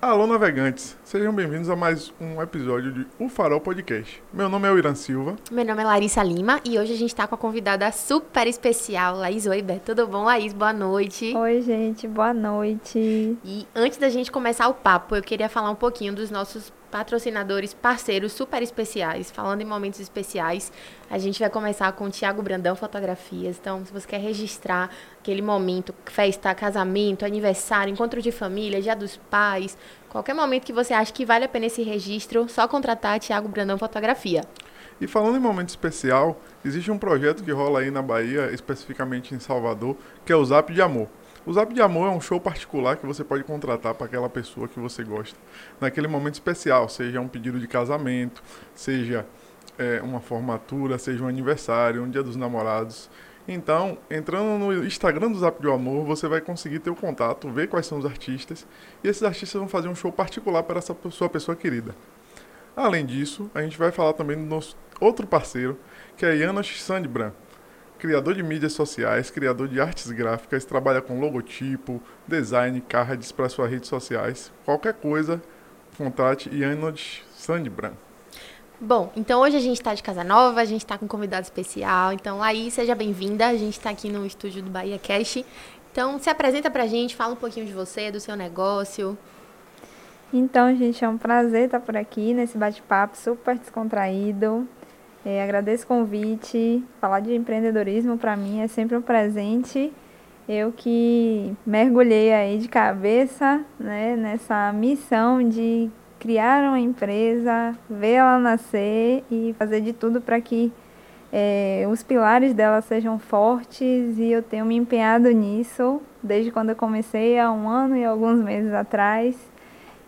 [0.00, 0.94] Alô, navegantes!
[1.02, 4.22] Sejam bem-vindos a mais um episódio de O Farol Podcast.
[4.30, 5.36] Meu nome é o Irã Silva.
[5.50, 9.16] Meu nome é Larissa Lima e hoje a gente está com a convidada super especial,
[9.16, 9.80] Laís Weber.
[9.80, 10.52] Tudo bom, Laís?
[10.52, 11.34] Boa noite.
[11.34, 13.38] Oi, gente, boa noite.
[13.42, 17.74] E antes da gente começar o papo, eu queria falar um pouquinho dos nossos patrocinadores,
[17.74, 19.30] parceiros super especiais.
[19.30, 20.72] Falando em momentos especiais,
[21.10, 23.58] a gente vai começar com o Tiago Brandão Fotografias.
[23.60, 24.90] Então, se você quer registrar
[25.20, 29.76] aquele momento, festa, casamento, aniversário, encontro de família, dia dos pais,
[30.08, 33.76] qualquer momento que você acha que vale a pena esse registro, só contratar Tiago Brandão
[33.78, 34.42] Fotografia.
[35.00, 39.38] E falando em momento especial, existe um projeto que rola aí na Bahia, especificamente em
[39.38, 41.08] Salvador, que é o Zap de Amor.
[41.46, 44.66] O Zap de Amor é um show particular que você pode contratar para aquela pessoa
[44.66, 45.38] que você gosta
[45.80, 48.42] naquele momento especial, seja um pedido de casamento,
[48.74, 49.24] seja
[49.78, 53.08] é, uma formatura, seja um aniversário, um dia dos namorados.
[53.46, 57.68] Então, entrando no Instagram do Zap de Amor, você vai conseguir ter o contato, ver
[57.68, 58.66] quais são os artistas,
[59.04, 61.94] e esses artistas vão fazer um show particular para essa sua pessoa querida.
[62.74, 65.78] Além disso, a gente vai falar também do nosso outro parceiro,
[66.16, 67.32] que é Janos Sandbrand
[67.98, 73.70] criador de mídias sociais, criador de artes gráficas, trabalha com logotipo, design, cards para suas
[73.70, 74.52] redes sociais.
[74.64, 75.42] Qualquer coisa,
[75.96, 77.94] contate Yanod Sandbrand.
[78.78, 81.44] Bom, então hoje a gente está de casa nova, a gente está com um convidado
[81.44, 82.12] especial.
[82.12, 83.46] Então, aí, seja bem-vinda.
[83.46, 85.42] A gente está aqui no estúdio do Bahia Cash.
[85.90, 89.16] Então, se apresenta para a gente, fala um pouquinho de você, do seu negócio.
[90.30, 94.68] Então, gente, é um prazer estar por aqui nesse bate-papo super descontraído.
[95.28, 96.84] É, agradeço o convite.
[97.00, 99.92] Falar de empreendedorismo para mim é sempre um presente.
[100.48, 108.38] Eu que mergulhei aí de cabeça né, nessa missão de criar uma empresa, ver ela
[108.38, 110.72] nascer e fazer de tudo para que
[111.32, 116.76] é, os pilares dela sejam fortes e eu tenho me empenhado nisso desde quando eu
[116.76, 119.36] comecei há um ano e alguns meses atrás.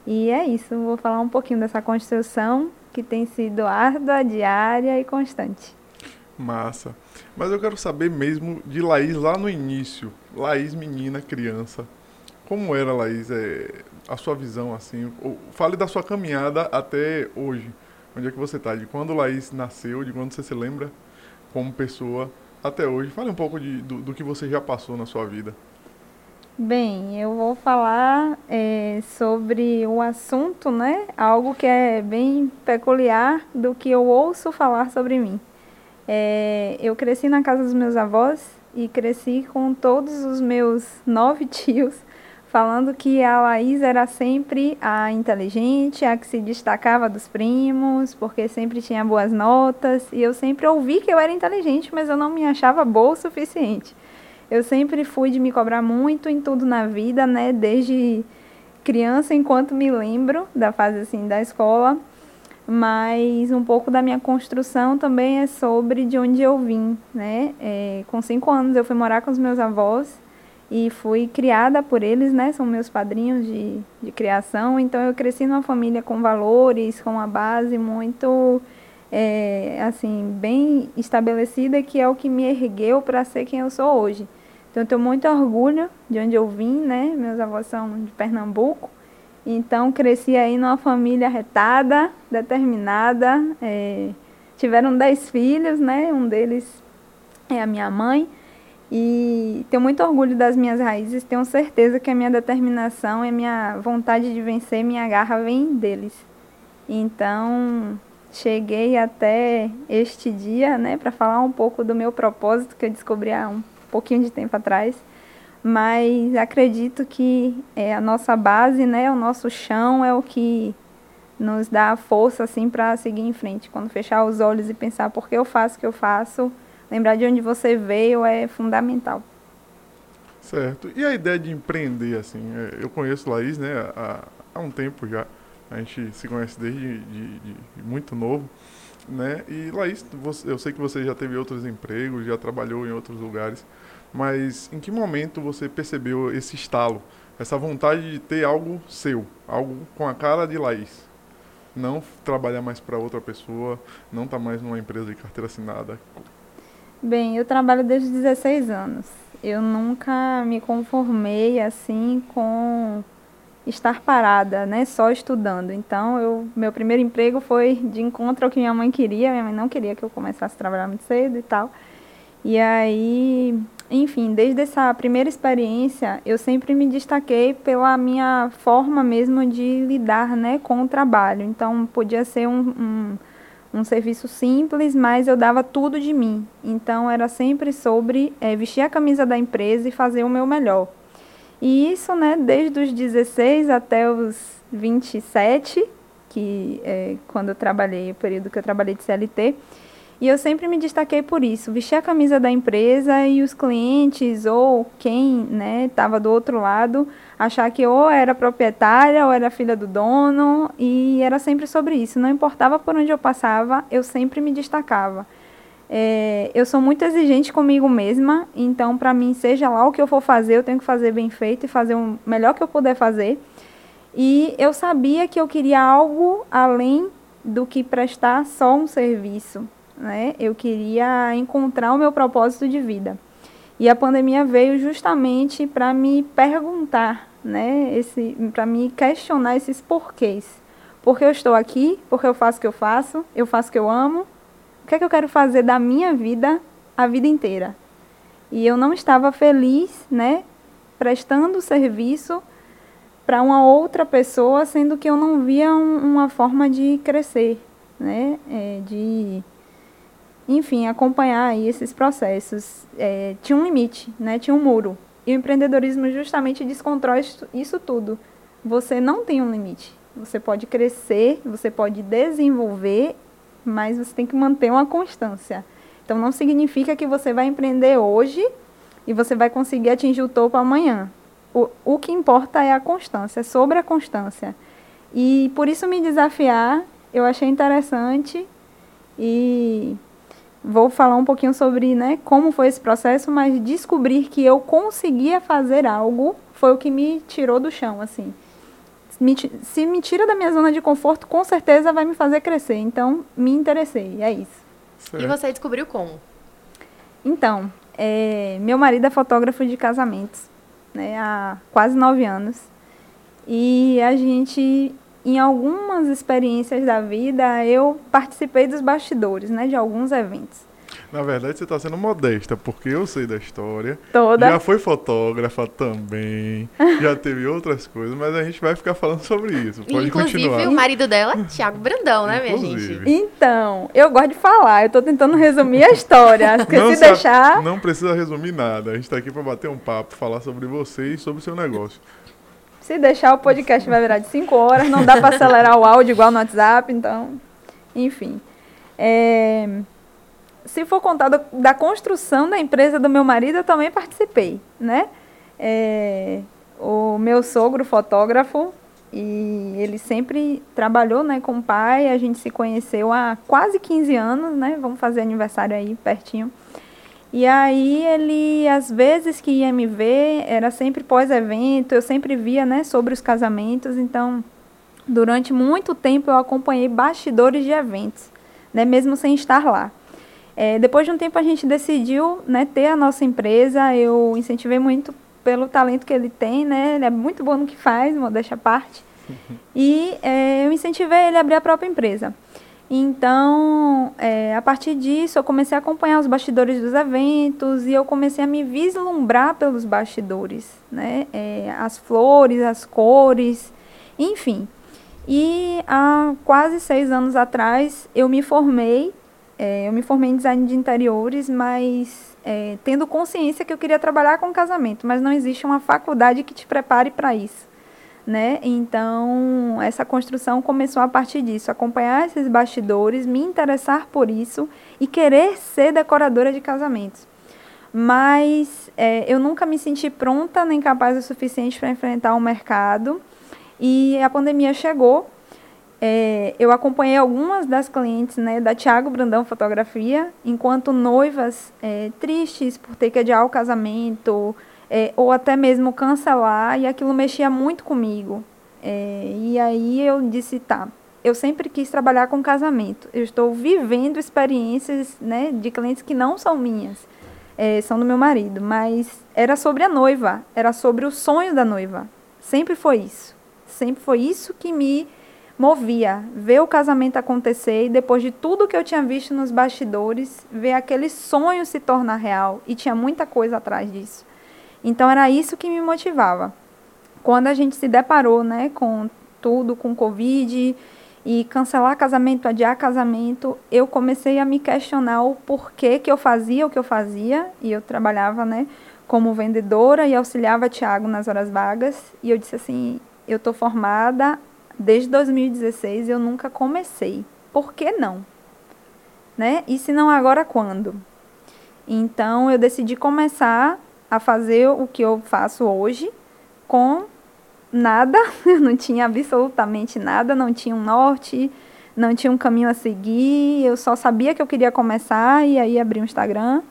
[0.06, 5.04] E é isso, vou falar um pouquinho dessa construção que tem sido árdua, diária e
[5.04, 5.72] constante.
[6.36, 6.96] Massa.
[7.36, 10.12] Mas eu quero saber mesmo de Laís lá no início.
[10.34, 11.86] Laís, menina, criança.
[12.48, 15.12] Como era, Laís, é, a sua visão, assim?
[15.52, 17.70] Fale da sua caminhada até hoje.
[18.16, 18.74] Onde é que você está?
[18.74, 20.90] De quando Laís nasceu, de quando você se lembra
[21.52, 22.28] como pessoa
[22.64, 23.12] até hoje.
[23.12, 25.54] Fale um pouco de, do, do que você já passou na sua vida.
[26.60, 31.06] Bem, eu vou falar é, sobre o assunto, né?
[31.16, 35.38] Algo que é bem peculiar do que eu ouço falar sobre mim.
[36.08, 41.46] É, eu cresci na casa dos meus avós e cresci com todos os meus nove
[41.46, 41.94] tios
[42.48, 48.48] falando que a Laís era sempre a inteligente, a que se destacava dos primos, porque
[48.48, 50.08] sempre tinha boas notas.
[50.12, 53.16] E eu sempre ouvi que eu era inteligente, mas eu não me achava boa o
[53.16, 53.94] suficiente.
[54.50, 57.52] Eu sempre fui de me cobrar muito em tudo na vida, né?
[57.52, 58.24] Desde
[58.82, 61.98] criança, enquanto me lembro da fase assim da escola.
[62.66, 67.54] Mas um pouco da minha construção também é sobre de onde eu vim, né?
[67.60, 70.18] É, com cinco anos eu fui morar com os meus avós
[70.70, 72.52] e fui criada por eles, né?
[72.52, 74.80] São meus padrinhos de, de criação.
[74.80, 78.62] Então eu cresci numa família com valores, com uma base muito
[79.10, 83.98] é, assim bem estabelecida que é o que me ergueu para ser quem eu sou
[84.00, 84.26] hoje.
[84.70, 87.12] Então, eu tenho muito orgulho de onde eu vim, né?
[87.16, 88.90] Meus avós são de Pernambuco.
[89.46, 93.42] Então, cresci aí numa família retada, determinada.
[93.62, 94.10] É,
[94.56, 96.12] tiveram dez filhos, né?
[96.12, 96.82] Um deles
[97.48, 98.28] é a minha mãe.
[98.90, 101.24] E tenho muito orgulho das minhas raízes.
[101.24, 105.74] Tenho certeza que a minha determinação e a minha vontade de vencer, minha garra vem
[105.74, 106.14] deles.
[106.88, 107.98] Então,
[108.32, 113.32] cheguei até este dia, né, para falar um pouco do meu propósito que eu descobri
[113.32, 114.96] há um pouquinho de tempo atrás,
[115.62, 120.74] mas acredito que é a nossa base, né, o nosso chão é o que
[121.38, 123.70] nos dá força assim para seguir em frente.
[123.70, 126.50] Quando fechar os olhos e pensar por que eu faço o que eu faço,
[126.90, 129.22] lembrar de onde você veio é fundamental.
[130.40, 130.90] Certo.
[130.96, 132.40] E a ideia de empreender assim?
[132.56, 134.24] É, eu conheço Laís, né, há,
[134.54, 135.26] há um tempo já.
[135.70, 137.38] A gente se conhece desde de, de,
[137.76, 138.48] de muito novo,
[139.06, 139.44] né?
[139.46, 143.20] E Laís, você, eu sei que você já teve outros empregos, já trabalhou em outros
[143.20, 143.66] lugares.
[144.12, 147.02] Mas em que momento você percebeu esse estalo,
[147.38, 151.06] essa vontade de ter algo seu, algo com a cara de Laís?
[151.76, 153.78] Não trabalhar mais para outra pessoa,
[154.12, 155.98] não estar tá mais numa empresa de carteira assinada.
[157.00, 159.06] Bem, eu trabalho desde 16 anos.
[159.42, 163.04] Eu nunca me conformei assim com
[163.64, 165.70] estar parada, né, só estudando.
[165.70, 169.30] Então, eu, meu primeiro emprego foi de encontro ao que minha mãe queria.
[169.30, 171.70] Minha mãe não queria que eu começasse a trabalhar muito cedo e tal.
[172.44, 179.46] E aí enfim, desde essa primeira experiência, eu sempre me destaquei pela minha forma mesmo
[179.46, 181.42] de lidar né, com o trabalho.
[181.42, 183.18] Então, podia ser um,
[183.72, 186.46] um, um serviço simples, mas eu dava tudo de mim.
[186.62, 190.88] Então, era sempre sobre é, vestir a camisa da empresa e fazer o meu melhor.
[191.60, 194.36] E isso, né, desde os 16 até os
[194.70, 195.82] 27,
[196.28, 199.56] que é quando eu trabalhei, o período que eu trabalhei de CLT,
[200.20, 204.46] e eu sempre me destaquei por isso, vestir a camisa da empresa e os clientes
[204.46, 205.46] ou quem
[205.86, 207.06] estava do outro lado
[207.38, 212.18] achar que ou era proprietária ou era filha do dono e era sempre sobre isso.
[212.18, 215.24] Não importava por onde eu passava, eu sempre me destacava.
[215.88, 220.06] É, eu sou muito exigente comigo mesma, então para mim, seja lá o que eu
[220.08, 222.96] for fazer, eu tenho que fazer bem feito e fazer o melhor que eu puder
[222.96, 223.40] fazer.
[224.12, 227.08] E eu sabia que eu queria algo além
[227.44, 229.68] do que prestar só um serviço
[229.98, 230.34] né?
[230.38, 233.18] Eu queria encontrar o meu propósito de vida.
[233.78, 237.96] E a pandemia veio justamente para me perguntar, né?
[237.96, 240.60] Esse, para me questionar esses porquês.
[241.02, 241.98] Por que eu estou aqui?
[242.08, 243.24] Por que eu faço o que eu faço?
[243.34, 244.26] Eu faço o que eu amo?
[244.84, 246.60] O que é que eu quero fazer da minha vida
[246.96, 247.76] a vida inteira?
[248.50, 250.42] E eu não estava feliz, né?
[250.98, 252.42] Prestando serviço
[253.24, 257.60] para uma outra pessoa, sendo que eu não via um, uma forma de crescer,
[258.00, 258.38] né?
[258.50, 259.42] É, de
[260.48, 262.86] enfim, acompanhar aí esses processos.
[262.98, 264.38] É, tinha um limite, né?
[264.38, 264.96] tinha um muro.
[265.26, 267.22] E o empreendedorismo justamente desconstrói
[267.52, 268.18] isso tudo.
[268.64, 269.96] Você não tem um limite.
[270.16, 273.14] Você pode crescer, você pode desenvolver,
[273.62, 275.64] mas você tem que manter uma constância.
[276.02, 278.44] Então não significa que você vai empreender hoje
[279.06, 281.10] e você vai conseguir atingir o topo amanhã.
[281.54, 284.56] O, o que importa é a constância, é sobre a constância.
[285.14, 288.46] E por isso me desafiar, eu achei interessante
[289.18, 289.96] e
[290.62, 295.40] vou falar um pouquinho sobre né, como foi esse processo, mas descobrir que eu conseguia
[295.40, 298.34] fazer algo foi o que me tirou do chão, assim.
[299.20, 302.76] Me, se me tira da minha zona de conforto, com certeza vai me fazer crescer.
[302.76, 304.68] Então, me interessei, é isso.
[304.98, 305.22] Certo.
[305.22, 306.20] E você descobriu como?
[307.24, 310.42] Então, é, meu marido é fotógrafo de casamentos,
[310.94, 312.60] né, há quase nove anos.
[313.46, 314.94] E a gente
[315.24, 320.68] em algumas experiências da vida, eu participei dos bastidores, né, de alguns eventos.
[321.12, 323.98] Na verdade, você está sendo modesta, porque eu sei da história.
[324.12, 324.48] Toda.
[324.48, 326.68] Já foi fotógrafa também,
[327.00, 329.82] já teve outras coisas, mas a gente vai ficar falando sobre isso.
[329.84, 330.68] Pode Inclusive, continuar.
[330.68, 333.04] o marido dela, Thiago Brandão, né, minha Inclusive.
[333.04, 333.10] gente?
[333.10, 336.58] Então, eu gosto de falar, eu estou tentando resumir a história.
[336.58, 337.62] Porque não se deixar.
[337.62, 338.90] Não precisa resumir nada.
[338.90, 341.54] A gente está aqui para bater um papo, falar sobre você e sobre o seu
[341.54, 342.00] negócio.
[342.88, 346.12] Se deixar, o podcast vai virar de 5 horas, não dá para acelerar o áudio
[346.12, 347.38] igual no WhatsApp, então,
[347.94, 348.40] enfim.
[348.98, 349.68] É,
[350.64, 355.06] se for contar do- da construção da empresa do meu marido, eu também participei, né?
[355.58, 356.40] É,
[356.80, 358.72] o meu sogro, fotógrafo,
[359.12, 364.16] e ele sempre trabalhou né, com o pai, a gente se conheceu há quase 15
[364.16, 364.78] anos, né?
[364.80, 366.50] Vamos fazer aniversário aí pertinho.
[367.32, 372.64] E aí ele, às vezes que ia me ver, era sempre pós-evento, eu sempre via,
[372.64, 374.42] né, sobre os casamentos, então
[375.06, 378.30] durante muito tempo eu acompanhei bastidores de eventos,
[378.72, 379.90] né, mesmo sem estar lá.
[380.56, 384.78] É, depois de um tempo a gente decidiu, né, ter a nossa empresa, eu incentivei
[384.78, 385.14] muito
[385.44, 388.58] pelo talento que ele tem, né, ele é muito bom no que faz, modéstia à
[388.58, 389.04] parte,
[389.76, 392.34] e é, eu incentivei ele a abrir a própria empresa.
[392.90, 398.02] Então, é, a partir disso, eu comecei a acompanhar os bastidores dos eventos e eu
[398.02, 401.26] comecei a me vislumbrar pelos bastidores, né?
[401.30, 403.72] É, as flores, as cores,
[404.18, 404.66] enfim.
[405.26, 409.12] E há quase seis anos atrás, eu me formei,
[409.58, 413.98] é, eu me formei em design de interiores, mas é, tendo consciência que eu queria
[413.98, 417.67] trabalhar com casamento, mas não existe uma faculdade que te prepare para isso
[418.28, 418.58] né?
[418.62, 424.68] Então, essa construção começou a partir disso, acompanhar esses bastidores, me interessar por isso
[425.00, 427.26] e querer ser decoradora de casamentos.
[427.90, 433.18] Mas é, eu nunca me senti pronta nem capaz o suficiente para enfrentar o mercado.
[433.80, 435.30] E a pandemia chegou.
[435.98, 442.76] É, eu acompanhei algumas das clientes né, da Thiago Brandão Fotografia, enquanto noivas é, tristes
[442.76, 444.54] por ter que adiar o casamento,
[444.90, 448.42] é, ou até mesmo cancelar, e aquilo mexia muito comigo.
[448.82, 450.88] É, e aí eu disse, tá,
[451.22, 453.08] eu sempre quis trabalhar com casamento.
[453.12, 457.06] Eu estou vivendo experiências né, de clientes que não são minhas,
[457.56, 461.64] é, são do meu marido, mas era sobre a noiva, era sobre o sonho da
[461.64, 462.08] noiva.
[462.40, 463.36] Sempre foi isso.
[463.66, 465.06] Sempre foi isso que me
[465.58, 470.46] movia ver o casamento acontecer e depois de tudo que eu tinha visto nos bastidores,
[470.52, 474.24] ver aquele sonho se tornar real e tinha muita coisa atrás disso.
[474.82, 476.52] Então era isso que me motivava.
[477.22, 480.74] Quando a gente se deparou, né, com tudo, com Covid
[481.24, 486.66] e cancelar casamento, adiar casamento, eu comecei a me questionar o porquê que eu fazia
[486.66, 488.66] o que eu fazia e eu trabalhava, né,
[489.06, 494.38] como vendedora e auxiliava Tiago nas horas vagas e eu disse assim, eu tô formada
[494.78, 497.24] desde 2016 eu nunca comecei.
[497.52, 498.24] Por que não?
[499.36, 499.64] Né?
[499.66, 500.94] E se não agora quando?
[501.86, 503.78] Então eu decidi começar
[504.10, 506.10] a fazer o que eu faço hoje
[506.66, 507.04] com
[507.72, 511.50] nada, eu não tinha absolutamente nada, não tinha um norte,
[511.96, 515.78] não tinha um caminho a seguir, eu só sabia que eu queria começar e aí
[515.78, 516.62] abri um Instagram,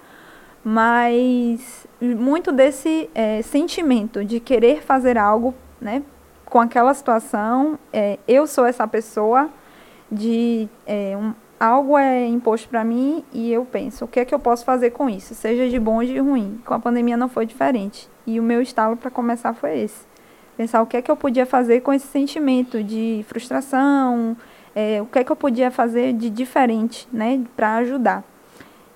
[0.64, 6.04] mas muito desse é, sentimento de querer fazer algo, né,
[6.46, 9.50] com aquela situação, é, eu sou essa pessoa
[10.10, 14.34] de é, um, algo é imposto para mim e eu penso, o que é que
[14.34, 16.62] eu posso fazer com isso, seja de bom ou de ruim.
[16.66, 18.10] Com a pandemia não foi diferente.
[18.26, 20.06] E o meu estalo para começar foi esse.
[20.56, 24.36] Pensar o que é que eu podia fazer com esse sentimento de frustração,
[24.76, 28.24] é, o que é que eu podia fazer de diferente, né, para ajudar.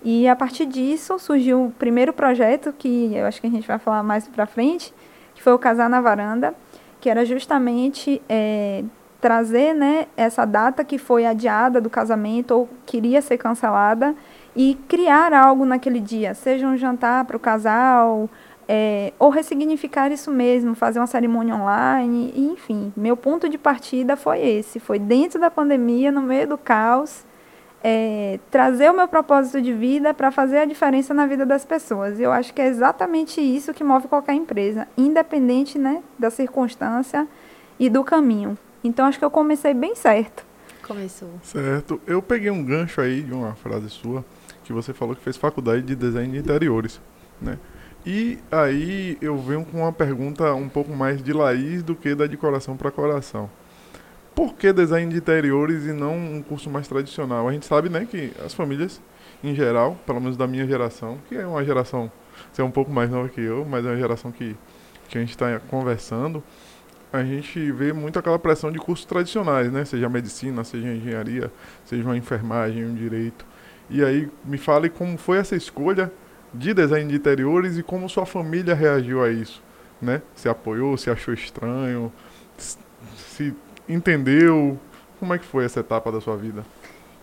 [0.03, 3.77] E a partir disso surgiu o primeiro projeto que eu acho que a gente vai
[3.77, 4.94] falar mais para frente,
[5.36, 6.56] que foi o Casar na Varanda,
[7.00, 8.84] que era justamente é,
[9.22, 14.16] trazer né, essa data que foi adiada do casamento ou queria ser cancelada
[14.56, 18.28] e criar algo naquele dia, seja um jantar para o casal,
[18.68, 22.92] é, ou ressignificar isso mesmo, fazer uma cerimônia online, enfim.
[22.98, 27.24] Meu ponto de partida foi esse, foi dentro da pandemia, no meio do caos,
[27.84, 32.20] é, trazer o meu propósito de vida para fazer a diferença na vida das pessoas.
[32.20, 37.28] Eu acho que é exatamente isso que move qualquer empresa, independente né, da circunstância
[37.80, 38.58] e do caminho.
[38.84, 40.46] Então acho que eu comecei bem certo.
[40.84, 41.30] Começou.
[41.44, 42.02] Certo.
[42.06, 44.26] Eu peguei um gancho aí de uma frase sua
[44.64, 47.00] que você falou que fez faculdade de design de interiores,
[47.42, 47.58] né?
[48.06, 52.26] E aí eu venho com uma pergunta um pouco mais de Laís do que da
[52.26, 53.50] decoração para coração
[54.36, 57.48] por que design de interiores e não um curso mais tradicional?
[57.48, 59.02] A gente sabe, né, que as famílias,
[59.44, 62.12] em geral, pelo menos da minha geração, que é uma geração,
[62.52, 64.56] você é um pouco mais nova que eu, mas é uma geração que,
[65.10, 66.44] que a gente está conversando,
[67.12, 69.84] a gente vê muito aquela pressão de cursos tradicionais, né?
[69.84, 71.51] Seja medicina, seja engenharia,
[71.84, 73.46] seja uma enfermagem, um direito.
[73.89, 76.12] E aí, me fale como foi essa escolha
[76.53, 79.62] de design de interiores e como sua família reagiu a isso,
[80.01, 80.22] né?
[80.36, 82.12] Se apoiou, se achou estranho,
[83.18, 83.53] se
[83.88, 84.80] entendeu?
[85.20, 86.63] Como é que foi essa etapa da sua vida?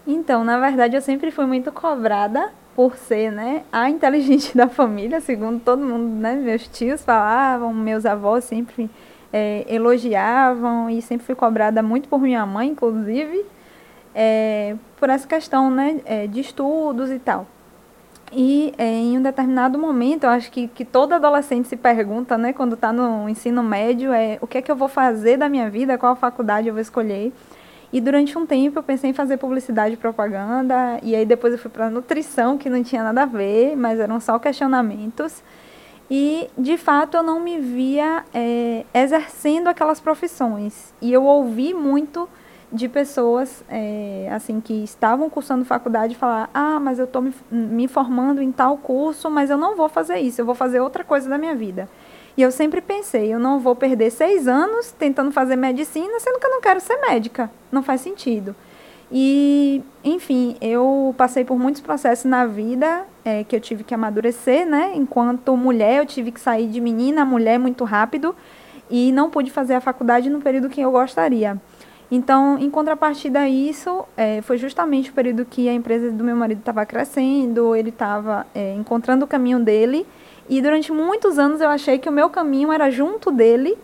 [0.06, 5.20] Então, na verdade, eu sempre fui muito cobrada por ser, né, a inteligente da família,
[5.20, 8.88] segundo todo mundo, né, meus tios falavam, meus avós sempre
[9.32, 13.44] é, elogiavam e sempre fui cobrada muito por minha mãe, inclusive,
[14.14, 17.46] é, por essa questão, né, é, de estudos e tal.
[18.30, 22.52] E é, em um determinado momento, eu acho que, que todo adolescente se pergunta, né,
[22.52, 25.70] quando está no ensino médio, é o que é que eu vou fazer da minha
[25.70, 27.32] vida, qual faculdade eu vou escolher.
[27.90, 31.58] E durante um tempo eu pensei em fazer publicidade e propaganda, e aí depois eu
[31.58, 35.42] fui para nutrição, que não tinha nada a ver, mas eram só questionamentos.
[36.10, 40.94] E, de fato, eu não me via é, exercendo aquelas profissões.
[41.02, 42.28] E eu ouvi muito
[42.72, 47.88] de pessoas é, assim que estavam cursando faculdade falar ah mas eu estou me, me
[47.88, 51.30] formando em tal curso mas eu não vou fazer isso eu vou fazer outra coisa
[51.30, 51.88] da minha vida.
[52.36, 56.46] E eu sempre pensei eu não vou perder seis anos tentando fazer medicina sendo que
[56.46, 57.50] eu não quero ser médica.
[57.72, 58.54] Não faz sentido
[59.10, 64.66] e enfim eu passei por muitos processos na vida é, que eu tive que amadurecer
[64.66, 64.92] né?
[64.94, 68.34] Enquanto mulher eu tive que sair de menina a mulher muito rápido
[68.90, 71.60] e não pude fazer a faculdade no período que eu gostaria.
[72.10, 76.34] Então, em contrapartida a isso, é, foi justamente o período que a empresa do meu
[76.34, 80.06] marido estava crescendo, ele estava é, encontrando o caminho dele,
[80.48, 83.76] e durante muitos anos eu achei que o meu caminho era junto dele,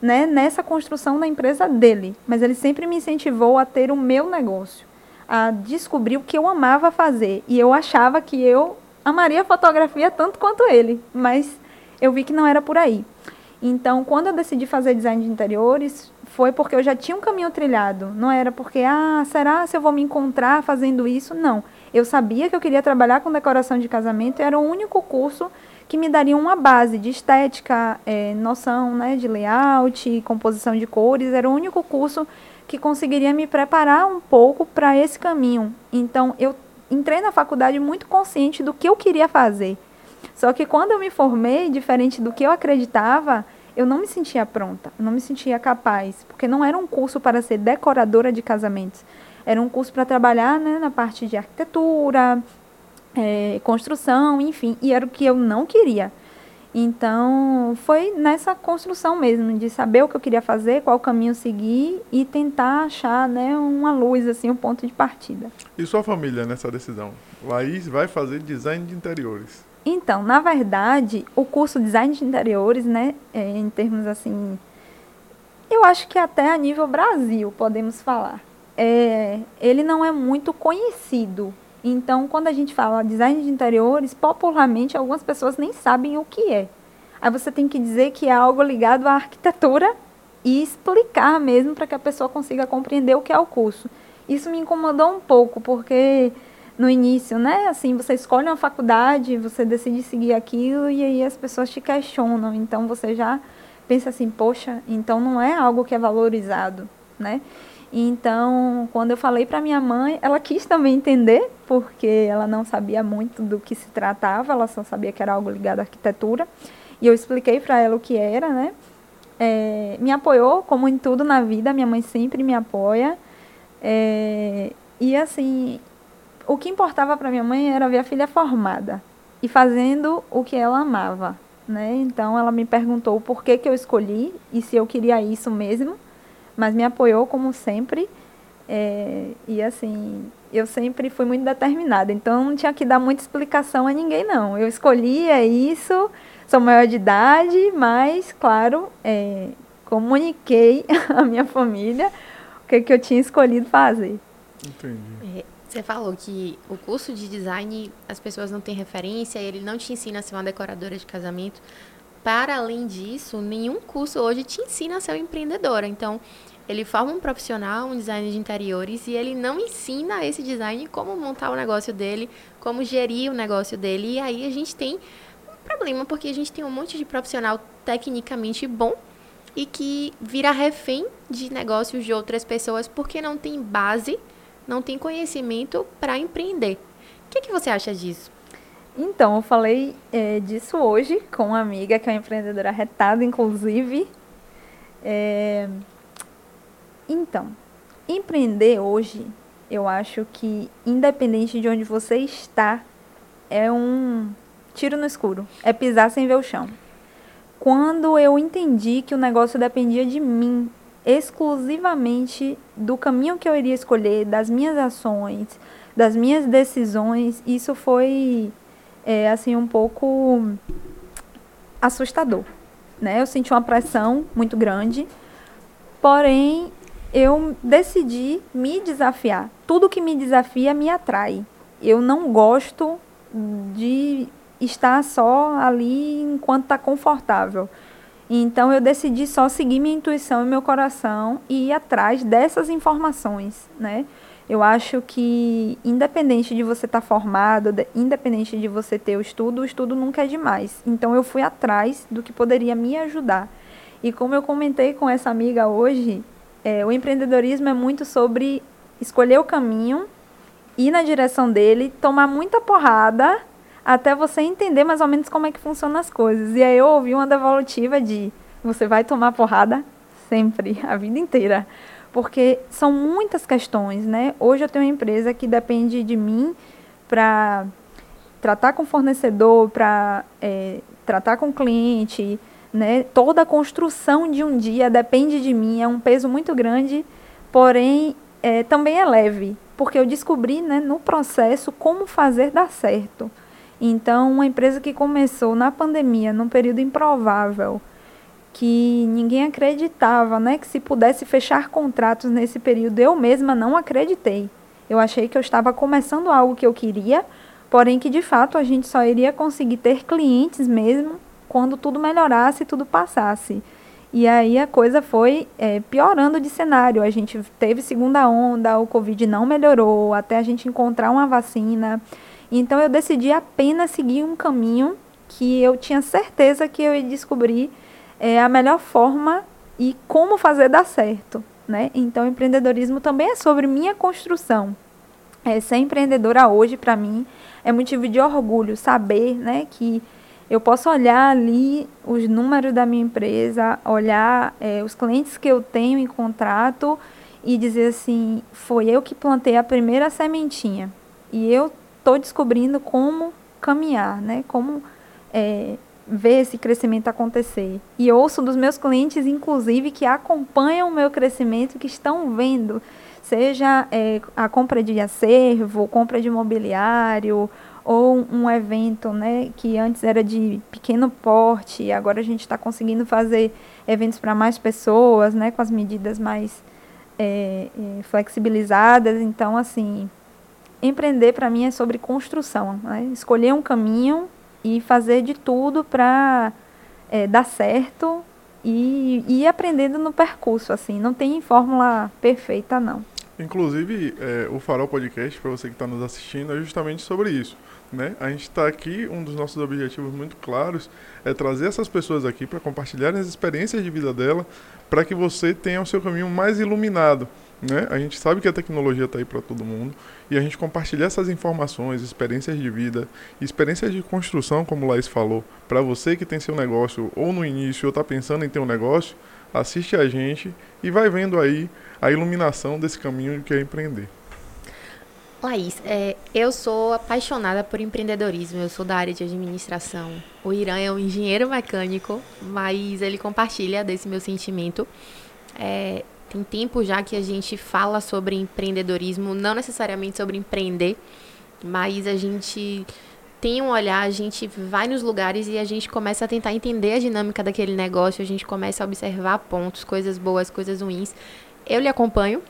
[0.00, 2.16] né, nessa construção da empresa dele.
[2.26, 4.86] Mas ele sempre me incentivou a ter o meu negócio,
[5.28, 7.44] a descobrir o que eu amava fazer.
[7.46, 11.58] E eu achava que eu amaria fotografia tanto quanto ele, mas
[12.00, 13.04] eu vi que não era por aí.
[13.62, 17.50] Então, quando eu decidi fazer design de interiores, foi porque eu já tinha um caminho
[17.50, 18.06] trilhado.
[18.06, 21.34] Não era porque, ah, será se eu vou me encontrar fazendo isso?
[21.34, 21.62] Não.
[21.92, 25.50] Eu sabia que eu queria trabalhar com decoração de casamento e era o único curso
[25.90, 31.32] que me daria uma base de estética, é, noção né, de layout, composição de cores.
[31.32, 32.24] Era o único curso
[32.68, 35.74] que conseguiria me preparar um pouco para esse caminho.
[35.92, 36.54] Então, eu
[36.88, 39.76] entrei na faculdade muito consciente do que eu queria fazer.
[40.36, 43.44] Só que quando eu me formei, diferente do que eu acreditava,
[43.76, 47.42] eu não me sentia pronta, não me sentia capaz, porque não era um curso para
[47.42, 49.04] ser decoradora de casamentos.
[49.44, 52.40] Era um curso para trabalhar né, na parte de arquitetura,
[53.14, 56.12] é, construção, enfim, e era o que eu não queria.
[56.72, 62.00] Então, foi nessa construção mesmo, de saber o que eu queria fazer, qual caminho seguir
[62.12, 65.50] e tentar achar né, uma luz, assim, um ponto de partida.
[65.76, 67.10] E sua família nessa decisão?
[67.44, 69.64] Laís vai fazer design de interiores.
[69.84, 74.56] Então, na verdade, o curso design de interiores, né, é, em termos assim,
[75.68, 78.40] eu acho que até a nível Brasil, podemos falar,
[78.76, 81.52] é, ele não é muito conhecido
[81.82, 86.52] então, quando a gente fala design de interiores, popularmente algumas pessoas nem sabem o que
[86.52, 86.68] é.
[87.20, 89.94] Aí você tem que dizer que é algo ligado à arquitetura
[90.44, 93.88] e explicar mesmo para que a pessoa consiga compreender o que é o curso.
[94.28, 96.32] Isso me incomodou um pouco, porque
[96.78, 101.36] no início, né, assim, você escolhe uma faculdade, você decide seguir aquilo e aí as
[101.36, 102.54] pessoas te questionam.
[102.54, 103.40] Então você já
[103.86, 107.40] pensa assim, poxa, então não é algo que é valorizado, né?
[107.92, 113.02] Então, quando eu falei para minha mãe, ela quis também entender, porque ela não sabia
[113.02, 116.46] muito do que se tratava, ela só sabia que era algo ligado à arquitetura.
[117.02, 118.72] E eu expliquei para ela o que era, né?
[119.40, 123.18] É, me apoiou, como em tudo na vida, minha mãe sempre me apoia.
[123.82, 125.80] É, e assim,
[126.46, 129.02] o que importava para minha mãe era ver a filha formada
[129.42, 131.94] e fazendo o que ela amava, né?
[131.94, 135.96] Então ela me perguntou por que, que eu escolhi e se eu queria isso mesmo
[136.60, 138.06] mas me apoiou como sempre.
[138.68, 143.86] É, e assim, eu sempre fui muito determinada, então não tinha que dar muita explicação
[143.86, 144.58] a ninguém, não.
[144.58, 146.10] Eu escolhi, é isso,
[146.46, 149.48] sou maior de idade, mas, claro, é,
[149.86, 152.12] comuniquei à minha família
[152.62, 154.20] o que, que eu tinha escolhido fazer.
[154.64, 155.38] Entendi.
[155.38, 159.78] É, você falou que o curso de design as pessoas não têm referência, ele não
[159.78, 161.62] te ensina a ser uma decoradora de casamento.
[162.22, 165.86] Para além disso, nenhum curso hoje te ensina a ser uma empreendedora.
[165.86, 166.20] Então,
[166.70, 171.16] ele forma um profissional, um designer de interiores, e ele não ensina esse design como
[171.16, 174.12] montar o negócio dele, como gerir o negócio dele.
[174.14, 177.60] E aí a gente tem um problema, porque a gente tem um monte de profissional
[177.84, 178.94] tecnicamente bom
[179.56, 184.18] e que vira refém de negócios de outras pessoas porque não tem base,
[184.66, 186.78] não tem conhecimento para empreender.
[187.26, 188.30] O que, que você acha disso?
[188.96, 194.06] Então, eu falei é, disso hoje com uma amiga que é uma empreendedora retada, inclusive.
[195.02, 195.68] É,
[197.12, 197.48] então,
[198.08, 199.26] empreender hoje,
[199.68, 202.82] eu acho que independente de onde você está,
[203.50, 204.30] é um
[204.74, 206.68] tiro no escuro, é pisar sem ver o chão.
[207.58, 210.70] Quando eu entendi que o negócio dependia de mim,
[211.04, 215.58] exclusivamente do caminho que eu iria escolher, das minhas ações,
[215.96, 218.52] das minhas decisões, isso foi
[219.04, 220.54] é, assim um pouco
[221.82, 222.44] assustador,
[223.00, 223.20] né?
[223.20, 225.08] Eu senti uma pressão muito grande,
[226.00, 226.72] porém
[227.12, 229.50] eu decidi me desafiar.
[229.66, 231.44] Tudo que me desafia me atrai.
[231.82, 232.98] Eu não gosto
[233.74, 234.28] de
[234.60, 237.68] estar só ali enquanto está confortável.
[238.28, 243.68] Então eu decidi só seguir minha intuição e meu coração e ir atrás dessas informações,
[243.78, 244.06] né?
[244.48, 249.20] Eu acho que independente de você estar tá formado, de, independente de você ter o
[249.20, 250.82] estudo, o estudo nunca é demais.
[250.86, 253.48] Então eu fui atrás do que poderia me ajudar.
[254.02, 256.22] E como eu comentei com essa amiga hoje,
[256.64, 258.62] é, o empreendedorismo é muito sobre
[259.00, 260.06] escolher o caminho,
[260.76, 263.40] ir na direção dele, tomar muita porrada
[263.84, 266.54] até você entender mais ou menos como é que funcionam as coisas.
[266.54, 269.84] E aí eu ouvi uma devolutiva de você vai tomar porrada
[270.28, 271.66] sempre, a vida inteira.
[272.12, 274.34] Porque são muitas questões, né?
[274.38, 276.54] Hoje eu tenho uma empresa que depende de mim
[277.08, 277.66] para
[278.40, 282.38] tratar com fornecedor, para é, tratar com cliente,
[282.72, 283.02] né?
[283.02, 287.04] Toda a construção de um dia depende de mim, é um peso muito grande,
[287.50, 293.30] porém é, também é leve, porque eu descobri né, no processo como fazer dar certo.
[293.80, 297.80] Então, uma empresa que começou na pandemia, num período improvável,
[298.52, 304.50] que ninguém acreditava, né, que se pudesse fechar contratos nesse período, eu mesma não acreditei.
[304.88, 307.24] Eu achei que eu estava começando algo que eu queria,
[307.70, 311.18] porém que de fato a gente só iria conseguir ter clientes mesmo
[311.50, 313.60] quando tudo melhorasse tudo passasse.
[314.12, 317.02] E aí a coisa foi é, piorando de cenário.
[317.02, 322.00] A gente teve segunda onda, o Covid não melhorou, até a gente encontrar uma vacina.
[322.52, 324.96] Então eu decidi apenas seguir um caminho
[325.28, 327.68] que eu tinha certeza que eu ia descobrir
[328.20, 329.42] é, a melhor forma
[329.76, 331.42] e como fazer dar certo.
[331.66, 331.90] Né?
[331.94, 334.74] Então, empreendedorismo também é sobre minha construção.
[335.44, 337.26] É, ser empreendedora hoje, para mim,
[337.64, 340.02] é motivo de orgulho saber né, que
[340.50, 345.62] Eu posso olhar ali os números da minha empresa, olhar é, os clientes que eu
[345.62, 346.98] tenho em contrato
[347.44, 350.92] e dizer assim: foi eu que plantei a primeira sementinha.
[351.32, 354.42] E eu estou descobrindo como caminhar, né?
[354.48, 354.82] Como
[355.32, 357.80] é, ver esse crescimento acontecer.
[357.96, 362.82] E ouço dos meus clientes, inclusive, que acompanham o meu crescimento, que estão vendo,
[363.22, 367.48] seja é, a compra de acervo, compra de mobiliário,
[367.84, 372.58] ou um evento, né, que antes era de pequeno porte, e agora a gente está
[372.58, 373.54] conseguindo fazer
[373.86, 376.62] eventos para mais pessoas, né, com as medidas mais
[377.18, 379.20] é, é, flexibilizadas.
[379.20, 380.08] Então, assim,
[380.82, 383.04] empreender para mim é sobre construção, né?
[383.12, 384.28] escolher um caminho
[384.64, 386.52] e fazer de tudo para
[387.10, 388.22] é, dar certo
[388.64, 390.98] e, ir aprendendo no percurso, assim.
[390.98, 393.04] Não tem fórmula perfeita, não.
[393.40, 397.56] Inclusive, é, o Farol Podcast, para você que está nos assistindo, é justamente sobre isso.
[397.90, 398.14] Né?
[398.20, 400.90] A gente está aqui, um dos nossos objetivos muito claros
[401.24, 404.46] é trazer essas pessoas aqui para compartilharem as experiências de vida dela,
[404.90, 407.26] para que você tenha o seu caminho mais iluminado.
[407.62, 407.86] Né?
[407.90, 409.94] A gente sabe que a tecnologia está aí para todo mundo
[410.30, 413.08] e a gente compartilhar essas informações, experiências de vida,
[413.40, 417.44] experiências de construção, como o Laís falou, para você que tem seu negócio ou no
[417.44, 419.16] início ou está pensando em ter um negócio,
[419.52, 421.68] assiste a gente e vai vendo aí
[422.00, 424.08] a iluminação desse caminho que é empreender.
[425.42, 430.22] Laís, é, eu sou apaixonada por empreendedorismo, eu sou da área de administração.
[430.44, 434.86] O Irã é um engenheiro mecânico, mas ele compartilha desse meu sentimento.
[435.58, 440.96] É, tem tempo já que a gente fala sobre empreendedorismo, não necessariamente sobre empreender,
[441.64, 442.86] mas a gente
[443.40, 446.92] tem um olhar, a gente vai nos lugares e a gente começa a tentar entender
[446.92, 451.14] a dinâmica daquele negócio, a gente começa a observar pontos, coisas boas, coisas ruins.
[451.66, 452.42] Eu lhe acompanho,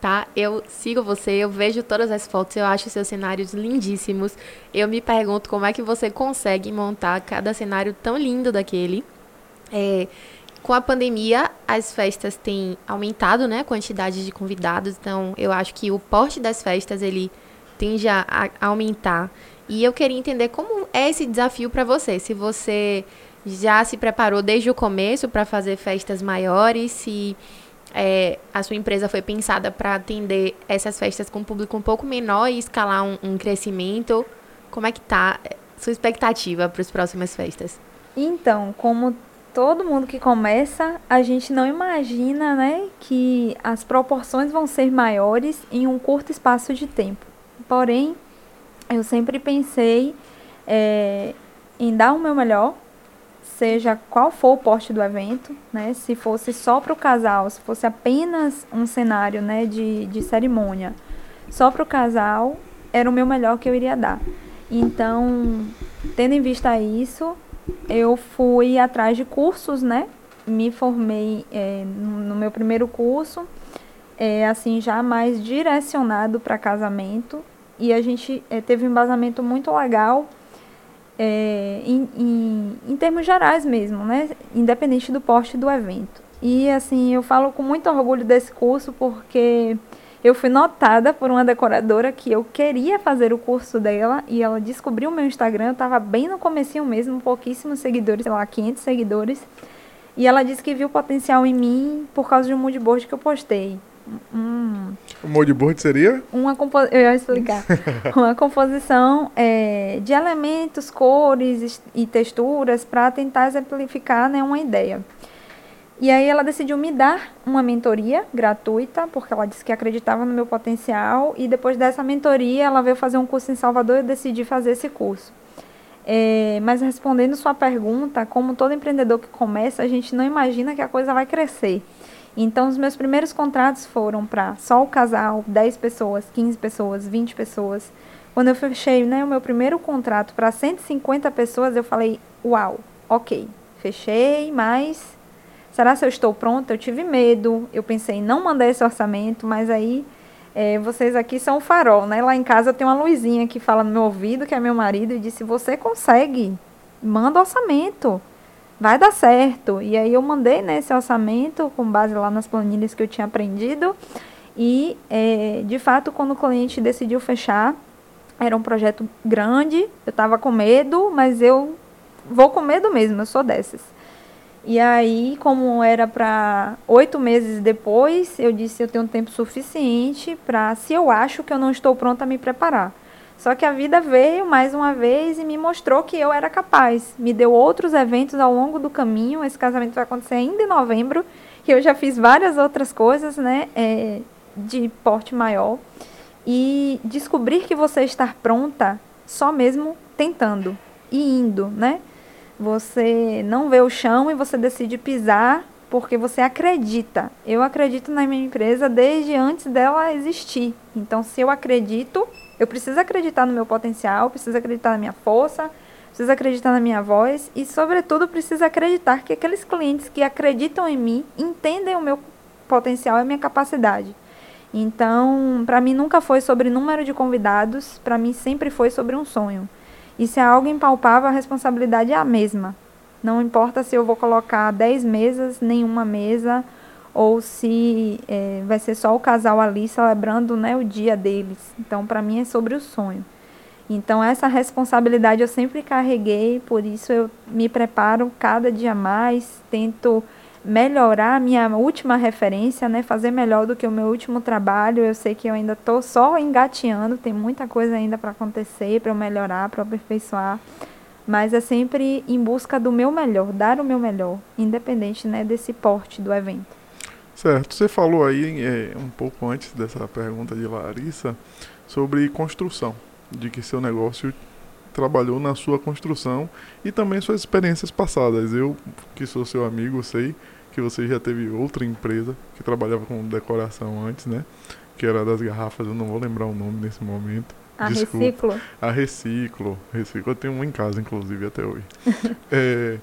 [0.00, 0.26] tá?
[0.36, 4.36] Eu sigo você, eu vejo todas as fotos, eu acho seus cenários lindíssimos.
[4.74, 9.02] Eu me pergunto como é que você consegue montar cada cenário tão lindo daquele.
[9.72, 10.06] É,
[10.62, 15.74] com a pandemia, as festas têm aumentado, né, a quantidade de convidados, então eu acho
[15.74, 17.32] que o porte das festas ele
[17.78, 19.30] tende a, a aumentar.
[19.72, 23.06] E eu queria entender como é esse desafio para você, se você
[23.46, 27.34] já se preparou desde o começo para fazer festas maiores, se
[27.94, 32.04] é, a sua empresa foi pensada para atender essas festas com um público um pouco
[32.04, 34.26] menor e escalar um, um crescimento.
[34.70, 35.40] Como é que tá
[35.78, 37.80] sua expectativa para as próximas festas?
[38.14, 39.16] Então, como
[39.54, 45.62] todo mundo que começa, a gente não imagina, né, que as proporções vão ser maiores
[45.72, 47.24] em um curto espaço de tempo.
[47.66, 48.14] Porém,
[48.94, 50.14] eu sempre pensei
[50.66, 51.34] é,
[51.78, 52.74] em dar o meu melhor,
[53.42, 57.60] seja qual for o porte do evento, né, se fosse só para o casal, se
[57.60, 60.94] fosse apenas um cenário, né, de, de cerimônia,
[61.50, 62.56] só para o casal,
[62.92, 64.20] era o meu melhor que eu iria dar.
[64.70, 65.66] Então,
[66.16, 67.36] tendo em vista isso,
[67.88, 70.08] eu fui atrás de cursos, né?
[70.46, 73.46] Me formei é, no meu primeiro curso,
[74.18, 77.44] é, assim, já mais direcionado para casamento.
[77.82, 80.28] E a gente é, teve um embasamento muito legal
[81.18, 84.30] é, em, em, em termos gerais mesmo, né?
[84.54, 86.22] Independente do porte do evento.
[86.40, 89.76] E, assim, eu falo com muito orgulho desse curso porque
[90.22, 94.60] eu fui notada por uma decoradora que eu queria fazer o curso dela e ela
[94.60, 98.80] descobriu o meu Instagram, eu estava bem no comecinho mesmo, pouquíssimos seguidores, sei lá, 500
[98.80, 99.44] seguidores.
[100.16, 103.18] E ela disse que viu potencial em mim por causa de um moodboard que eu
[103.18, 103.76] postei.
[104.34, 106.22] Hum, o moodboard seria?
[106.32, 106.56] Uma.
[106.90, 107.64] Eu ia explicar.
[108.16, 115.00] uma composição é, de elementos, cores e texturas para tentar exemplificar né, uma ideia.
[116.00, 120.34] E aí ela decidiu me dar uma mentoria gratuita, porque ela disse que acreditava no
[120.34, 121.32] meu potencial.
[121.36, 124.72] E depois dessa mentoria, ela veio fazer um curso em Salvador e eu decidi fazer
[124.72, 125.32] esse curso.
[126.04, 130.82] É, mas respondendo sua pergunta, como todo empreendedor que começa, a gente não imagina que
[130.82, 131.80] a coisa vai crescer.
[132.36, 137.34] Então, os meus primeiros contratos foram para só o casal, 10 pessoas, 15 pessoas, 20
[137.34, 137.92] pessoas.
[138.34, 143.48] Quando eu fechei né, o meu primeiro contrato para 150 pessoas, eu falei: Uau, ok,
[143.82, 145.16] fechei, mas
[145.72, 146.74] Será se eu estou pronta?
[146.74, 150.04] Eu tive medo, eu pensei em não mandar esse orçamento, mas aí
[150.54, 152.20] é, vocês aqui são o farol, né?
[152.20, 155.14] Lá em casa tem uma luzinha que fala no meu ouvido, que é meu marido,
[155.14, 156.52] e disse: Você consegue,
[157.02, 158.20] manda orçamento,
[158.82, 159.80] vai dar certo.
[159.80, 163.26] E aí eu mandei né, esse orçamento com base lá nas planilhas que eu tinha
[163.28, 163.94] aprendido.
[164.56, 167.76] E é, de fato, quando o cliente decidiu fechar,
[168.40, 171.76] era um projeto grande, eu estava com medo, mas eu
[172.28, 173.80] vou com medo mesmo, eu sou dessas.
[174.64, 180.74] E aí, como era para oito meses depois, eu disse eu tenho tempo suficiente para,
[180.74, 182.92] se eu acho que eu não estou pronta me preparar.
[183.42, 187.12] Só que a vida veio mais uma vez e me mostrou que eu era capaz.
[187.18, 189.42] Me deu outros eventos ao longo do caminho.
[189.42, 191.24] Esse casamento vai acontecer ainda em novembro.
[191.66, 193.68] E eu já fiz várias outras coisas, né?
[193.74, 194.20] É,
[194.56, 195.76] de porte maior.
[196.46, 200.78] E descobrir que você está pronta só mesmo tentando
[201.10, 202.00] e indo, né?
[202.60, 207.28] Você não vê o chão e você decide pisar porque você acredita.
[207.44, 210.72] Eu acredito na minha empresa desde antes dela existir.
[210.94, 212.24] Então, se eu acredito,
[212.62, 215.68] eu preciso acreditar no meu potencial, preciso acreditar na minha força,
[216.06, 220.96] preciso acreditar na minha voz e, sobretudo, preciso acreditar que aqueles clientes que acreditam em
[220.96, 222.20] mim entendem o meu
[222.68, 224.14] potencial e a minha capacidade.
[224.72, 229.24] Então, para mim nunca foi sobre número de convidados, para mim sempre foi sobre um
[229.24, 229.68] sonho.
[230.16, 232.76] E se é algo impalpável, a responsabilidade é a mesma.
[233.20, 236.64] Não importa se eu vou colocar 10 mesas, nenhuma mesa,
[237.14, 241.74] ou se é, vai ser só o casal ali celebrando né, o dia deles.
[241.78, 243.24] Então, para mim, é sobre o sonho.
[243.88, 250.22] Então, essa responsabilidade eu sempre carreguei, por isso eu me preparo cada dia mais, tento
[250.64, 255.04] melhorar a minha última referência, né, fazer melhor do que o meu último trabalho.
[255.04, 259.10] Eu sei que eu ainda estou só engateando, tem muita coisa ainda para acontecer, para
[259.10, 260.58] eu melhorar, para aperfeiçoar.
[261.26, 265.72] Mas é sempre em busca do meu melhor, dar o meu melhor, independente né, desse
[265.72, 266.81] porte do evento.
[267.42, 267.74] Certo.
[267.74, 271.36] Você falou aí é, um pouco antes dessa pergunta de Larissa
[271.88, 272.94] sobre construção,
[273.32, 274.32] de que seu negócio
[274.94, 276.48] trabalhou na sua construção
[276.84, 278.52] e também suas experiências passadas.
[278.52, 278.76] Eu,
[279.16, 280.36] que sou seu amigo, sei
[280.70, 284.44] que você já teve outra empresa que trabalhava com decoração antes, né?
[284.96, 287.56] Que era das garrafas, eu não vou lembrar o nome nesse momento.
[287.76, 288.18] A Desculpa.
[288.18, 288.60] Reciclo?
[288.80, 289.78] A Reciclo.
[289.92, 291.82] Reciclo eu tenho um em casa, inclusive, até hoje.
[292.52, 292.98] é,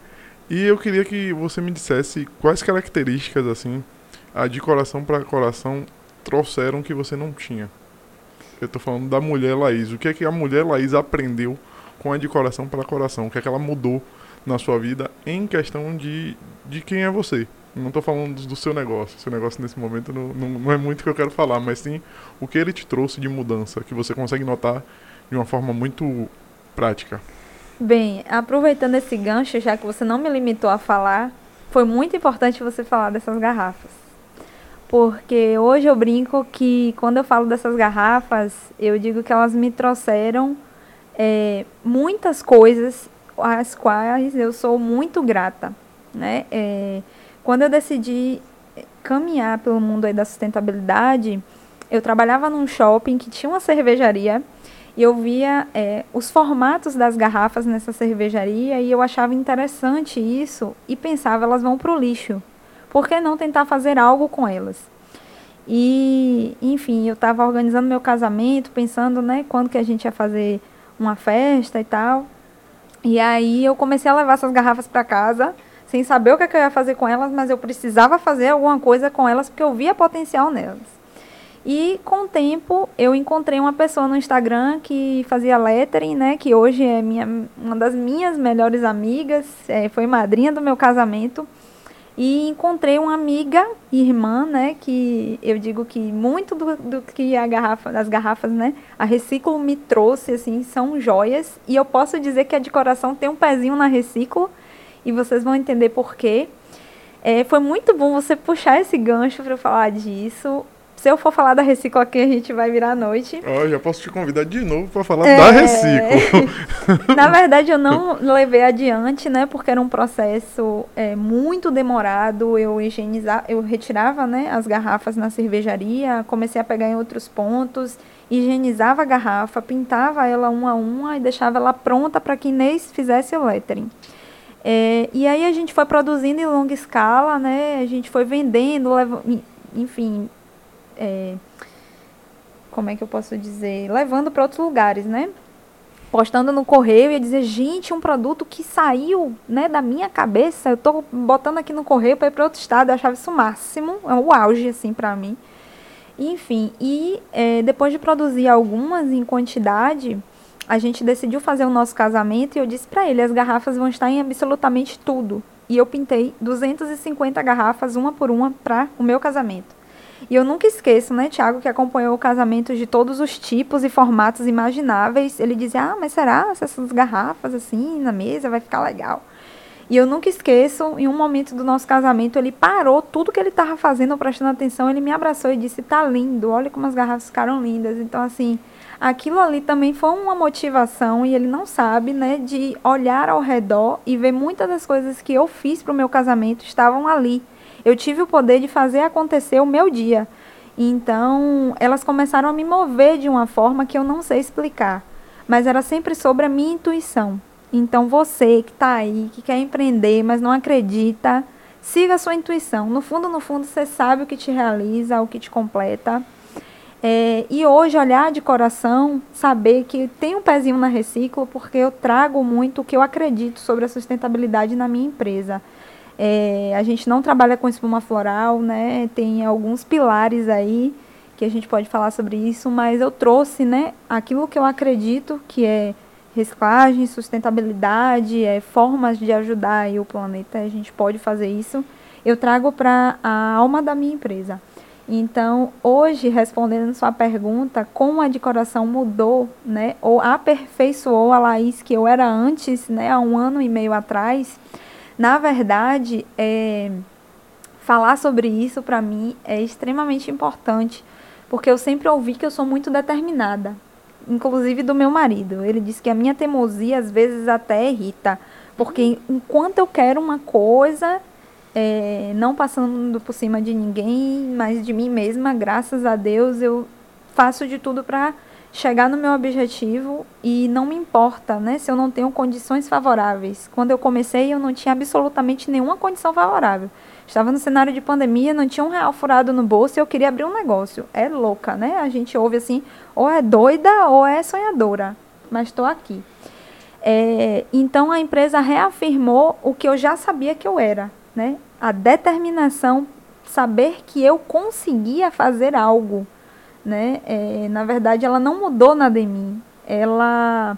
[0.49, 3.83] e eu queria que você me dissesse quais características, assim,
[4.39, 5.85] a de coração para coração
[6.23, 7.69] trouxeram que você não tinha.
[8.61, 9.91] Eu tô falando da mulher Laís.
[9.91, 11.59] O que é que a mulher Laís aprendeu
[11.99, 13.27] com a de coração para coração?
[13.27, 14.01] O que é que ela mudou
[14.45, 17.45] na sua vida em questão de, de quem é você?
[17.75, 19.19] Não estou falando do, do, seu negócio.
[19.19, 22.01] Seu negócio nesse momento não, não, não é muito que eu quero falar, mas sim
[22.39, 24.81] o que ele te trouxe de mudança, que você consegue notar
[25.29, 26.29] de uma forma muito
[26.77, 27.19] prática.
[27.77, 31.29] Bem, aproveitando esse gancho, já que você não me limitou a falar,
[31.71, 33.98] foi muito importante você falar dessas garrafas
[34.89, 39.69] porque hoje eu brinco que quando eu falo dessas garrafas, eu digo que elas me
[39.69, 40.57] trouxeram
[41.15, 45.71] é, muitas coisas às quais eu sou muito grata,
[46.11, 46.47] né?
[46.51, 47.03] É,
[47.43, 48.41] quando eu decidi
[49.03, 51.41] caminhar pelo mundo aí da sustentabilidade,
[51.91, 54.41] eu trabalhava num shopping que tinha uma cervejaria
[54.97, 60.75] e eu via é, os formatos das garrafas nessa cervejaria e eu achava interessante isso
[60.87, 62.41] e pensava elas vão para o lixo
[62.89, 64.89] por que não tentar fazer algo com elas?
[65.67, 70.59] E, enfim, eu estava organizando meu casamento, pensando, né, quando que a gente ia fazer
[70.99, 72.25] uma festa e tal.
[73.03, 75.55] E aí eu comecei a levar essas garrafas para casa,
[75.87, 78.79] sem saber o que, que eu ia fazer com elas, mas eu precisava fazer alguma
[78.79, 80.99] coisa com elas porque eu via potencial nelas.
[81.65, 86.37] E com o tempo eu encontrei uma pessoa no Instagram que fazia lettering, né?
[86.37, 91.47] Que hoje é minha, uma das minhas melhores amigas, é, foi madrinha do meu casamento.
[92.21, 97.47] E encontrei uma amiga, irmã, né, que eu digo que muito do, do que a
[97.47, 101.57] garrafa, das garrafas, né, a Reciclo me trouxe, assim, são joias.
[101.65, 104.49] E eu posso dizer que a de coração tem um pezinho na Reciclo,
[105.05, 106.49] e vocês vão entender por quê.
[107.23, 110.65] É, foi muito bom você puxar esse gancho para falar disso.
[110.99, 113.41] Se eu for falar da Reciclo aqui, a gente vai virar a noite.
[113.47, 115.37] Ó, oh, já posso te convidar de novo para falar é...
[115.37, 116.49] da Reciclo.
[117.15, 119.45] Na verdade, eu não levei adiante, né?
[119.45, 122.59] Porque era um processo é, muito demorado.
[122.59, 127.97] Eu higienizava, eu retirava né, as garrafas na cervejaria, comecei a pegar em outros pontos,
[128.29, 132.91] higienizava a garrafa, pintava ela uma a uma e deixava ela pronta para que Inês
[132.91, 133.89] fizesse o lettering.
[134.65, 137.79] É, e aí a gente foi produzindo em longa escala, né?
[137.81, 138.89] A gente foi vendendo,
[139.73, 140.29] enfim,
[140.99, 141.35] é,
[142.69, 145.29] como é que eu posso dizer, levando para outros lugares, né?
[146.11, 150.77] Postando no correio e dizer, gente, um produto que saiu, né, da minha cabeça, eu
[150.77, 153.97] tô botando aqui no correio para ir para outro estado, eu achava isso o máximo,
[154.07, 155.37] é o auge, assim, para mim.
[156.17, 160.17] Enfim, e é, depois de produzir algumas em quantidade,
[160.67, 163.87] a gente decidiu fazer o nosso casamento e eu disse para ele, as garrafas vão
[163.87, 165.41] estar em absolutamente tudo.
[165.69, 169.78] E eu pintei 250 garrafas, uma por uma, para o meu casamento.
[170.27, 174.47] E eu nunca esqueço, né, Tiago, que acompanhou casamentos de todos os tipos e formatos
[174.47, 175.39] imagináveis.
[175.39, 179.23] Ele dizia: Ah, mas será se essas garrafas assim na mesa vai ficar legal?
[179.89, 183.49] E eu nunca esqueço, em um momento do nosso casamento, ele parou tudo que ele
[183.49, 187.25] estava fazendo, prestando atenção, ele me abraçou e disse: "Tá lindo, olha como as garrafas
[187.25, 187.97] ficaram lindas".
[187.97, 188.59] Então assim,
[189.01, 193.99] aquilo ali também foi uma motivação e ele não sabe, né, de olhar ao redor
[194.05, 197.41] e ver muitas das coisas que eu fiz para o meu casamento estavam ali.
[197.89, 200.27] Eu tive o poder de fazer acontecer o meu dia.
[200.77, 205.03] Então, elas começaram a me mover de uma forma que eu não sei explicar,
[205.47, 207.41] mas era sempre sobre a minha intuição.
[207.73, 211.43] Então, você que está aí, que quer empreender, mas não acredita,
[211.81, 212.87] siga a sua intuição.
[212.91, 216.21] No fundo, no fundo, você sabe o que te realiza, o que te completa.
[217.01, 221.89] É, e hoje, olhar de coração, saber que tem um pezinho na Reciclo, porque eu
[221.89, 225.59] trago muito o que eu acredito sobre a sustentabilidade na minha empresa.
[226.21, 229.09] É, a gente não trabalha com espuma floral, né?
[229.15, 230.93] Tem alguns pilares aí
[231.37, 235.39] que a gente pode falar sobre isso, mas eu trouxe, né, aquilo que eu acredito
[235.47, 235.95] que é
[236.35, 241.83] reciclagem, sustentabilidade, é, formas de ajudar o planeta, a gente pode fazer isso.
[242.25, 244.61] Eu trago para a alma da minha empresa.
[245.07, 251.93] Então, hoje, respondendo sua pergunta, como a decoração mudou, né, ou aperfeiçoou a Laís que
[251.93, 254.59] eu era antes, né, há um ano e meio atrás,
[255.19, 256.89] na verdade, é,
[257.81, 261.03] falar sobre isso para mim é extremamente importante,
[261.49, 263.75] porque eu sempre ouvi que eu sou muito determinada,
[264.25, 265.65] inclusive do meu marido.
[265.65, 268.39] Ele disse que a minha teimosia às vezes até irrita,
[268.77, 271.19] porque enquanto eu quero uma coisa,
[271.75, 276.87] é, não passando por cima de ninguém, mas de mim mesma, graças a Deus, eu
[277.35, 278.33] faço de tudo para
[278.71, 283.69] chegar no meu objetivo e não me importa, né, se eu não tenho condições favoráveis.
[283.73, 286.89] Quando eu comecei, eu não tinha absolutamente nenhuma condição favorável.
[287.27, 290.29] Estava no cenário de pandemia, não tinha um real furado no bolso e eu queria
[290.29, 291.05] abrir um negócio.
[291.13, 291.97] É louca, né?
[291.97, 292.81] A gente ouve assim,
[293.15, 295.15] ou é doida ou é sonhadora.
[295.51, 296.23] Mas estou aqui.
[297.01, 301.57] É, então a empresa reafirmou o que eu já sabia que eu era, né?
[301.79, 303.07] A determinação,
[303.45, 306.27] saber que eu conseguia fazer algo
[306.85, 307.21] né?
[307.25, 309.61] É, na verdade, ela não mudou nada em mim.
[309.87, 310.77] Ela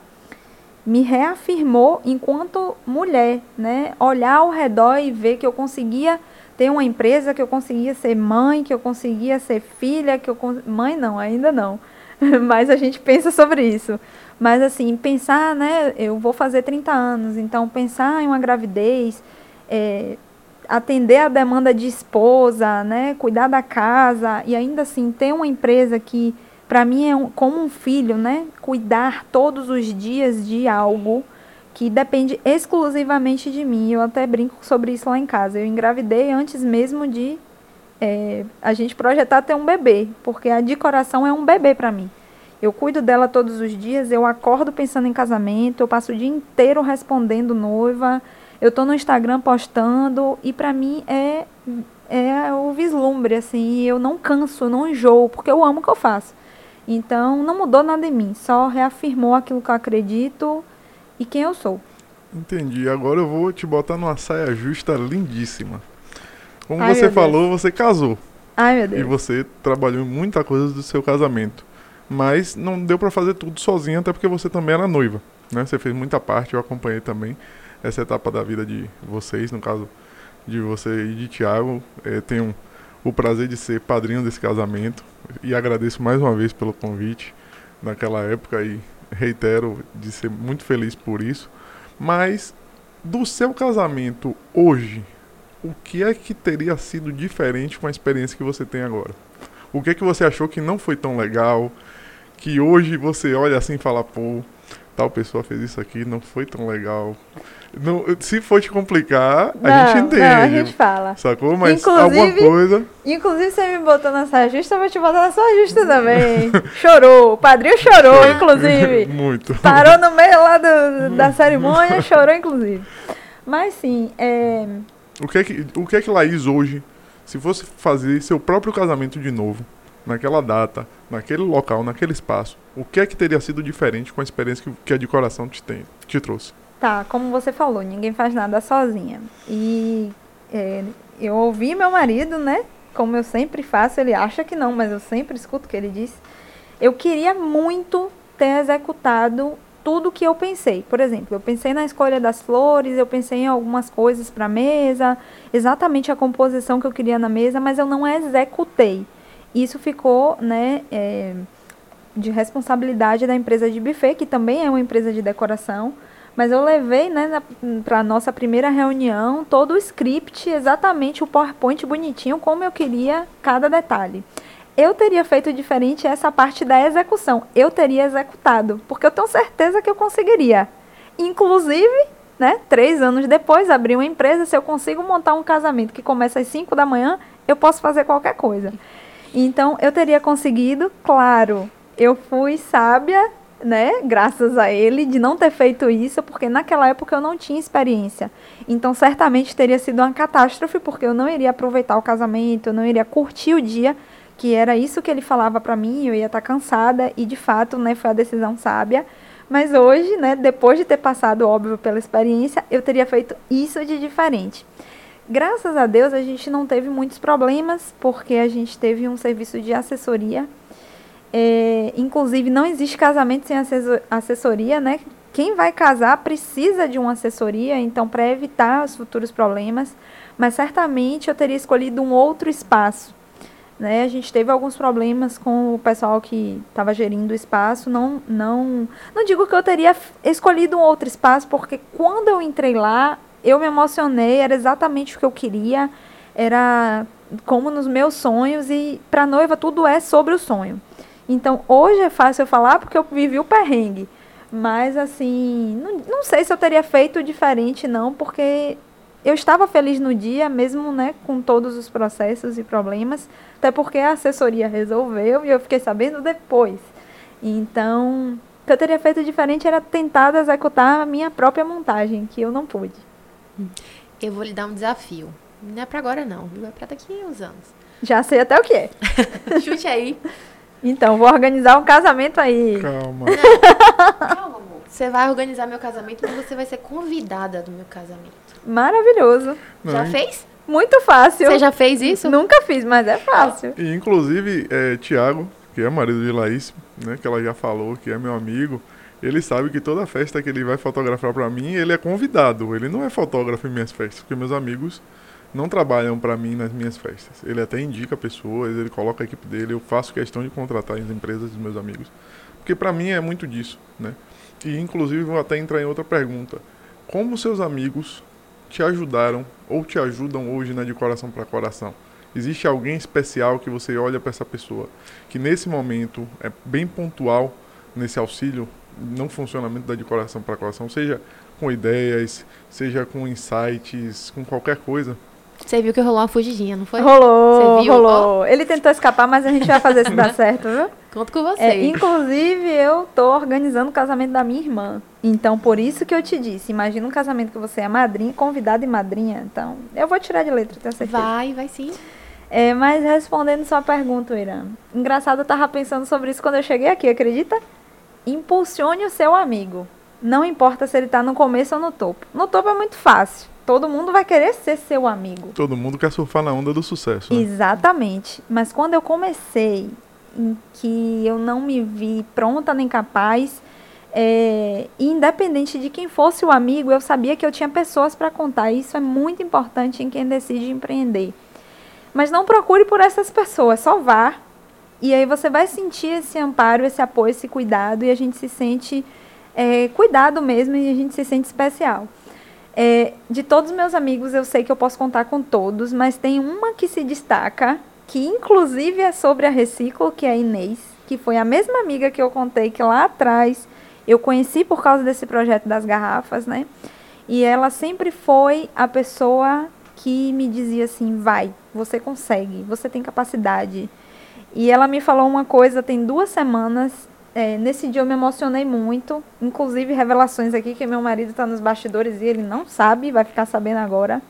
[0.85, 3.93] me reafirmou enquanto mulher, né?
[3.99, 6.19] Olhar ao redor e ver que eu conseguia
[6.57, 10.37] ter uma empresa, que eu conseguia ser mãe, que eu conseguia ser filha, que eu
[10.65, 11.79] mãe não, ainda não.
[12.41, 13.99] Mas a gente pensa sobre isso.
[14.39, 19.23] Mas assim, pensar, né, eu vou fazer 30 anos, então pensar em uma gravidez,
[19.69, 20.17] é,
[20.71, 25.99] atender a demanda de esposa, né, cuidar da casa e ainda assim ter uma empresa
[25.99, 26.33] que
[26.67, 31.25] para mim é um, como um filho, né, cuidar todos os dias de algo
[31.73, 33.91] que depende exclusivamente de mim.
[33.91, 35.59] Eu até brinco sobre isso lá em casa.
[35.59, 37.37] Eu engravidei antes mesmo de
[37.99, 41.91] é, a gente projetar ter um bebê, porque a de coração é um bebê para
[41.91, 42.09] mim.
[42.61, 46.27] Eu cuido dela todos os dias, eu acordo pensando em casamento, eu passo o dia
[46.27, 48.21] inteiro respondendo noiva,
[48.61, 51.45] eu estou no Instagram postando e para mim é
[52.09, 55.95] é o vislumbre assim, eu não canso, não enjoo, porque eu amo o que eu
[55.95, 56.35] faço.
[56.87, 60.63] Então não mudou nada em mim, só reafirmou aquilo que eu acredito
[61.17, 61.79] e quem eu sou.
[62.33, 62.87] Entendi.
[62.87, 65.81] Agora eu vou te botar numa saia justa lindíssima.
[66.67, 67.61] Como Ai, você falou, Deus.
[67.61, 68.17] você casou.
[68.55, 69.01] Ai, meu Deus.
[69.01, 71.65] E você trabalhou em muita coisa do seu casamento.
[72.09, 75.21] Mas não deu para fazer tudo sozinha, até porque você também era noiva.
[75.51, 75.65] Né?
[75.65, 77.35] Você fez muita parte, eu acompanhei também
[77.83, 79.87] essa etapa da vida de vocês, no caso
[80.47, 81.81] de você e de Tiago.
[82.03, 82.55] É, tenho
[83.03, 85.03] o prazer de ser padrinho desse casamento
[85.41, 87.33] e agradeço mais uma vez pelo convite
[87.81, 88.79] naquela época e
[89.11, 91.49] reitero de ser muito feliz por isso.
[91.99, 92.53] Mas
[93.03, 95.03] do seu casamento hoje,
[95.63, 99.13] o que é que teria sido diferente com a experiência que você tem agora?
[99.73, 101.71] O que é que você achou que não foi tão legal?
[102.37, 104.43] Que hoje você olha assim e fala, pô,
[104.95, 107.15] tal pessoa fez isso aqui, não foi tão legal.
[107.79, 110.21] Não, se for te complicar, não, a gente entende.
[110.21, 111.15] Não, a gente fala.
[111.15, 111.55] Sacou?
[111.55, 112.83] Mas inclusive, alguma coisa.
[113.05, 116.51] Inclusive, você me botou na justa, eu vou te botar na saia justa também.
[116.75, 117.33] chorou.
[117.33, 119.05] O padrinho chorou, inclusive.
[119.11, 119.55] Muito.
[119.55, 122.81] Parou no meio lá do, da cerimônia, chorou, inclusive.
[123.45, 124.67] Mas sim, é.
[125.21, 126.83] O que é que, o que, é que Laís hoje,
[127.25, 129.65] se fosse fazer seu próprio casamento de novo,
[130.05, 134.23] naquela data, naquele local, naquele espaço, o que é que teria sido diferente com a
[134.23, 136.53] experiência que, que a decoração te, tem, te trouxe?
[136.79, 139.21] Tá, como você falou, ninguém faz nada sozinha.
[139.47, 140.09] E
[140.51, 140.83] é,
[141.19, 142.63] eu ouvi meu marido, né?
[142.93, 145.89] Como eu sempre faço, ele acha que não, mas eu sempre escuto o que ele
[145.89, 146.13] diz.
[146.79, 150.83] Eu queria muito ter executado tudo que eu pensei.
[150.89, 154.49] Por exemplo, eu pensei na escolha das flores, eu pensei em algumas coisas para a
[154.49, 155.17] mesa,
[155.53, 159.05] exatamente a composição que eu queria na mesa, mas eu não executei.
[159.53, 161.33] Isso ficou, né, é,
[162.15, 165.93] de responsabilidade da empresa de buffet, que também é uma empresa de decoração,
[166.35, 167.41] Mas eu levei, né,
[167.83, 173.27] para a nossa primeira reunião, todo o script, exatamente o PowerPoint bonitinho, como eu queria
[173.41, 174.23] cada detalhe.
[174.77, 177.43] Eu teria feito diferente essa parte da execução.
[177.53, 180.69] Eu teria executado, porque eu tenho certeza que eu conseguiria.
[181.19, 182.07] Inclusive,
[182.39, 186.39] né, três anos depois, abrir uma empresa, se eu consigo montar um casamento que começa
[186.39, 188.73] às 5 da manhã, eu posso fazer qualquer coisa.
[189.33, 193.31] Então, eu teria conseguido, claro, eu fui sábia,
[193.63, 197.59] né, graças a ele, de não ter feito isso, porque naquela época eu não tinha
[197.59, 198.29] experiência.
[198.67, 202.85] Então, certamente teria sido uma catástrofe, porque eu não iria aproveitar o casamento, eu não
[202.85, 203.95] iria curtir o dia,
[204.37, 207.35] que era isso que ele falava para mim, eu ia estar tá cansada, e de
[207.35, 209.05] fato, né, foi a decisão sábia.
[209.49, 213.99] Mas hoje, né, depois de ter passado, óbvio, pela experiência, eu teria feito isso de
[213.99, 214.65] diferente.
[215.29, 219.61] Graças a Deus, a gente não teve muitos problemas, porque a gente teve um serviço
[219.61, 220.47] de assessoria.
[221.31, 223.57] É, inclusive, não existe casamento sem
[224.09, 224.99] assessoria, né?
[225.31, 229.95] Quem vai casar precisa de uma assessoria, então, para evitar os futuros problemas.
[230.37, 233.15] Mas certamente eu teria escolhido um outro espaço
[233.81, 234.03] né?
[234.03, 237.89] A gente teve alguns problemas com o pessoal que estava gerindo o espaço.
[237.89, 242.75] Não, não, não digo que eu teria escolhido um outro espaço, porque quando eu entrei
[242.75, 245.89] lá, eu me emocionei, era exatamente o que eu queria,
[246.35, 247.05] era
[247.45, 250.81] como nos meus sonhos e para noiva tudo é sobre o sonho.
[251.27, 254.07] Então hoje é fácil eu falar porque eu vivi o perrengue,
[254.51, 258.77] mas assim, não, não sei se eu teria feito diferente não, porque
[259.23, 263.99] eu estava feliz no dia, mesmo né, com todos os processos e problemas, até porque
[263.99, 266.79] a assessoria resolveu e eu fiquei sabendo depois.
[267.41, 272.41] Então, o que eu teria feito diferente era tentar executar a minha própria montagem, que
[272.41, 273.10] eu não pude.
[274.21, 275.33] Eu vou lhe dar um desafio.
[275.61, 276.65] Não é para agora não, viu?
[276.65, 277.73] É para daqui a uns anos.
[278.03, 278.89] Já sei até o que é.
[279.63, 280.17] Chute aí.
[280.83, 282.79] Então, vou organizar um casamento aí.
[282.81, 283.25] Calma.
[283.29, 284.81] Não, calma, amor.
[284.87, 288.31] Você vai organizar meu casamento, mas você vai ser convidada do meu casamento.
[288.65, 289.55] Maravilhoso.
[289.83, 290.47] Não, Já in- fez?
[290.67, 291.47] Muito fácil.
[291.47, 292.29] Você já fez isso?
[292.29, 293.73] Nunca fiz, mas é fácil.
[293.77, 296.73] E inclusive, é, Tiago, que é marido de Laís,
[297.05, 298.81] né, que ela já falou, que é meu amigo,
[299.21, 302.75] ele sabe que toda festa que ele vai fotografar pra mim, ele é convidado.
[302.75, 305.01] Ele não é fotógrafo em minhas festas, porque meus amigos
[305.53, 307.43] não trabalham pra mim nas minhas festas.
[307.45, 311.09] Ele até indica pessoas, ele coloca a equipe dele, eu faço questão de contratar as
[311.09, 312.11] empresas dos meus amigos.
[312.57, 314.13] Porque pra mim é muito disso, né?
[314.65, 316.59] E inclusive vou até entrar em outra pergunta.
[317.07, 318.23] Como seus amigos
[318.69, 321.93] te ajudaram ou te ajudam hoje na de coração para coração?
[322.35, 324.87] Existe alguém especial que você olha para essa pessoa
[325.29, 327.53] que nesse momento é bem pontual
[327.93, 328.69] nesse auxílio,
[328.99, 331.21] no funcionamento da de coração para coração, seja
[331.59, 335.15] com ideias, seja com insights, com qualquer coisa?
[335.65, 337.01] Você viu que rolou uma fugidinha, não foi?
[337.01, 337.93] Rolou, Você viu?
[337.93, 338.47] rolou.
[338.47, 340.89] Ele tentou escapar, mas a gente vai fazer se dar certo, viu?
[341.13, 341.61] Conto com você.
[341.61, 345.01] É, inclusive, eu tô organizando o casamento da minha irmã.
[345.23, 348.83] Então, por isso que eu te disse, imagina um casamento que você é madrinha, convidada
[348.83, 349.43] e madrinha.
[349.45, 351.21] Então, eu vou tirar de letra, tenho certeza.
[351.21, 351.91] Vai, vai sim.
[352.49, 354.65] É, mas respondendo sua pergunta, Irã.
[354.93, 357.57] Engraçado, eu tava pensando sobre isso quando eu cheguei aqui, acredita?
[358.25, 359.87] Impulsione o seu amigo.
[360.21, 362.25] Não importa se ele tá no começo ou no topo.
[362.33, 363.49] No topo é muito fácil.
[363.65, 365.49] Todo mundo vai querer ser seu amigo.
[365.55, 367.33] Todo mundo quer surfar na onda do sucesso.
[367.33, 367.41] Né?
[367.41, 368.43] Exatamente.
[368.49, 369.89] Mas quando eu comecei,
[370.37, 373.61] em que eu não me vi pronta nem capaz,
[374.13, 378.71] é, independente de quem fosse o amigo, eu sabia que eu tinha pessoas para contar.
[378.71, 381.33] Isso é muito importante em quem decide empreender.
[382.13, 384.35] Mas não procure por essas pessoas, só vá.
[385.01, 388.47] E aí você vai sentir esse amparo, esse apoio, esse cuidado, e a gente se
[388.47, 389.03] sente
[389.55, 392.07] é, cuidado mesmo e a gente se sente especial.
[392.75, 396.17] É, de todos os meus amigos, eu sei que eu posso contar com todos, mas
[396.17, 400.79] tem uma que se destaca, que inclusive é sobre a Reciclo, que é a Inês,
[401.07, 403.67] que foi a mesma amiga que eu contei que lá atrás
[404.07, 406.65] eu conheci por causa desse projeto das garrafas, né?
[407.27, 413.01] E ela sempre foi a pessoa que me dizia assim: vai, você consegue, você tem
[413.01, 413.89] capacidade.
[414.53, 417.09] E ela me falou uma coisa tem duas semanas.
[417.33, 419.23] É, nesse dia eu me emocionei muito.
[419.41, 423.45] Inclusive, revelações aqui que meu marido está nos bastidores e ele não sabe, vai ficar
[423.45, 424.21] sabendo agora.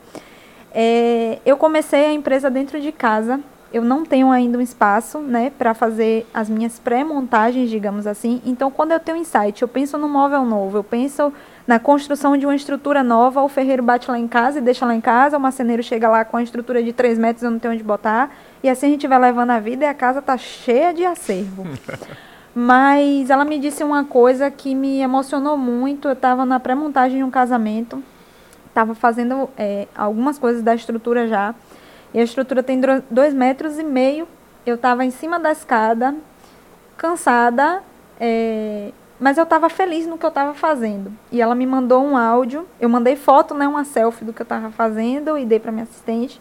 [0.74, 3.40] É, eu comecei a empresa dentro de casa.
[3.72, 8.42] Eu não tenho ainda um espaço, né, para fazer as minhas pré-montagens, digamos assim.
[8.44, 11.32] Então, quando eu tenho insight, eu penso no móvel novo, eu penso
[11.66, 14.94] na construção de uma estrutura nova, o ferreiro bate lá em casa e deixa lá
[14.94, 17.72] em casa, o marceneiro chega lá com a estrutura de 3 metros, eu não tenho
[17.72, 18.30] onde botar.
[18.62, 21.66] E assim a gente vai levando a vida e a casa tá cheia de acervo.
[22.54, 26.08] Mas ela me disse uma coisa que me emocionou muito.
[26.08, 28.02] Eu estava na pré-montagem de um casamento,
[28.68, 31.54] estava fazendo é, algumas coisas da estrutura já.
[32.12, 34.28] E a estrutura tem dois metros e meio.
[34.66, 36.14] Eu estava em cima da escada,
[36.96, 37.82] cansada,
[38.20, 41.12] é, mas eu estava feliz no que eu estava fazendo.
[41.32, 44.44] E ela me mandou um áudio, eu mandei foto, né, uma selfie do que eu
[44.44, 46.40] estava fazendo e dei para minha assistente.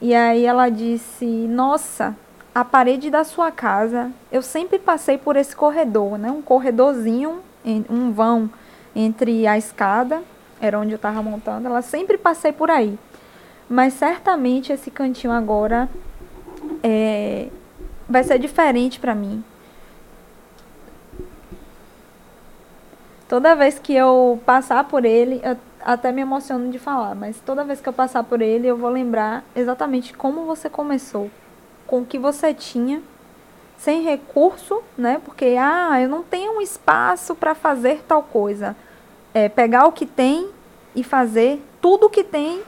[0.00, 2.14] E aí ela disse: "Nossa,
[2.54, 7.40] a parede da sua casa, eu sempre passei por esse corredor, né, um corredorzinho,
[7.90, 8.48] um vão
[8.94, 10.22] entre a escada,
[10.60, 12.98] era onde eu estava montando, ela sempre passei por aí.
[13.68, 15.88] Mas certamente esse cantinho agora
[16.82, 17.48] é,
[18.08, 19.44] vai ser diferente para mim.
[23.28, 25.56] Toda vez que eu passar por ele, eu
[25.86, 28.90] até me emociono de falar, mas toda vez que eu passar por ele, eu vou
[28.90, 31.30] lembrar exatamente como você começou,
[31.86, 33.00] com o que você tinha,
[33.78, 35.20] sem recurso, né?
[35.24, 38.74] Porque ah, eu não tenho um espaço para fazer tal coisa.
[39.32, 40.48] É pegar o que tem
[40.92, 42.62] e fazer tudo o que tem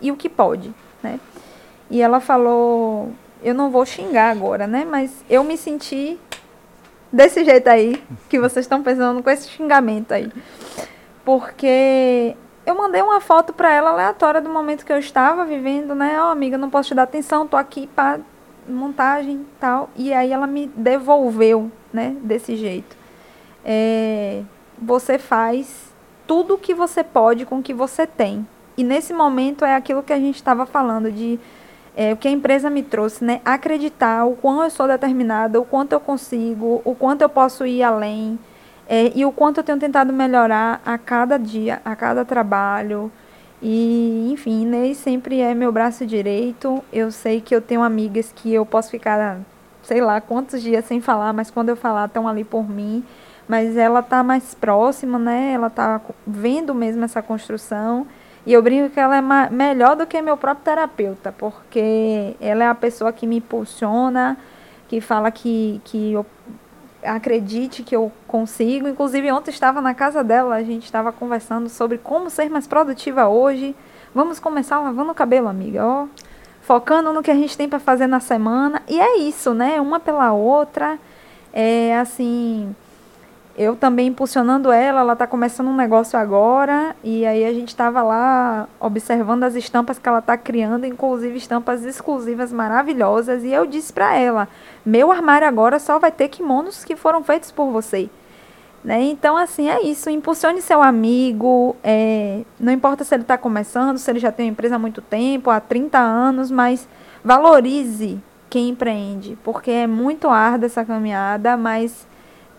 [0.00, 1.20] e o que pode, né?
[1.90, 3.12] E ela falou,
[3.42, 4.86] eu não vou xingar agora, né?
[4.88, 6.18] Mas eu me senti
[7.12, 10.32] desse jeito aí, que vocês estão pensando com esse xingamento aí.
[11.22, 16.16] Porque eu mandei uma foto para ela aleatória do momento que eu estava vivendo, né?
[16.20, 18.20] Ó, oh, amiga, não posso te dar atenção, tô aqui para
[18.68, 19.90] montagem e tal.
[19.96, 22.16] E aí ela me devolveu, né?
[22.22, 22.96] Desse jeito.
[23.64, 24.42] É,
[24.78, 25.92] você faz
[26.26, 28.46] tudo o que você pode com o que você tem.
[28.76, 31.38] E nesse momento é aquilo que a gente estava falando de
[31.96, 33.40] é, o que a empresa me trouxe, né?
[33.44, 37.82] Acreditar o quanto eu sou determinada, o quanto eu consigo, o quanto eu posso ir
[37.82, 38.38] além
[38.88, 43.10] é, e o quanto eu tenho tentado melhorar a cada dia, a cada trabalho.
[43.60, 46.82] E, enfim, Inês sempre é meu braço direito.
[46.92, 49.38] Eu sei que eu tenho amigas que eu posso ficar,
[49.82, 53.04] sei lá, quantos dias sem falar, mas quando eu falar, estão ali por mim.
[53.48, 55.52] Mas ela tá mais próxima, né?
[55.52, 58.06] Ela tá vendo mesmo essa construção.
[58.44, 62.68] E eu brinco que ela é melhor do que meu próprio terapeuta, porque ela é
[62.68, 64.36] a pessoa que me impulsiona,
[64.88, 66.26] que fala que, que eu
[67.02, 68.88] acredite que eu consigo.
[68.88, 73.28] Inclusive, ontem estava na casa dela, a gente estava conversando sobre como ser mais produtiva
[73.28, 73.74] hoje.
[74.14, 76.06] Vamos começar lavando o cabelo, amiga, ó.
[76.62, 78.82] Focando no que a gente tem para fazer na semana.
[78.88, 79.80] E é isso, né?
[79.80, 80.98] Uma pela outra.
[81.52, 82.74] É assim
[83.56, 88.02] eu também impulsionando ela, ela está começando um negócio agora, e aí a gente estava
[88.02, 93.92] lá observando as estampas que ela está criando, inclusive estampas exclusivas maravilhosas, e eu disse
[93.92, 94.48] para ela:
[94.84, 98.08] meu armário agora só vai ter kimonos que foram feitos por você.
[98.84, 99.00] Né?
[99.02, 100.10] Então, assim, é isso.
[100.10, 101.76] Impulsione seu amigo.
[101.84, 105.00] É, não importa se ele está começando, se ele já tem uma empresa há muito
[105.00, 106.88] tempo, há 30 anos, mas
[107.22, 112.06] valorize quem empreende, porque é muito árdua essa caminhada, mas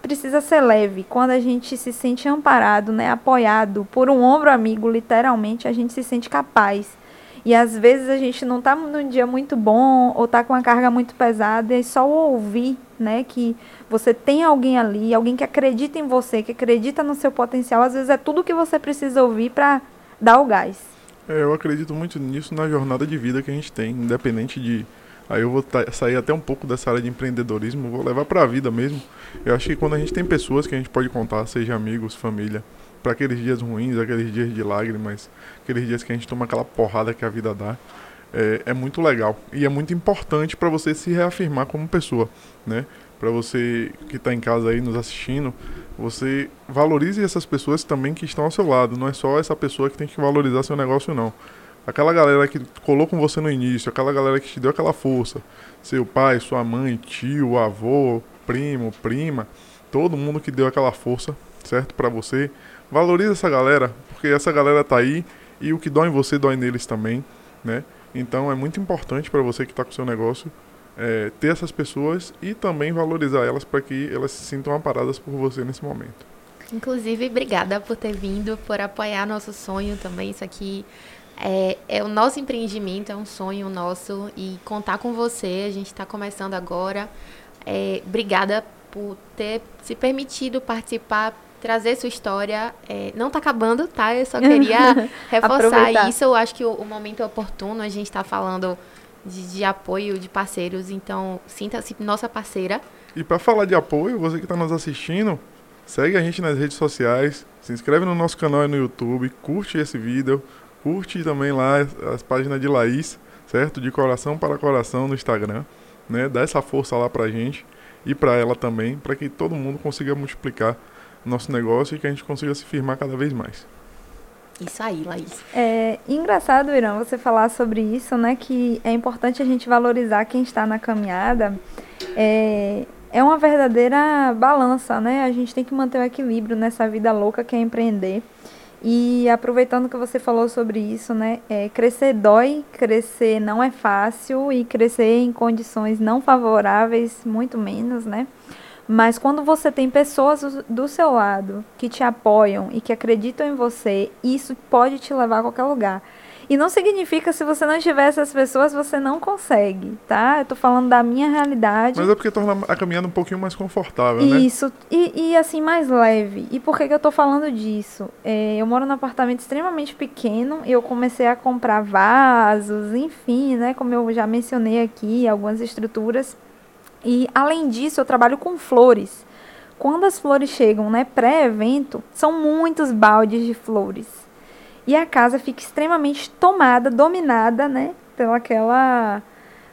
[0.03, 1.05] precisa ser leve.
[1.07, 5.93] Quando a gente se sente amparado, né, apoiado por um ombro amigo, literalmente, a gente
[5.93, 6.97] se sente capaz.
[7.45, 10.61] E às vezes a gente não está num dia muito bom ou está com uma
[10.61, 13.55] carga muito pesada e só ouvir, né, que
[13.89, 17.93] você tem alguém ali, alguém que acredita em você, que acredita no seu potencial, às
[17.93, 19.81] vezes é tudo que você precisa ouvir para
[20.19, 20.81] dar o gás.
[21.27, 24.85] É, eu acredito muito nisso na jornada de vida que a gente tem, independente de
[25.29, 28.45] Aí eu vou sair até um pouco dessa área de empreendedorismo, vou levar para a
[28.45, 29.01] vida mesmo.
[29.45, 32.15] Eu acho que quando a gente tem pessoas que a gente pode contar, seja amigos,
[32.15, 32.63] família,
[33.01, 35.29] para aqueles dias ruins, aqueles dias de lágrimas,
[35.61, 37.77] aqueles dias que a gente toma aquela porrada que a vida dá,
[38.33, 42.29] é, é muito legal e é muito importante para você se reafirmar como pessoa,
[42.65, 42.85] né?
[43.19, 45.53] Para você que está em casa aí nos assistindo,
[45.97, 48.97] você valorize essas pessoas também que estão ao seu lado.
[48.97, 51.31] Não é só essa pessoa que tem que valorizar seu negócio, não
[51.85, 55.41] aquela galera que colou com você no início, aquela galera que te deu aquela força,
[55.81, 59.47] seu pai, sua mãe, tio, avô, primo, prima,
[59.91, 62.49] todo mundo que deu aquela força, certo, para você,
[62.91, 65.25] valoriza essa galera, porque essa galera tá aí
[65.59, 67.23] e o que dói em você dói neles também,
[67.63, 67.83] né?
[68.13, 70.51] Então é muito importante para você que está com seu negócio
[70.97, 75.31] é, ter essas pessoas e também valorizar elas para que elas se sintam amparadas por
[75.31, 76.25] você nesse momento.
[76.71, 80.31] Inclusive, obrigada por ter vindo, por apoiar nosso sonho também.
[80.31, 80.85] Isso aqui
[81.37, 85.65] é, é, o nosso empreendimento, é um sonho nosso e contar com você.
[85.67, 87.09] A gente está começando agora.
[87.65, 92.73] É, obrigada por ter se permitido participar, trazer sua história.
[92.87, 94.15] É, não está acabando, tá?
[94.15, 96.23] Eu só queria reforçar isso.
[96.23, 97.81] Eu acho que o, o momento é oportuno.
[97.81, 98.77] A gente está falando
[99.25, 102.81] de, de, apoio de parceiros, então sinta-se nossa parceira.
[103.15, 105.39] E para falar de apoio, você que está nos assistindo,
[105.85, 109.97] segue a gente nas redes sociais, se inscreve no nosso canal no YouTube, curte esse
[109.97, 110.43] vídeo
[110.83, 111.77] Curte também lá
[112.13, 113.79] as páginas de Laís, certo?
[113.79, 115.63] De coração para coração no Instagram,
[116.09, 116.29] né?
[116.29, 117.65] Dá essa força lá pra gente
[118.05, 120.75] e para ela também, para que todo mundo consiga multiplicar
[121.25, 123.65] nosso negócio e que a gente consiga se firmar cada vez mais.
[124.61, 125.41] Isso aí, Laís.
[125.53, 128.35] É engraçado, Irã, você falar sobre isso, né?
[128.35, 131.57] Que é importante a gente valorizar quem está na caminhada.
[132.15, 135.23] É, é uma verdadeira balança, né?
[135.23, 138.21] A gente tem que manter o equilíbrio nessa vida louca que é empreender.
[138.83, 141.39] E aproveitando que você falou sobre isso, né?
[141.49, 148.05] É, crescer dói, crescer não é fácil e crescer em condições não favoráveis, muito menos,
[148.05, 148.27] né?
[148.87, 153.55] Mas quando você tem pessoas do seu lado que te apoiam e que acreditam em
[153.55, 156.01] você, isso pode te levar a qualquer lugar.
[156.49, 160.39] E não significa se você não tiver essas pessoas, você não consegue, tá?
[160.39, 161.97] Eu tô falando da minha realidade.
[161.97, 164.39] Mas é porque torna a caminhada um pouquinho mais confortável, né?
[164.39, 166.47] Isso, e, e, assim, mais leve.
[166.51, 168.09] E por que, que eu tô falando disso?
[168.23, 173.73] É, eu moro num apartamento extremamente pequeno, eu comecei a comprar vasos, enfim, né?
[173.73, 176.37] Como eu já mencionei aqui, algumas estruturas.
[177.03, 179.25] E além disso, eu trabalho com flores.
[179.77, 184.23] Quando as flores chegam, né, pré-evento, são muitos baldes de flores
[184.85, 189.21] e a casa fica extremamente tomada, dominada, né, pelaquela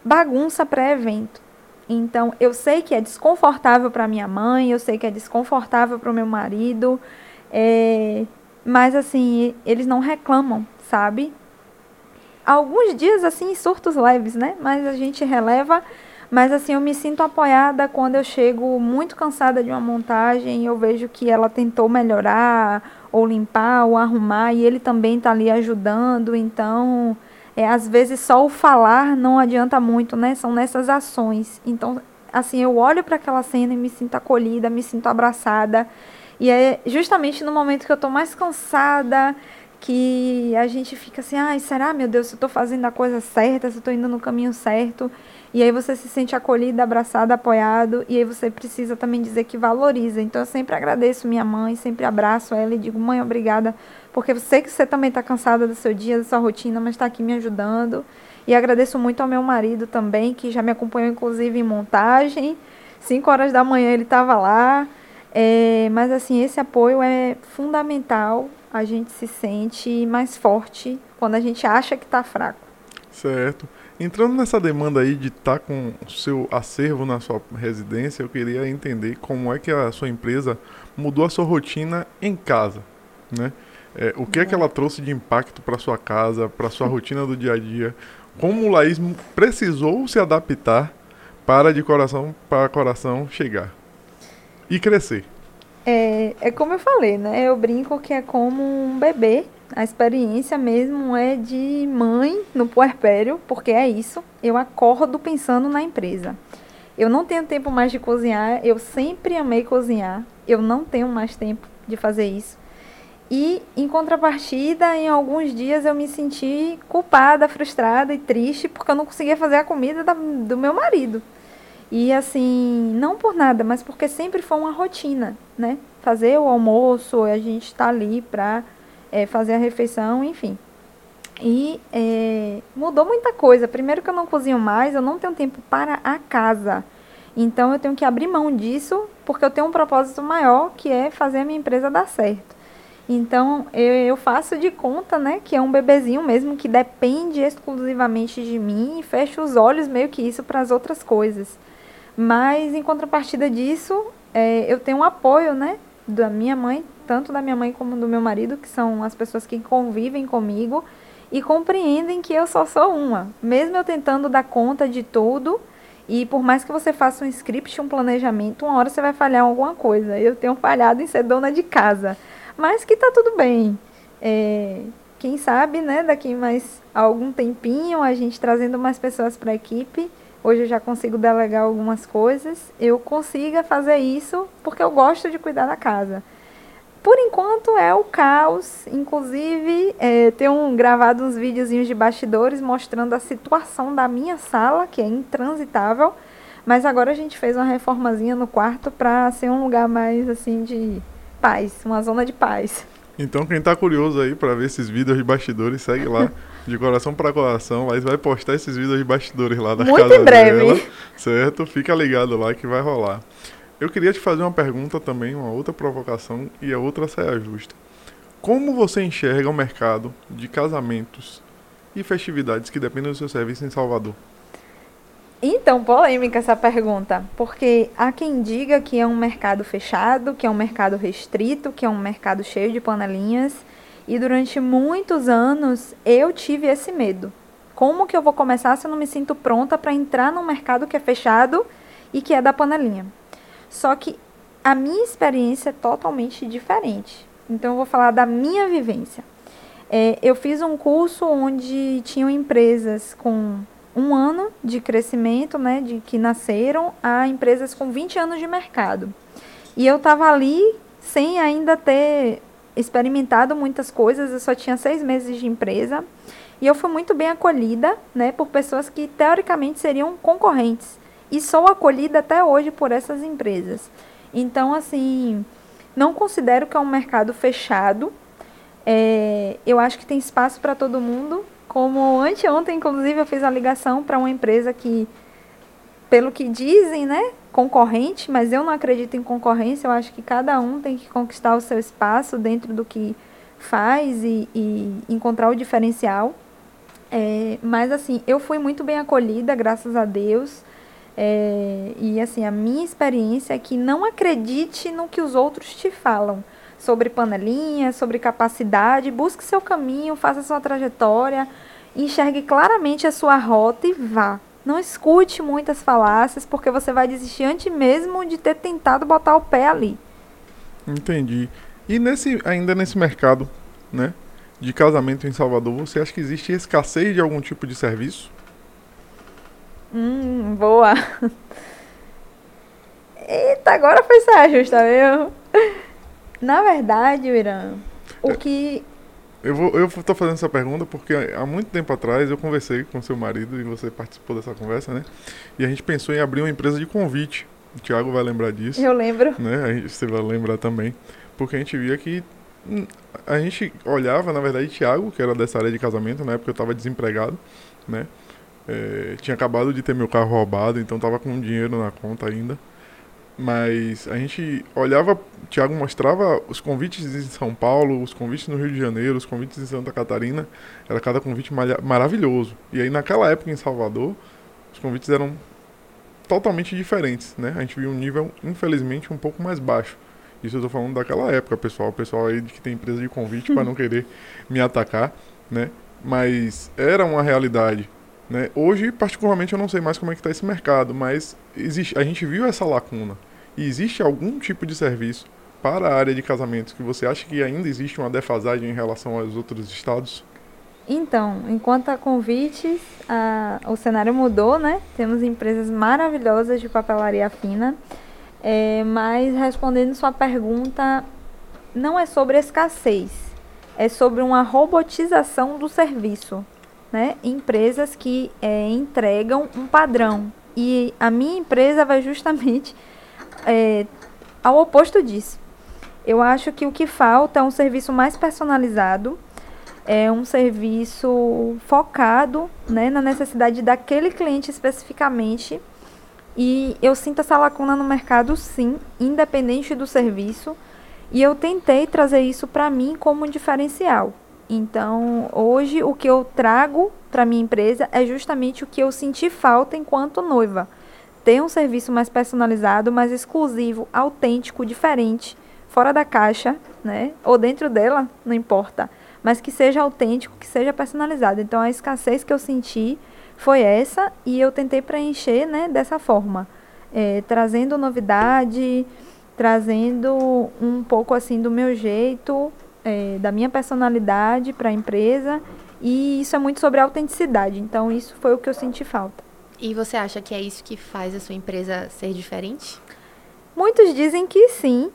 [0.04, 1.40] bagunça pré-evento.
[1.88, 6.10] Então, eu sei que é desconfortável para minha mãe, eu sei que é desconfortável para
[6.10, 7.00] o meu marido,
[7.50, 8.24] é,
[8.64, 11.32] mas assim, eles não reclamam, sabe?
[12.46, 14.56] Alguns dias, assim, surtos leves, né?
[14.60, 15.82] Mas a gente releva.
[16.30, 20.66] Mas assim, eu me sinto apoiada quando eu chego muito cansada de uma montagem e
[20.66, 25.50] eu vejo que ela tentou melhorar ou limpar, ou arrumar, e ele também está ali
[25.50, 26.36] ajudando.
[26.36, 27.16] Então,
[27.56, 30.36] é, às vezes só o falar não adianta muito, né?
[30.36, 31.60] São nessas ações.
[31.66, 32.00] Então,
[32.32, 35.88] assim, eu olho para aquela cena e me sinto acolhida, me sinto abraçada.
[36.38, 39.34] E é justamente no momento que eu estou mais cansada,
[39.80, 43.20] que a gente fica assim, ai, será, meu Deus, se eu estou fazendo a coisa
[43.20, 45.10] certa, se eu estou indo no caminho certo.
[45.52, 49.58] E aí você se sente acolhido, abraçado, apoiado, e aí você precisa também dizer que
[49.58, 50.22] valoriza.
[50.22, 53.74] Então eu sempre agradeço minha mãe, sempre abraço ela e digo, mãe, obrigada,
[54.12, 56.90] porque eu sei que você também está cansada do seu dia, da sua rotina, mas
[56.90, 58.04] está aqui me ajudando.
[58.46, 62.56] E agradeço muito ao meu marido também, que já me acompanhou inclusive em montagem.
[63.00, 64.86] Cinco horas da manhã ele estava lá.
[65.32, 68.48] É, mas assim, esse apoio é fundamental.
[68.72, 72.60] A gente se sente mais forte quando a gente acha que está fraco.
[73.10, 73.68] Certo.
[74.02, 78.30] Entrando nessa demanda aí de estar tá com o seu acervo na sua residência, eu
[78.30, 80.58] queria entender como é que a sua empresa
[80.96, 82.82] mudou a sua rotina em casa,
[83.30, 83.52] né?
[83.94, 87.26] É, o que é que ela trouxe de impacto para sua casa, para sua rotina
[87.26, 87.94] do dia a dia?
[88.38, 88.98] Como o Laís
[89.36, 90.90] precisou se adaptar
[91.44, 93.70] para de coração para coração chegar
[94.70, 95.26] e crescer?
[95.84, 97.42] É, é como eu falei, né?
[97.42, 99.44] Eu brinco que é como um bebê
[99.74, 104.22] a experiência mesmo é de mãe no puerpério, porque é isso.
[104.42, 106.36] Eu acordo pensando na empresa.
[106.98, 110.24] Eu não tenho tempo mais de cozinhar, eu sempre amei cozinhar.
[110.46, 112.58] Eu não tenho mais tempo de fazer isso.
[113.30, 118.96] E em contrapartida, em alguns dias eu me senti culpada, frustrada e triste porque eu
[118.96, 121.22] não conseguia fazer a comida da, do meu marido.
[121.92, 125.78] E assim, não por nada, mas porque sempre foi uma rotina, né?
[126.02, 128.64] Fazer o almoço, a gente está ali para
[129.12, 130.58] é, fazer a refeição, enfim.
[131.40, 133.66] E é, mudou muita coisa.
[133.66, 136.84] Primeiro que eu não cozinho mais, eu não tenho tempo para a casa.
[137.36, 141.10] Então eu tenho que abrir mão disso, porque eu tenho um propósito maior, que é
[141.10, 142.56] fazer a minha empresa dar certo.
[143.08, 148.42] Então eu, eu faço de conta, né, que é um bebezinho mesmo que depende exclusivamente
[148.42, 151.58] de mim e fecho os olhos meio que isso para as outras coisas.
[152.16, 157.42] Mas em contrapartida disso, é, eu tenho um apoio, né, da minha mãe tanto da
[157.42, 160.84] minha mãe como do meu marido, que são as pessoas que convivem comigo
[161.32, 163.26] e compreendem que eu só sou uma.
[163.42, 165.60] Mesmo eu tentando dar conta de tudo,
[166.08, 169.42] e por mais que você faça um script, um planejamento, uma hora você vai falhar
[169.42, 170.20] em alguma coisa.
[170.20, 172.16] Eu tenho falhado em ser dona de casa,
[172.56, 173.76] mas que tá tudo bem.
[174.22, 174.82] É,
[175.18, 180.08] quem sabe, né, daqui mais algum tempinho, a gente trazendo mais pessoas para a equipe.
[180.44, 182.72] Hoje eu já consigo delegar algumas coisas.
[182.78, 186.22] Eu consiga fazer isso porque eu gosto de cuidar da casa.
[187.02, 188.86] Por enquanto é o caos.
[188.86, 195.00] Inclusive, é, tenho gravado uns videozinhos de bastidores mostrando a situação da minha sala, que
[195.00, 196.12] é intransitável.
[196.66, 200.62] Mas agora a gente fez uma reformazinha no quarto para ser um lugar mais assim
[200.62, 201.00] de
[201.40, 202.86] paz, uma zona de paz.
[203.18, 206.30] Então quem está curioso aí para ver esses vídeos de bastidores, segue lá
[206.66, 207.86] de coração para coração.
[207.86, 210.58] Laís vai postar esses vídeos de bastidores lá da Muito casa em breve.
[210.58, 210.80] dela,
[211.16, 211.66] certo?
[211.66, 213.20] Fica ligado lá que vai rolar.
[213.80, 217.74] Eu queria te fazer uma pergunta também, uma outra provocação e a outra saia justa.
[218.42, 221.42] Como você enxerga o mercado de casamentos
[221.96, 224.14] e festividades que dependem do seu serviço em Salvador?
[225.40, 230.50] Então, polêmica essa pergunta, porque há quem diga que é um mercado fechado, que é
[230.50, 233.64] um mercado restrito, que é um mercado cheio de panelinhas,
[234.06, 237.32] e durante muitos anos eu tive esse medo.
[237.74, 240.86] Como que eu vou começar se eu não me sinto pronta para entrar num mercado
[240.86, 241.64] que é fechado
[242.12, 243.06] e que é da panelinha?
[243.70, 244.18] Só que
[244.62, 247.26] a minha experiência é totalmente diferente.
[247.48, 249.24] Então, eu vou falar da minha vivência.
[249.88, 253.60] É, eu fiz um curso onde tinham empresas com
[253.96, 259.12] um ano de crescimento, né, de que nasceram, a empresas com 20 anos de mercado.
[259.76, 262.40] E eu estava ali sem ainda ter
[262.76, 266.04] experimentado muitas coisas, eu só tinha seis meses de empresa.
[266.60, 270.99] E eu fui muito bem acolhida, né, por pessoas que teoricamente seriam concorrentes.
[271.30, 273.90] E sou acolhida até hoje por essas empresas.
[274.32, 275.44] Então, assim,
[275.94, 278.12] não considero que é um mercado fechado.
[278.84, 281.44] É, eu acho que tem espaço para todo mundo.
[281.68, 285.06] Como anteontem, inclusive, eu fiz a ligação para uma empresa que,
[286.08, 289.86] pelo que dizem, né, concorrente, mas eu não acredito em concorrência.
[289.86, 293.14] Eu acho que cada um tem que conquistar o seu espaço dentro do que
[293.58, 296.34] faz e, e encontrar o diferencial.
[297.12, 300.64] É, mas assim, eu fui muito bem acolhida, graças a Deus.
[301.22, 305.90] É, e assim, a minha experiência é que não acredite no que os outros te
[305.90, 306.42] falam
[306.78, 311.46] sobre panelinha, sobre capacidade, busque seu caminho, faça sua trajetória,
[311.94, 314.40] enxergue claramente a sua rota e vá.
[314.64, 319.42] Não escute muitas falácias, porque você vai desistir antes mesmo de ter tentado botar o
[319.42, 319.98] pé ali.
[320.88, 321.50] Entendi.
[321.86, 323.46] E nesse, ainda nesse mercado,
[323.92, 324.14] né,
[324.58, 328.30] de casamento em Salvador, você acha que existe escassez de algum tipo de serviço?
[329.94, 330.94] Hum, boa.
[333.26, 335.32] Eita, agora foi saia justa mesmo.
[336.40, 337.74] Na verdade, Irã,
[338.22, 338.84] o é, que.
[339.42, 343.00] Eu, vou, eu tô fazendo essa pergunta porque há muito tempo atrás eu conversei com
[343.02, 345.04] seu marido e você participou dessa conversa, né?
[345.58, 347.46] E a gente pensou em abrir uma empresa de convite.
[347.76, 348.80] O Thiago vai lembrar disso.
[348.80, 349.34] Eu lembro.
[349.38, 349.84] Né?
[349.86, 350.94] Você vai lembrar também.
[351.36, 352.22] Porque a gente via que.
[352.68, 352.86] Hum,
[353.26, 356.52] a gente olhava, na verdade, Thiago, que era dessa área de casamento, na época eu
[356.52, 357.38] estava desempregado,
[357.88, 358.06] né?
[358.70, 362.56] É, tinha acabado de ter meu carro roubado, então tava com dinheiro na conta ainda.
[363.36, 368.56] Mas a gente olhava, o Thiago mostrava os convites em São Paulo, os convites no
[368.56, 370.46] Rio de Janeiro, os convites em Santa Catarina.
[370.88, 371.52] Era cada convite
[371.82, 372.54] maravilhoso.
[372.72, 374.14] E aí naquela época em Salvador,
[374.72, 375.32] os convites eram
[376.28, 377.54] totalmente diferentes, né?
[377.56, 379.98] A gente viu um nível, infelizmente, um pouco mais baixo.
[380.44, 381.88] Isso eu tô falando daquela época, pessoal.
[381.88, 384.06] O pessoal aí que tem empresa de convite para não querer
[384.48, 385.12] me atacar,
[385.50, 385.70] né?
[386.04, 387.88] Mas era uma realidade.
[388.30, 388.48] Né?
[388.54, 392.04] Hoje, particularmente, eu não sei mais como é que está esse mercado, mas existe, a
[392.04, 393.18] gente viu essa lacuna.
[393.56, 395.26] E existe algum tipo de serviço
[395.60, 399.18] para a área de casamentos que você acha que ainda existe uma defasagem em relação
[399.18, 400.24] aos outros estados?
[400.88, 404.80] Então, enquanto a convites, a, o cenário mudou, né?
[404.96, 407.74] Temos empresas maravilhosas de papelaria fina,
[408.42, 411.04] é, mas respondendo sua pergunta,
[411.74, 413.10] não é sobre escassez,
[413.76, 416.44] é sobre uma robotização do serviço
[416.92, 420.32] né, empresas que é, entregam um padrão.
[420.56, 422.74] E a minha empresa vai justamente
[423.46, 423.86] é,
[424.42, 425.38] ao oposto disso.
[426.06, 429.18] Eu acho que o que falta é um serviço mais personalizado,
[429.86, 435.60] é um serviço focado né, na necessidade daquele cliente especificamente.
[436.36, 440.56] E eu sinto essa lacuna no mercado, sim, independente do serviço.
[441.12, 444.12] E eu tentei trazer isso para mim como um diferencial.
[444.52, 449.30] Então, hoje o que eu trago para minha empresa é justamente o que eu senti
[449.30, 450.68] falta enquanto noiva.
[451.24, 455.38] Ter um serviço mais personalizado, mais exclusivo, autêntico, diferente,
[455.68, 457.12] fora da caixa, né?
[457.22, 458.90] Ou dentro dela, não importa,
[459.22, 461.40] mas que seja autêntico, que seja personalizado.
[461.40, 462.98] Então, a escassez que eu senti
[463.36, 466.48] foi essa e eu tentei preencher, né, dessa forma,
[466.92, 468.84] é, trazendo novidade,
[469.36, 472.52] trazendo um pouco assim do meu jeito,
[472.84, 475.40] é, da minha personalidade para a empresa
[475.80, 477.58] e isso é muito sobre autenticidade.
[477.58, 479.24] Então, isso foi o que eu senti falta.
[479.58, 482.80] E você acha que é isso que faz a sua empresa ser diferente?
[483.56, 484.90] Muitos dizem que sim,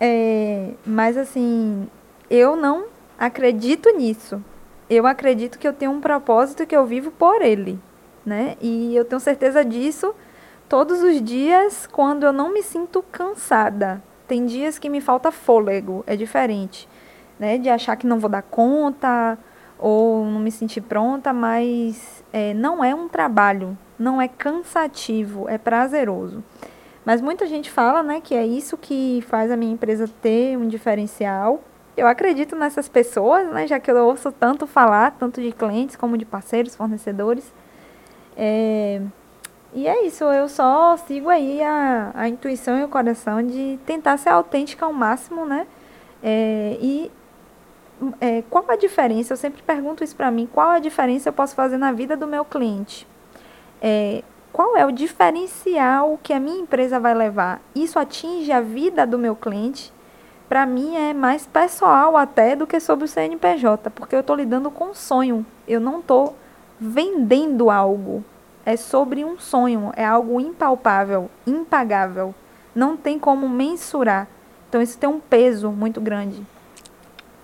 [0.00, 1.88] é, mas assim,
[2.28, 2.86] eu não
[3.18, 4.42] acredito nisso.
[4.88, 7.78] Eu acredito que eu tenho um propósito que eu vivo por ele,
[8.26, 8.56] né?
[8.60, 10.12] E eu tenho certeza disso
[10.68, 14.02] todos os dias quando eu não me sinto cansada.
[14.26, 16.88] Tem dias que me falta fôlego, é diferente
[17.40, 17.58] né?
[17.58, 19.36] De achar que não vou dar conta
[19.78, 25.56] ou não me sentir pronta, mas é, não é um trabalho, não é cansativo, é
[25.56, 26.44] prazeroso.
[27.04, 30.68] Mas muita gente fala, né, que é isso que faz a minha empresa ter um
[30.68, 31.62] diferencial.
[31.96, 36.18] Eu acredito nessas pessoas, né, já que eu ouço tanto falar, tanto de clientes como
[36.18, 37.50] de parceiros, fornecedores.
[38.36, 39.00] É,
[39.72, 44.18] e é isso, eu só sigo aí a, a intuição e o coração de tentar
[44.18, 45.66] ser autêntica ao máximo, né?
[46.22, 47.10] É, e
[48.20, 49.32] é, qual a diferença?
[49.32, 52.26] Eu sempre pergunto isso para mim: qual a diferença eu posso fazer na vida do
[52.26, 53.06] meu cliente?
[53.80, 54.22] É,
[54.52, 57.60] qual é o diferencial que a minha empresa vai levar?
[57.74, 59.92] Isso atinge a vida do meu cliente?
[60.48, 64.70] Para mim é mais pessoal até do que sobre o CNPJ, porque eu estou lidando
[64.70, 65.46] com um sonho.
[65.68, 66.36] Eu não estou
[66.80, 68.24] vendendo algo.
[68.66, 72.34] É sobre um sonho, é algo impalpável, impagável.
[72.74, 74.26] Não tem como mensurar.
[74.68, 76.42] Então isso tem um peso muito grande.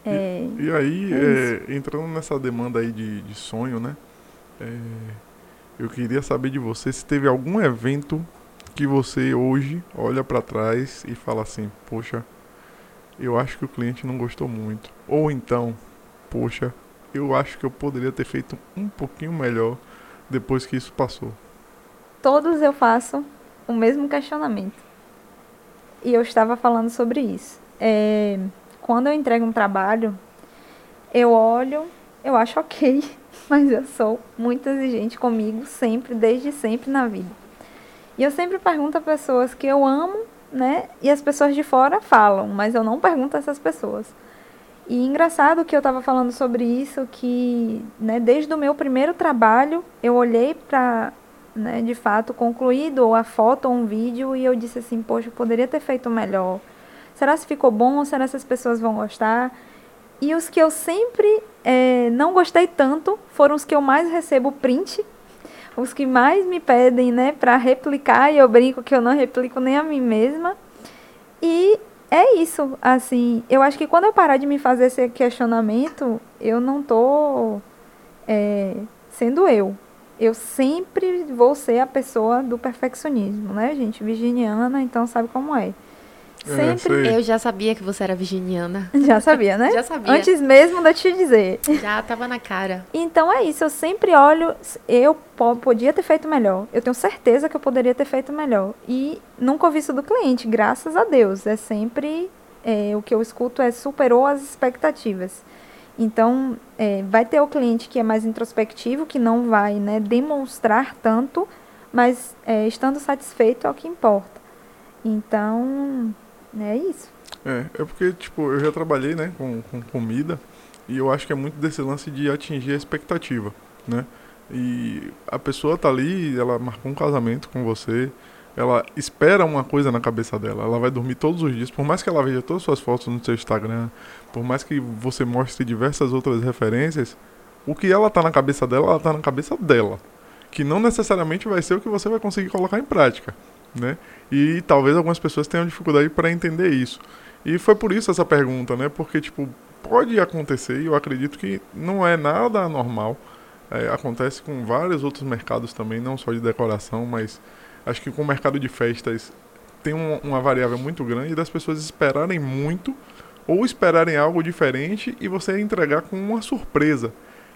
[0.07, 3.97] É, e, e, aí, é é, entrando nessa demanda aí de, de sonho, né?
[4.61, 4.79] É,
[5.79, 8.25] eu queria saber de você se teve algum evento
[8.75, 12.25] que você hoje olha para trás e fala assim, poxa,
[13.19, 14.91] eu acho que o cliente não gostou muito.
[15.09, 15.75] Ou então,
[16.31, 16.75] poxa,
[17.13, 19.77] eu acho que eu poderia ter feito um pouquinho melhor
[20.29, 21.33] depois que isso passou.
[22.23, 23.25] Todos eu faço
[23.67, 24.85] o mesmo questionamento.
[26.05, 27.61] E eu estava falando sobre isso.
[27.81, 28.39] É,
[28.87, 30.16] quando eu entrego um trabalho,
[31.12, 31.87] eu olho,
[32.22, 33.03] eu acho ok
[33.51, 37.28] mas eu sou muito exigente comigo sempre, desde sempre na vida.
[38.16, 40.20] E eu sempre pergunto a pessoas que eu amo,
[40.53, 40.84] né?
[41.03, 44.07] E as pessoas de fora falam, mas eu não pergunto a essas pessoas.
[44.89, 49.84] E engraçado que eu estava falando sobre isso, que né, desde o meu primeiro trabalho,
[50.01, 51.12] eu olhei para,
[51.57, 55.26] né, de fato, concluído ou a foto ou um vídeo e eu disse assim, poxa,
[55.26, 56.61] eu poderia ter feito melhor.
[57.17, 58.05] Será se ficou bom?
[58.05, 59.53] Será se as pessoas vão gostar?
[60.21, 64.53] E os que eu sempre é, não gostei tanto foram os que eu mais recebo
[64.53, 65.05] print,
[65.77, 69.61] os que mais me pedem, né, para replicar, e eu brinco que eu não replico
[69.61, 70.57] nem a mim mesma.
[71.43, 71.79] E
[72.11, 76.61] é isso, assim, eu acho que quando eu parar de me fazer esse questionamento, eu
[76.61, 77.61] não tô
[78.29, 78.75] é,
[79.11, 79.77] sendo eu.
[80.19, 84.03] Eu sempre vou ser a pessoa do perfeccionismo, né, gente?
[84.03, 85.75] Virginiana, então sabe como é.
[86.49, 87.15] É, Sempre.
[87.15, 88.91] eu já sabia que você era virginiana.
[88.95, 89.71] Já sabia, né?
[89.73, 90.13] já sabia.
[90.13, 91.61] Antes mesmo de eu te dizer.
[91.81, 92.85] Já tava na cara.
[92.95, 94.55] Então é isso, eu sempre olho,
[94.89, 95.17] eu
[95.61, 96.67] podia ter feito melhor.
[96.73, 98.75] Eu tenho certeza que eu poderia ter feito melhor.
[98.89, 101.47] E nunca ouvi isso do cliente, graças a Deus.
[101.47, 102.31] É sempre
[102.65, 105.45] é, o que eu escuto é superou as expectativas.
[105.99, 110.95] Então, é, vai ter o cliente que é mais introspectivo, que não vai né, demonstrar
[110.97, 111.49] tanto,
[111.93, 114.41] mas é, estando satisfeito é o que importa.
[115.05, 116.15] Então,
[116.65, 117.11] é isso.
[117.45, 120.39] É, é porque, tipo, eu já trabalhei, né, com, com comida
[120.89, 123.53] e eu acho que é muito desse lance de atingir a expectativa,
[123.87, 124.05] né?
[124.51, 128.11] E a pessoa tá ali, ela marcou um casamento com você,
[128.57, 132.03] ela espera uma coisa na cabeça dela, ela vai dormir todos os dias, por mais
[132.03, 133.91] que ela veja todas as suas fotos no seu Instagram,
[134.33, 137.17] por mais que você mostre diversas outras referências,
[137.67, 139.99] o que ela tá na cabeça dela, ela tá na cabeça dela.
[140.51, 143.35] Que não necessariamente vai ser o que você vai conseguir colocar em prática
[143.79, 143.99] né?
[144.31, 147.01] E talvez algumas pessoas tenham dificuldade para entender isso.
[147.45, 148.89] E foi por isso essa pergunta, né?
[148.89, 149.49] Porque, tipo,
[149.83, 153.16] pode acontecer, e eu acredito que não é nada anormal.
[153.70, 157.41] É, acontece com vários outros mercados também, não só de decoração, mas
[157.85, 159.33] acho que com o mercado de festas
[159.83, 162.95] tem um, uma variável muito grande das pessoas esperarem muito
[163.47, 167.12] ou esperarem algo diferente e você entregar com uma surpresa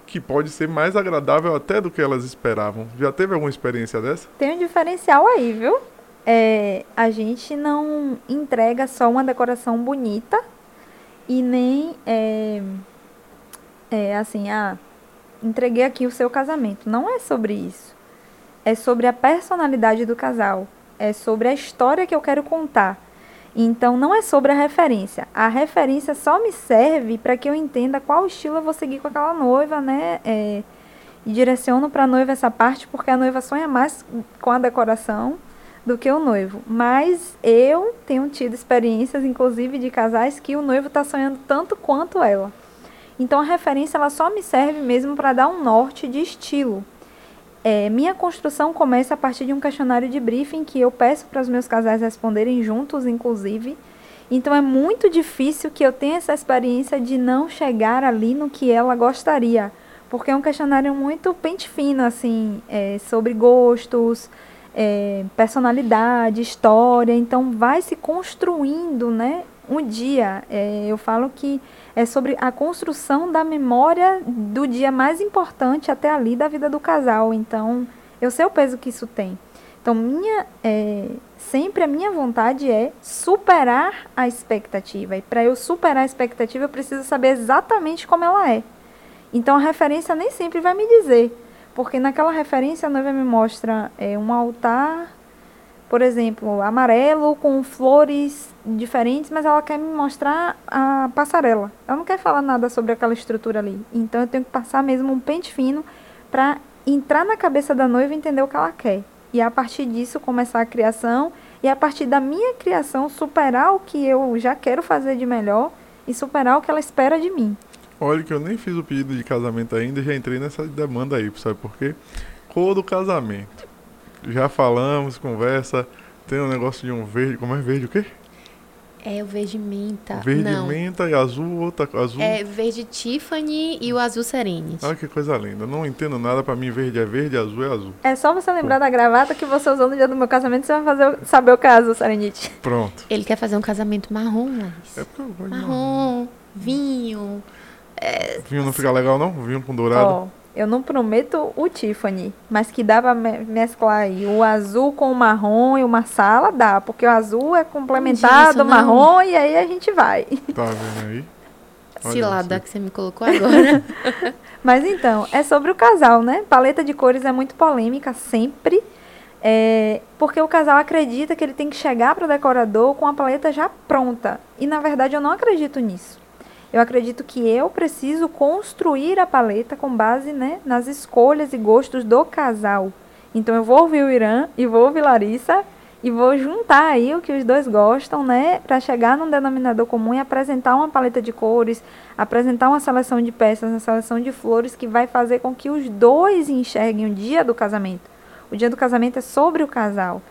[0.06, 2.88] que pode ser mais agradável até do que elas esperavam.
[2.98, 4.28] Já teve alguma experiência dessa?
[4.38, 5.78] Tem um diferencial aí, viu?
[6.26, 10.42] É, a gente não entrega só uma decoração bonita
[11.28, 12.62] e nem é,
[13.90, 14.76] é assim, ah,
[15.42, 16.88] entreguei aqui o seu casamento.
[16.88, 17.94] Não é sobre isso.
[18.64, 20.66] É sobre a personalidade do casal.
[20.98, 22.98] É sobre a história que eu quero contar.
[23.56, 25.26] Então, não é sobre a referência.
[25.34, 29.08] A referência só me serve para que eu entenda qual estilo eu vou seguir com
[29.08, 30.20] aquela noiva, né?
[30.24, 30.62] É,
[31.26, 34.04] e direciono para a noiva essa parte, porque a noiva sonha mais
[34.40, 35.38] com a decoração
[35.84, 36.62] do que o noivo.
[36.66, 42.22] Mas eu tenho tido experiências, inclusive, de casais que o noivo está sonhando tanto quanto
[42.22, 42.52] ela.
[43.18, 46.84] Então a referência ela só me serve mesmo para dar um norte de estilo.
[47.62, 51.42] É, minha construção começa a partir de um questionário de briefing que eu peço para
[51.42, 53.76] os meus casais responderem juntos, inclusive.
[54.30, 58.70] Então é muito difícil que eu tenha essa experiência de não chegar ali no que
[58.70, 59.70] ela gostaria,
[60.08, 64.30] porque é um questionário muito pente fino, assim, é, sobre gostos,
[64.74, 69.44] é, personalidade, história, então vai se construindo, né?
[69.68, 71.60] Um dia, é, eu falo que
[71.94, 76.80] é sobre a construção da memória do dia mais importante até ali da vida do
[76.80, 77.32] casal.
[77.32, 77.86] Então,
[78.20, 79.38] eu sei o peso que isso tem.
[79.80, 81.06] Então, minha, é,
[81.38, 85.16] sempre a minha vontade é superar a expectativa.
[85.16, 88.64] E para eu superar a expectativa, eu preciso saber exatamente como ela é.
[89.32, 91.32] Então, a referência nem sempre vai me dizer
[91.74, 95.08] porque naquela referência a noiva me mostra é, um altar,
[95.88, 101.72] por exemplo, amarelo com flores diferentes, mas ela quer me mostrar a passarela.
[101.86, 103.80] Ela não quer falar nada sobre aquela estrutura ali.
[103.92, 105.84] Então eu tenho que passar mesmo um pente fino
[106.30, 109.02] para entrar na cabeça da noiva e entender o que ela quer.
[109.32, 113.78] e a partir disso começar a criação e a partir da minha criação superar o
[113.78, 115.70] que eu já quero fazer de melhor
[116.06, 117.56] e superar o que ela espera de mim.
[118.01, 121.30] Olha que eu nem fiz o pedido de casamento ainda, já entrei nessa demanda aí,
[121.36, 121.94] sabe por quê?
[122.48, 123.68] Cor do casamento.
[124.28, 125.86] Já falamos, conversa,
[126.26, 128.05] tem um negócio de um verde, como é verde o quê?
[129.03, 130.16] É o verde menta.
[130.16, 130.66] Verde Não.
[130.66, 132.20] menta e azul, outra azul.
[132.20, 134.84] É verde Tiffany e o azul Serenity.
[134.84, 135.66] Olha que coisa linda.
[135.66, 137.94] Não entendo nada, pra mim verde é verde, azul é azul.
[138.03, 140.74] É só você lembrar da gravata que você usou no dia do meu casamento, você
[140.74, 142.51] vai fazer, o- saber o caso, Serenite.
[142.61, 143.05] Pronto.
[143.09, 144.98] Ele quer fazer um casamento marrom, Laís.
[144.98, 145.66] É porque eu gosto de marrom.
[145.68, 147.42] Marrom, vinho.
[148.48, 149.30] Vinho não fica legal não?
[149.32, 150.09] Vinho com dourado.
[150.11, 150.26] Ó,
[150.57, 155.12] eu não prometo o Tiffany, mas que dá pra me- mesclar aí o azul com
[155.12, 158.70] o marrom e uma sala, dá, porque o azul é complementar Disso, do não.
[158.70, 160.24] marrom e aí a gente vai.
[160.55, 161.24] Tá vendo aí?
[162.03, 162.61] Olha Cilada você.
[162.61, 163.84] que você me colocou agora.
[164.64, 166.42] Mas então, é sobre o casal, né?
[166.48, 168.82] Paleta de cores é muito polêmica sempre,
[169.42, 173.14] é, porque o casal acredita que ele tem que chegar para o decorador com a
[173.14, 174.40] paleta já pronta.
[174.59, 176.19] E na verdade eu não acredito nisso.
[176.72, 182.04] Eu acredito que eu preciso construir a paleta com base né, nas escolhas e gostos
[182.04, 182.92] do casal.
[183.34, 185.64] Então eu vou ouvir o Irã e vou ouvir Larissa
[186.02, 190.14] e vou juntar aí o que os dois gostam, né, para chegar num denominador comum
[190.14, 191.82] e apresentar uma paleta de cores,
[192.16, 195.88] apresentar uma seleção de peças, uma seleção de flores que vai fazer com que os
[195.88, 198.08] dois enxerguem o dia do casamento.
[198.50, 200.22] O dia do casamento é sobre o casal.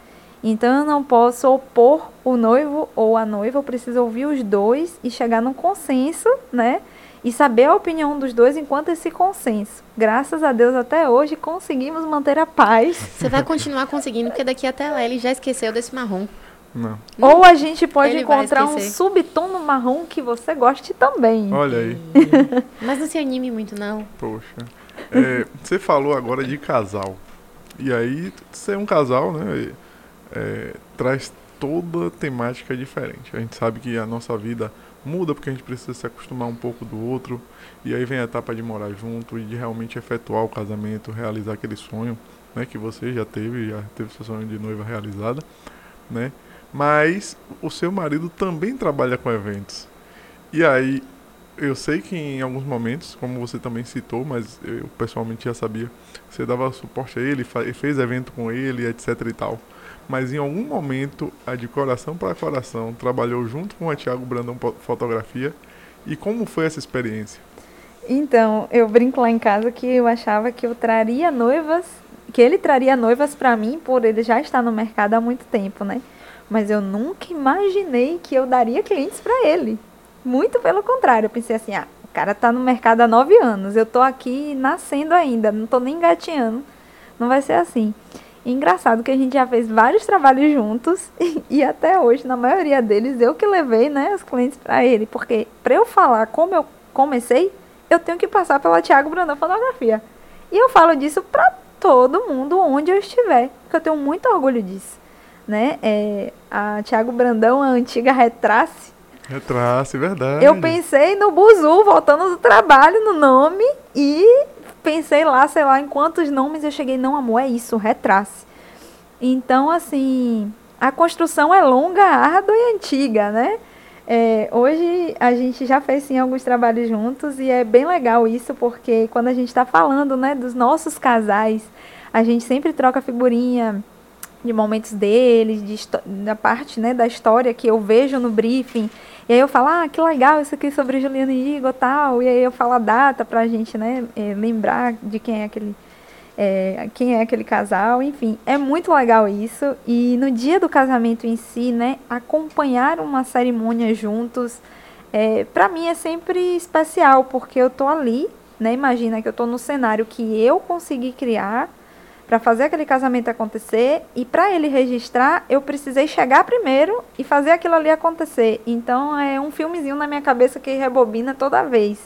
[0.43, 4.99] Então eu não posso opor o noivo ou a noiva, eu preciso ouvir os dois
[5.03, 6.81] e chegar num consenso, né?
[7.23, 9.83] E saber a opinião dos dois enquanto esse consenso.
[9.97, 12.95] Graças a Deus até hoje conseguimos manter a paz.
[12.95, 16.25] Você vai continuar conseguindo, porque daqui até lá ele já esqueceu desse marrom.
[16.73, 16.97] Não.
[17.19, 18.91] Ou a gente pode Ele encontrar um esquecer.
[18.91, 21.51] subtom no marrom que você goste também.
[21.51, 21.97] Olha aí.
[22.81, 24.05] Mas não se anime muito, não.
[24.17, 24.55] Poxa.
[25.11, 27.17] É, você falou agora de casal.
[27.77, 29.71] E aí, ser um casal, né?
[30.32, 33.36] É, traz toda temática diferente.
[33.36, 34.71] A gente sabe que a nossa vida
[35.05, 37.41] muda porque a gente precisa se acostumar um pouco do outro.
[37.84, 41.53] E aí vem a etapa de morar junto e de realmente efetuar o casamento, realizar
[41.53, 42.17] aquele sonho,
[42.55, 42.65] né?
[42.65, 45.41] Que você já teve, já teve seu sonho de noiva realizada,
[46.09, 46.32] né?
[46.73, 49.88] Mas o seu marido também trabalha com eventos.
[50.53, 51.01] E aí,
[51.57, 55.91] eu sei que em alguns momentos, como você também citou, mas eu pessoalmente já sabia,
[56.30, 59.59] você dava suporte a ele, fez evento com ele, etc e tal.
[60.10, 64.57] Mas em algum momento, a de coração para coração trabalhou junto com a Thiago Brandão
[64.80, 65.53] Fotografia.
[66.03, 67.39] E como foi essa experiência?
[68.10, 71.86] Então, eu brinco lá em casa que eu achava que eu traria noivas,
[72.34, 75.84] que ele traria noivas pra mim por ele já estar no mercado há muito tempo,
[75.84, 76.01] né?
[76.49, 79.78] Mas eu nunca imaginei que eu daria clientes pra ele.
[80.26, 83.76] Muito pelo contrário, eu pensei assim, ah, o cara tá no mercado há nove anos,
[83.76, 86.64] eu tô aqui nascendo ainda, não tô nem engateando.
[87.20, 87.93] Não vai ser assim.
[88.45, 91.09] E engraçado que a gente já fez vários trabalhos juntos
[91.49, 95.47] e até hoje, na maioria deles, eu que levei, né, os clientes pra ele, porque
[95.63, 97.51] pra eu falar como eu comecei,
[97.89, 100.01] eu tenho que passar pela Thiago Brandão Fotografia.
[100.51, 104.61] E eu falo disso pra todo mundo onde eu estiver, porque eu tenho muito orgulho
[104.61, 104.99] disso,
[105.47, 105.79] né?
[105.81, 108.93] É, a Thiago Brandão, a antiga Retrace,
[109.27, 110.43] Retrace, verdade.
[110.43, 113.63] eu pensei no Buzu, voltando do trabalho, no nome,
[113.95, 114.25] e
[114.84, 116.97] pensei lá, sei lá, em quantos nomes eu cheguei.
[116.97, 118.45] Não, amor, é isso, retrace.
[119.21, 123.59] Então, assim, a construção é longa, árdua e antiga, né?
[124.07, 128.55] É, hoje a gente já fez sim alguns trabalhos juntos e é bem legal isso,
[128.55, 131.61] porque quando a gente está falando né, dos nossos casais,
[132.11, 133.84] a gente sempre troca figurinha
[134.43, 138.89] de momentos deles, de da parte né, da história que eu vejo no briefing.
[139.30, 142.23] E aí eu falo, ah, que legal isso aqui sobre Juliana e Igor tal.
[142.23, 145.75] E aí eu falo a data pra gente, né, eh, lembrar de quem é aquele.
[146.38, 149.75] eh, quem é aquele casal, enfim, é muito legal isso.
[149.86, 154.59] E no dia do casamento em si, né, acompanhar uma cerimônia juntos,
[155.13, 158.27] é, para mim é sempre especial, porque eu tô ali,
[158.59, 161.69] né, imagina que eu tô no cenário que eu consegui criar,
[162.30, 167.49] para fazer aquele casamento acontecer e para ele registrar, eu precisei chegar primeiro e fazer
[167.49, 168.61] aquilo ali acontecer.
[168.67, 171.99] Então é um filmezinho na minha cabeça que rebobina toda vez.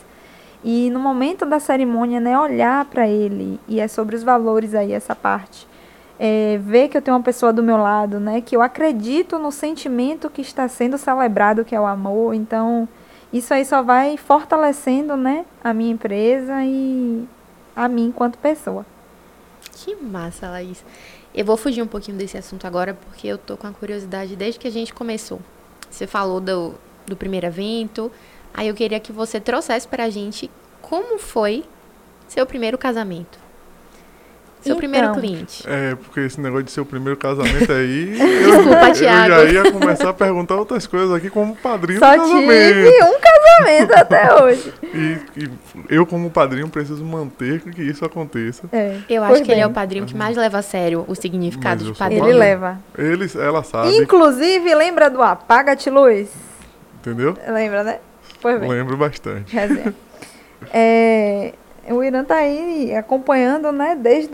[0.63, 4.93] E no momento da cerimônia, né, olhar para ele e é sobre os valores aí
[4.93, 5.67] essa parte.
[6.17, 9.51] É, ver que eu tenho uma pessoa do meu lado, né, que eu acredito no
[9.51, 12.34] sentimento que está sendo celebrado, que é o amor.
[12.34, 12.88] Então,
[13.34, 17.28] isso aí só vai fortalecendo, né, a minha empresa e
[17.76, 18.86] a mim enquanto pessoa.
[19.74, 20.84] Que massa, Laís.
[21.34, 24.59] Eu vou fugir um pouquinho desse assunto agora, porque eu tô com a curiosidade desde
[24.59, 25.41] que a gente começou.
[25.89, 26.76] Você falou do,
[27.07, 28.11] do primeiro evento,
[28.53, 30.49] aí eu queria que você trouxesse pra gente
[30.82, 31.63] como foi
[32.28, 33.42] seu primeiro casamento.
[34.64, 35.20] Seu primeiro Então.
[35.20, 35.64] cliente.
[35.68, 38.05] É, porque esse negócio de ser o primeiro casamento aí.
[38.16, 39.34] Desculpa, eu, Thiago.
[39.34, 42.47] Eu já ia começar a perguntar outras coisas aqui como padrinho Só do casamento.
[42.47, 44.74] tive um casamento até hoje.
[44.93, 45.49] E, e
[45.89, 48.64] eu, como padrinho, preciso manter que isso aconteça.
[48.72, 48.97] É.
[49.09, 49.76] Eu acho que ele é o bem.
[49.76, 52.26] padrinho que mais leva a sério o significado de padrinho.
[52.28, 52.80] Ele leva.
[52.97, 56.30] Eles, ela sabe, Inclusive, lembra do Apaga-te Luz?
[56.99, 57.36] entendeu?
[57.47, 57.97] Lembra, né?
[58.41, 58.70] Pois bem.
[58.70, 59.53] Lembro bastante.
[60.72, 61.53] É,
[61.89, 64.31] o Irã tá aí acompanhando, né, desde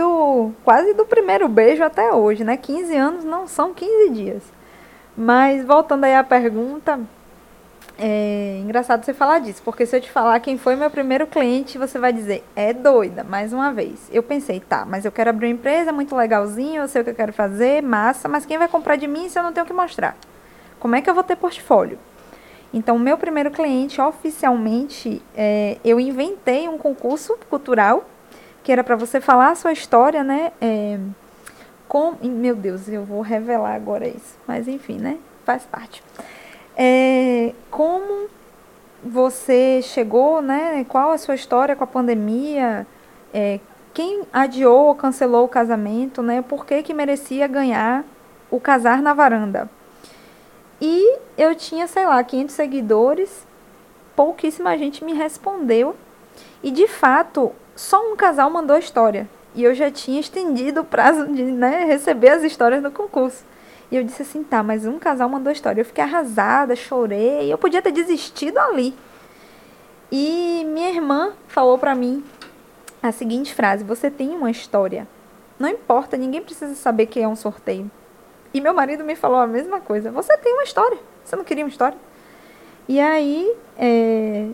[0.63, 2.55] quase do primeiro beijo até hoje, né?
[2.57, 4.43] 15 anos não são 15 dias.
[5.17, 6.99] Mas voltando aí à pergunta,
[7.97, 11.77] é engraçado você falar disso, porque se eu te falar quem foi meu primeiro cliente,
[11.77, 14.09] você vai dizer, é doida, mais uma vez.
[14.11, 17.09] Eu pensei, tá, mas eu quero abrir uma empresa, muito legalzinho, eu sei o que
[17.09, 19.67] eu quero fazer, massa, mas quem vai comprar de mim se eu não tenho o
[19.67, 20.15] que mostrar?
[20.79, 21.99] Como é que eu vou ter portfólio?
[22.73, 28.07] Então, o meu primeiro cliente, oficialmente, é, eu inventei um concurso cultural,
[28.63, 30.51] que era para você falar a sua história, né?
[30.61, 30.99] É,
[31.87, 34.37] com, meu Deus, eu vou revelar agora isso.
[34.45, 35.17] Mas, enfim, né?
[35.43, 36.03] Faz parte.
[36.77, 38.29] É, como
[39.03, 40.85] você chegou, né?
[40.87, 42.85] Qual a sua história com a pandemia?
[43.33, 43.59] É,
[43.93, 46.43] quem adiou ou cancelou o casamento, né?
[46.43, 48.05] Por que, que merecia ganhar
[48.51, 49.69] o casar na varanda?
[50.81, 53.47] E eu tinha, sei lá, 500 seguidores,
[54.15, 55.95] pouquíssima gente me respondeu.
[56.63, 59.29] E de fato, só um casal mandou a história.
[59.55, 63.43] E eu já tinha estendido o prazo de né, receber as histórias do concurso.
[63.91, 65.81] E eu disse assim, tá, mas um casal mandou a história.
[65.81, 68.93] Eu fiquei arrasada, chorei, eu podia ter desistido ali.
[70.11, 72.23] E minha irmã falou pra mim
[73.01, 75.07] a seguinte frase: Você tem uma história.
[75.57, 77.89] Não importa, ninguém precisa saber que é um sorteio.
[78.53, 80.11] E meu marido me falou a mesma coisa.
[80.11, 80.97] Você tem uma história.
[81.23, 81.97] Você não queria uma história?
[82.87, 84.47] E aí, é,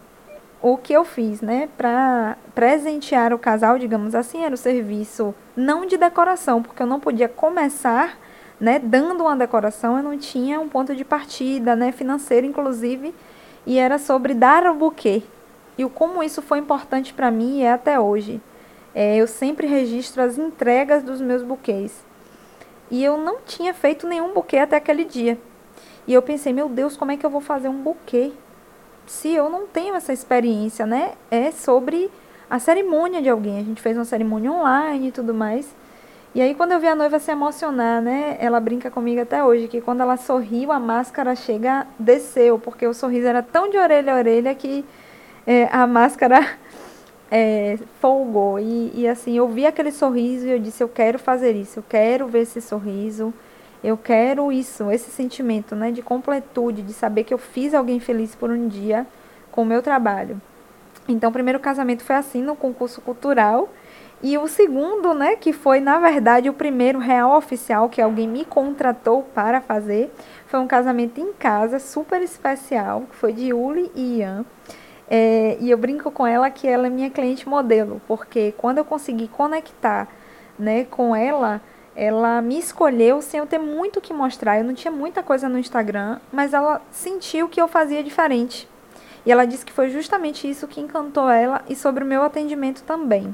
[0.62, 5.86] o que eu fiz, né, para presentear o casal, digamos assim, era o serviço não
[5.86, 8.18] de decoração, porque eu não podia começar,
[8.60, 13.14] né, dando uma decoração, eu não tinha um ponto de partida, né, financeiro, inclusive,
[13.66, 15.24] e era sobre dar o buquê.
[15.78, 18.42] E o como isso foi importante para mim é até hoje.
[18.94, 22.05] É, eu sempre registro as entregas dos meus buquês.
[22.90, 25.38] E eu não tinha feito nenhum buquê até aquele dia.
[26.08, 28.32] E eu pensei, meu Deus, como é que eu vou fazer um buquê?
[29.08, 31.14] Se eu não tenho essa experiência, né?
[31.32, 32.12] É sobre
[32.50, 33.60] a cerimônia de alguém.
[33.60, 35.68] A gente fez uma cerimônia online e tudo mais.
[36.34, 38.38] E aí, quando eu vi a noiva se emocionar, né?
[38.40, 42.94] Ela brinca comigo até hoje que quando ela sorriu, a máscara chega, desceu, porque o
[42.94, 44.84] sorriso era tão de orelha a orelha que
[45.48, 46.46] é, a máscara
[47.30, 48.60] é, folgou.
[48.60, 51.84] E, e assim, eu vi aquele sorriso e eu disse, eu quero fazer isso, eu
[51.88, 53.34] quero ver esse sorriso,
[53.84, 58.36] eu quero isso, esse sentimento, né, de completude, de saber que eu fiz alguém feliz
[58.36, 59.06] por um dia
[59.52, 60.42] com o meu trabalho.
[61.08, 63.70] Então, o primeiro casamento foi assim, no concurso cultural.
[64.24, 68.44] E o segundo, né, que foi, na verdade, o primeiro real oficial que alguém me
[68.44, 70.12] contratou para fazer,
[70.48, 74.46] foi um casamento em casa, super especial, que foi de Uli e Ian.
[75.10, 78.86] É, e eu brinco com ela que ela é minha cliente modelo, porque quando eu
[78.86, 80.08] consegui conectar
[80.58, 81.62] né, com ela,
[81.96, 84.58] ela me escolheu sem eu ter muito o que mostrar.
[84.58, 88.68] Eu não tinha muita coisa no Instagram, mas ela sentiu que eu fazia diferente.
[89.26, 92.84] E ela disse que foi justamente isso que encantou ela e sobre o meu atendimento
[92.84, 93.34] também.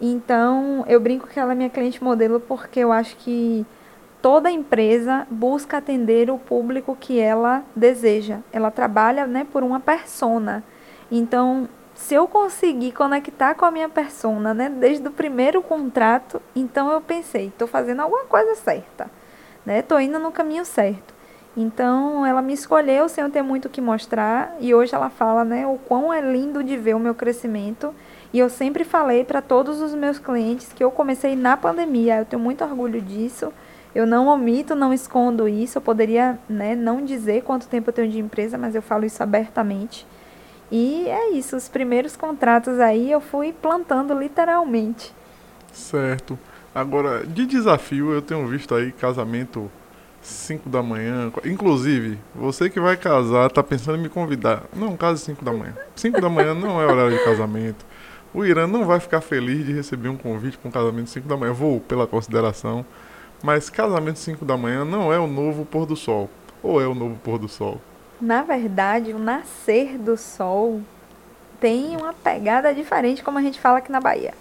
[0.00, 3.66] Então, eu brinco que ela é minha cliente modelo porque eu acho que
[4.22, 8.38] toda empresa busca atender o público que ela deseja.
[8.52, 10.64] Ela trabalha, né, por uma persona.
[11.14, 16.90] Então, se eu conseguir conectar com a minha persona, né, desde o primeiro contrato, então
[16.90, 19.10] eu pensei, estou fazendo alguma coisa certa,
[19.66, 19.80] né?
[19.80, 21.12] Estou indo no caminho certo.
[21.54, 25.44] Então, ela me escolheu sem eu ter muito o que mostrar e hoje ela fala,
[25.44, 27.94] né, o quão é lindo de ver o meu crescimento.
[28.32, 32.20] E eu sempre falei para todos os meus clientes que eu comecei na pandemia.
[32.20, 33.52] Eu tenho muito orgulho disso.
[33.94, 35.76] Eu não omito, não escondo isso.
[35.76, 39.22] Eu poderia, né, não dizer quanto tempo eu tenho de empresa, mas eu falo isso
[39.22, 40.06] abertamente.
[40.74, 45.12] E é isso, os primeiros contratos aí eu fui plantando literalmente.
[45.70, 46.38] Certo.
[46.74, 49.70] Agora, de desafio, eu tenho visto aí casamento
[50.22, 51.30] 5 da manhã.
[51.44, 54.62] Inclusive, você que vai casar, tá pensando em me convidar.
[54.74, 55.74] Não, case 5 da manhã.
[55.94, 57.84] 5 da manhã não é horário de casamento.
[58.32, 61.36] O Irã não vai ficar feliz de receber um convite para um casamento 5 da
[61.36, 61.52] manhã.
[61.52, 62.82] Vou pela consideração.
[63.42, 66.30] Mas casamento 5 da manhã não é o novo pôr do sol.
[66.62, 67.78] Ou é o novo pôr do sol?
[68.22, 70.80] Na verdade, o nascer do sol
[71.60, 74.32] tem uma pegada diferente, como a gente fala aqui na Bahia.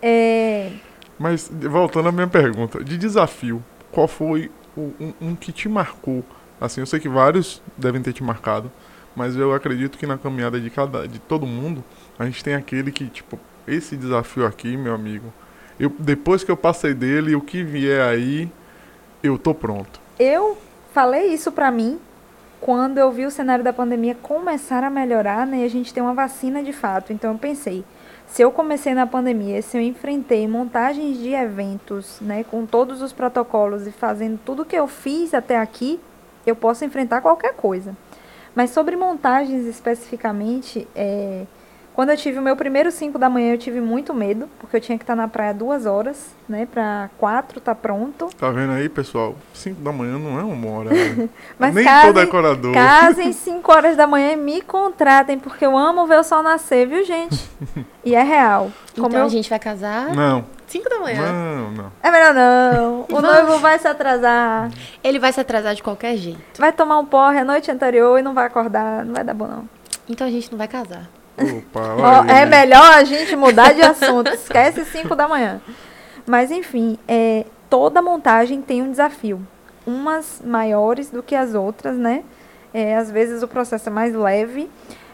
[0.00, 0.70] É,
[1.18, 6.24] Mas, voltando à minha pergunta, de desafio, qual foi o, um, um que te marcou?
[6.60, 8.70] Assim, eu sei que vários devem ter te marcado,
[9.16, 11.82] mas eu acredito que na caminhada de cada, de todo mundo,
[12.16, 15.32] a gente tem aquele que, tipo, esse desafio aqui, meu amigo,
[15.80, 18.48] eu, depois que eu passei dele, o que vier aí,
[19.20, 20.00] eu tô pronto.
[20.16, 20.56] Eu
[20.92, 21.98] falei isso pra mim
[22.64, 25.58] quando eu vi o cenário da pandemia começar a melhorar, né?
[25.58, 27.12] E a gente tem uma vacina de fato.
[27.12, 27.84] Então eu pensei,
[28.26, 33.12] se eu comecei na pandemia, se eu enfrentei montagens de eventos, né, com todos os
[33.12, 36.00] protocolos e fazendo tudo que eu fiz até aqui,
[36.46, 37.94] eu posso enfrentar qualquer coisa.
[38.54, 41.44] Mas sobre montagens especificamente, é,
[41.94, 44.80] quando eu tive o meu primeiro 5 da manhã, eu tive muito medo, porque eu
[44.80, 46.66] tinha que estar na praia duas horas, né?
[46.66, 48.28] Pra quatro tá pronto.
[48.36, 49.36] Tá vendo aí, pessoal?
[49.54, 50.90] 5 da manhã não é uma hora.
[50.90, 51.28] Né?
[51.56, 52.74] Mas Nem casem, todo decorador.
[52.74, 56.84] Casem 5 horas da manhã e me contratem, porque eu amo ver o sol nascer,
[56.84, 57.48] viu, gente?
[58.04, 58.72] E é real.
[58.96, 59.26] Como então eu...
[59.26, 61.32] a gente vai casar Não, 5 da manhã.
[61.32, 61.92] não, não.
[62.02, 63.06] É melhor não.
[63.16, 64.68] O noivo vai se atrasar.
[65.02, 66.58] Ele vai se atrasar de qualquer jeito.
[66.58, 69.04] Vai tomar um porre a noite anterior e não vai acordar.
[69.04, 69.68] Não vai dar bom, não.
[70.08, 71.08] Então a gente não vai casar.
[71.36, 72.48] Opa, é aí.
[72.48, 74.32] melhor a gente mudar de assunto.
[74.32, 75.60] Esquece 5 da manhã.
[76.26, 79.40] Mas, enfim, é, toda montagem tem um desafio.
[79.86, 82.22] Umas maiores do que as outras, né?
[82.72, 84.68] É, às vezes o processo é mais leve,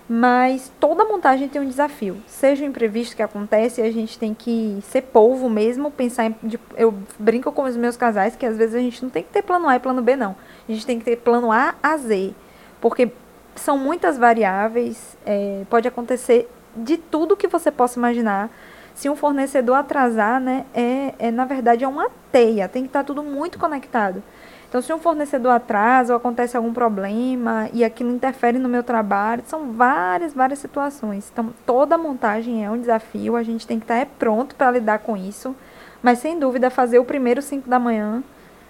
[0.09, 2.17] mas toda montagem tem um desafio.
[2.27, 6.35] Seja o imprevisto que acontece, a gente tem que ser polvo mesmo, pensar em.
[6.77, 9.43] eu brinco com os meus casais que às vezes a gente não tem que ter
[9.43, 10.35] plano A e plano B, não.
[10.69, 12.33] A gente tem que ter plano A a Z.
[12.81, 13.11] Porque
[13.57, 18.51] são muitas variáveis, é, pode acontecer de tudo que você possa imaginar.
[18.95, 23.05] Se um fornecedor atrasar, né, é, é na verdade é uma teia, tem que estar
[23.05, 24.23] tudo muito conectado.
[24.71, 29.43] Então, se um fornecedor atrasa ou acontece algum problema e aquilo interfere no meu trabalho,
[29.45, 31.29] são várias, várias situações.
[31.33, 35.01] Então, toda montagem é um desafio, a gente tem que estar é, pronto para lidar
[35.01, 35.57] com isso.
[36.01, 38.23] Mas, sem dúvida, fazer o primeiro 5 da manhã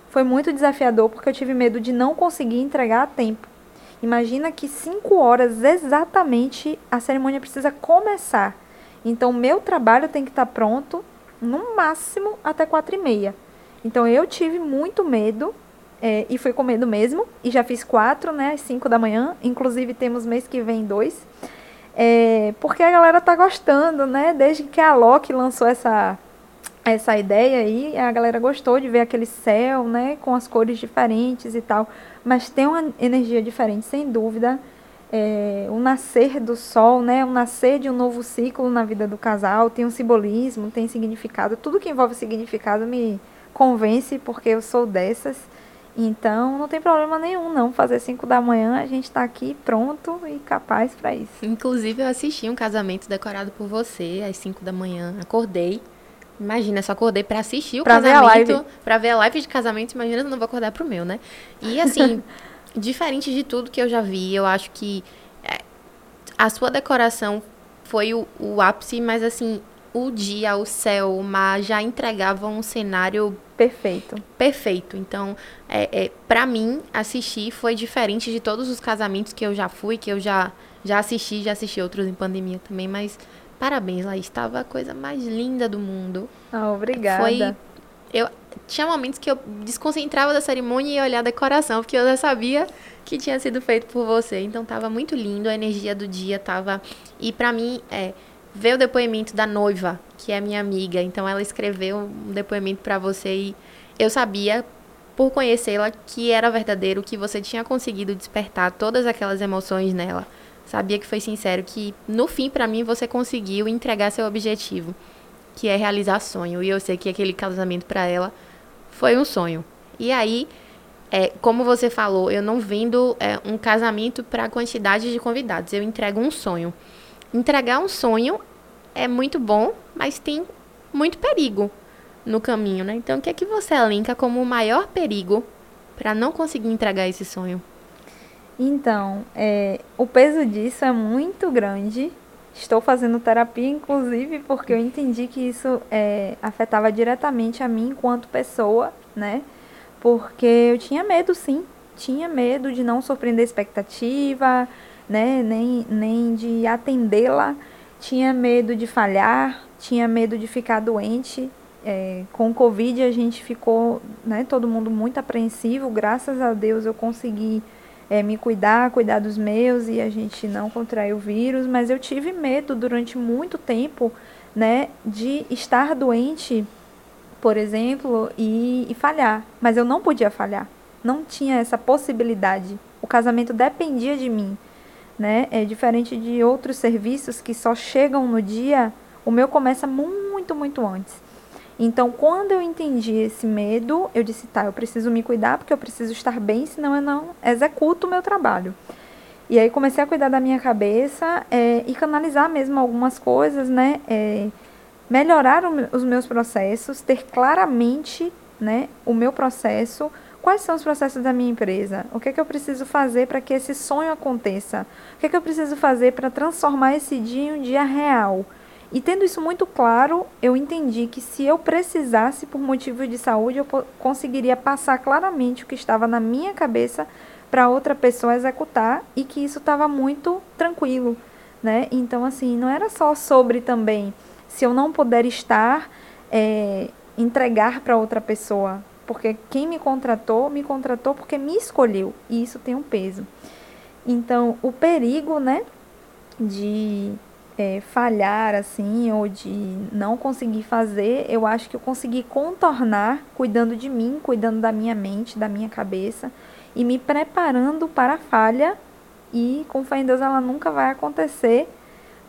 [0.09, 3.47] foi muito desafiador porque eu tive medo de não conseguir entregar a tempo.
[4.03, 8.57] Imagina que 5 horas exatamente a cerimônia precisa começar.
[9.05, 11.05] Então, meu trabalho tem que estar pronto
[11.41, 13.35] no máximo até 4 e meia.
[13.85, 15.55] Então, eu tive muito medo
[16.03, 17.27] é, e fui com medo mesmo.
[17.45, 18.53] E já fiz quatro, né?
[18.55, 19.37] Às 5 da manhã.
[19.43, 21.27] Inclusive, temos mês que vem dois.
[21.95, 24.33] É, porque a galera tá gostando, né?
[24.33, 26.19] Desde que a Loki lançou essa,
[26.85, 30.17] essa ideia aí, a galera gostou de ver aquele céu, né?
[30.21, 31.89] Com as cores diferentes e tal.
[32.25, 34.59] Mas tem uma energia diferente, sem dúvida.
[35.13, 37.25] É, o nascer do sol, né?
[37.25, 41.57] O nascer de um novo ciclo na vida do casal tem um simbolismo, tem significado.
[41.57, 43.21] Tudo que envolve significado me
[43.53, 45.37] convence, porque eu sou dessas.
[45.97, 47.73] Então, não tem problema nenhum, não.
[47.73, 51.45] Fazer 5 da manhã, a gente tá aqui pronto e capaz para isso.
[51.45, 55.17] Inclusive, eu assisti um casamento decorado por você às 5 da manhã.
[55.21, 55.81] Acordei.
[56.41, 58.53] Imagina, só acordei pra assistir o Pra ver a casamento.
[58.53, 58.65] live.
[58.83, 59.93] Pra ver a live de casamento.
[59.93, 61.21] Imagina, eu não vou acordar pro meu, né?
[61.61, 62.23] E assim,
[62.75, 65.05] diferente de tudo que eu já vi, eu acho que
[65.45, 65.59] é,
[66.39, 67.43] a sua decoração
[67.85, 69.61] foi o, o ápice, mas assim,
[69.93, 74.17] o dia, o céu, o mar já entregavam um cenário Perfeito.
[74.39, 74.97] perfeito.
[74.97, 75.37] Então,
[75.69, 79.99] é, é, para mim, assistir foi diferente de todos os casamentos que eu já fui,
[79.99, 80.51] que eu já,
[80.83, 83.19] já assisti, já assisti outros em pandemia também, mas
[83.61, 86.29] parabéns, Laís, estava a coisa mais linda do mundo.
[86.51, 87.23] Ah, obrigada.
[87.23, 87.57] Foi.
[88.13, 88.29] Eu,
[88.67, 92.17] tinha momentos que eu desconcentrava da cerimônia e ia olhar a decoração, porque eu já
[92.17, 92.67] sabia
[93.05, 94.41] que tinha sido feito por você.
[94.41, 96.81] Então tava muito lindo, a energia do dia tava.
[97.21, 98.15] E pra mim, é,
[98.55, 101.01] ver o depoimento da noiva, que é minha amiga.
[101.03, 103.57] Então ela escreveu um depoimento pra você e
[103.99, 104.65] eu sabia,
[105.15, 110.27] por conhecê-la, que era verdadeiro, que você tinha conseguido despertar todas aquelas emoções nela.
[110.71, 114.95] Sabia que foi sincero, que no fim, pra mim, você conseguiu entregar seu objetivo
[115.57, 116.63] que é realizar sonho.
[116.63, 118.33] E eu sei que aquele casamento para ela
[118.89, 119.65] foi um sonho.
[119.99, 120.47] E aí,
[121.11, 125.73] é, como você falou, eu não vendo é, um casamento para quantidade de convidados.
[125.73, 126.73] Eu entrego um sonho.
[127.35, 128.41] Entregar um sonho
[128.95, 130.47] é muito bom, mas tem
[130.93, 131.69] muito perigo
[132.25, 132.95] no caminho, né?
[132.95, 135.45] Então, o que é que você elenca como o maior perigo
[135.97, 137.61] para não conseguir entregar esse sonho?
[138.63, 142.13] Então, é, o peso disso é muito grande.
[142.53, 148.29] Estou fazendo terapia, inclusive, porque eu entendi que isso é, afetava diretamente a mim enquanto
[148.29, 149.41] pessoa, né?
[149.99, 151.65] Porque eu tinha medo, sim.
[151.97, 154.69] Tinha medo de não surpreender a expectativa,
[155.09, 155.43] né?
[155.43, 157.57] Nem, nem de atendê-la.
[157.99, 161.51] Tinha medo de falhar, tinha medo de ficar doente.
[161.83, 164.45] É, com o Covid a gente ficou, né?
[164.47, 165.89] Todo mundo muito apreensivo.
[165.89, 167.63] Graças a Deus eu consegui
[168.11, 171.99] é, me cuidar, cuidar dos meus e a gente não contraiu o vírus, mas eu
[171.99, 174.13] tive medo durante muito tempo,
[174.55, 176.67] né, de estar doente,
[177.41, 179.45] por exemplo, e, e falhar.
[179.61, 180.67] Mas eu não podia falhar,
[181.05, 182.77] não tinha essa possibilidade.
[183.01, 184.59] O casamento dependia de mim,
[185.19, 185.47] né?
[185.51, 188.93] É diferente de outros serviços que só chegam no dia.
[189.25, 191.15] O meu começa muito, muito antes.
[191.83, 195.79] Então, quando eu entendi esse medo, eu disse, tá, eu preciso me cuidar porque eu
[195.79, 198.75] preciso estar bem, senão eu não executo o meu trabalho.
[199.49, 203.99] E aí comecei a cuidar da minha cabeça é, e canalizar mesmo algumas coisas, né?
[204.07, 204.49] É,
[205.09, 208.31] melhorar o, os meus processos, ter claramente,
[208.61, 210.13] né, o meu processo,
[210.43, 213.41] quais são os processos da minha empresa, o que é que eu preciso fazer para
[213.41, 214.87] que esse sonho aconteça,
[215.17, 218.45] o que é que eu preciso fazer para transformar esse dia em um dia real.
[218.93, 223.59] E tendo isso muito claro, eu entendi que se eu precisasse por motivos de saúde,
[223.59, 223.67] eu
[223.99, 227.07] conseguiria passar claramente o que estava na minha cabeça
[227.51, 231.17] para outra pessoa executar e que isso estava muito tranquilo,
[231.63, 231.87] né?
[231.93, 234.13] Então, assim, não era só sobre também
[234.49, 235.89] se eu não puder estar,
[236.31, 242.43] é, entregar para outra pessoa, porque quem me contratou, me contratou porque me escolheu, e
[242.43, 243.25] isso tem um peso.
[244.05, 245.63] Então, o perigo, né,
[246.39, 247.13] de
[247.59, 253.77] é, falhar assim ou de não conseguir fazer, eu acho que eu consegui contornar cuidando
[253.77, 256.31] de mim, cuidando da minha mente, da minha cabeça
[256.75, 258.77] e me preparando para a falha.
[259.33, 261.69] E com fé em Deus ela nunca vai acontecer,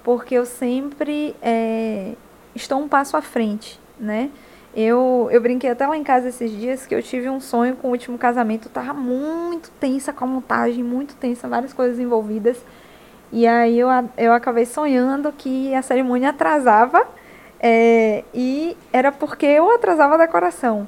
[0.03, 2.13] porque eu sempre é,
[2.53, 4.29] estou um passo à frente, né?
[4.73, 7.89] Eu, eu brinquei até lá em casa esses dias que eu tive um sonho com
[7.89, 8.67] o último casamento.
[8.67, 12.57] Eu tava muito tensa com a montagem, muito tensa, várias coisas envolvidas.
[13.31, 13.87] E aí eu,
[14.17, 17.07] eu acabei sonhando que a cerimônia atrasava
[17.59, 20.87] é, e era porque eu atrasava a decoração.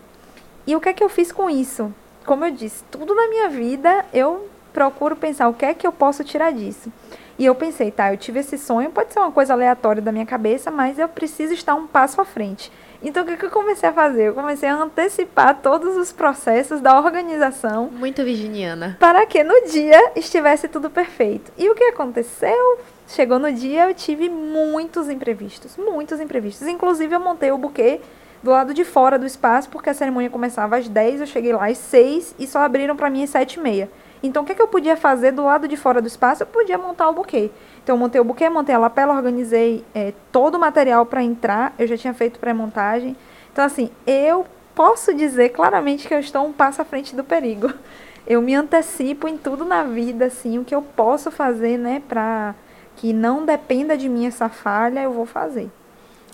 [0.67, 1.93] E o que é que eu fiz com isso?
[2.25, 5.91] Como eu disse, tudo na minha vida eu procuro pensar o que é que eu
[5.91, 6.91] posso tirar disso.
[7.37, 10.25] E eu pensei, tá, eu tive esse sonho, pode ser uma coisa aleatória da minha
[10.25, 12.71] cabeça, mas eu preciso estar um passo à frente.
[13.03, 14.29] Então, o que, que eu comecei a fazer?
[14.29, 17.89] Eu comecei a antecipar todos os processos da organização.
[17.91, 18.95] Muito virginiana.
[18.97, 21.51] Para que no dia estivesse tudo perfeito.
[21.57, 22.79] E o que aconteceu?
[23.05, 25.75] Chegou no dia, eu tive muitos imprevistos.
[25.75, 26.65] Muitos imprevistos.
[26.65, 27.99] Inclusive, eu montei o buquê
[28.41, 31.67] do lado de fora do espaço, porque a cerimônia começava às 10, eu cheguei lá
[31.67, 33.89] às 6 e só abriram para mim às 7 e meia.
[34.21, 36.43] Então, o que, que eu podia fazer do lado de fora do espaço?
[36.43, 37.51] Eu podia montar o buquê.
[37.83, 41.73] Então, montei o buquê, montei a lapela, organizei é, todo o material para entrar.
[41.77, 43.15] Eu já tinha feito pré-montagem.
[43.51, 47.71] Então, assim, eu posso dizer claramente que eu estou um passo à frente do perigo.
[48.25, 52.55] Eu me antecipo em tudo na vida, assim, o que eu posso fazer, né, para
[52.95, 55.69] que não dependa de mim essa falha, eu vou fazer.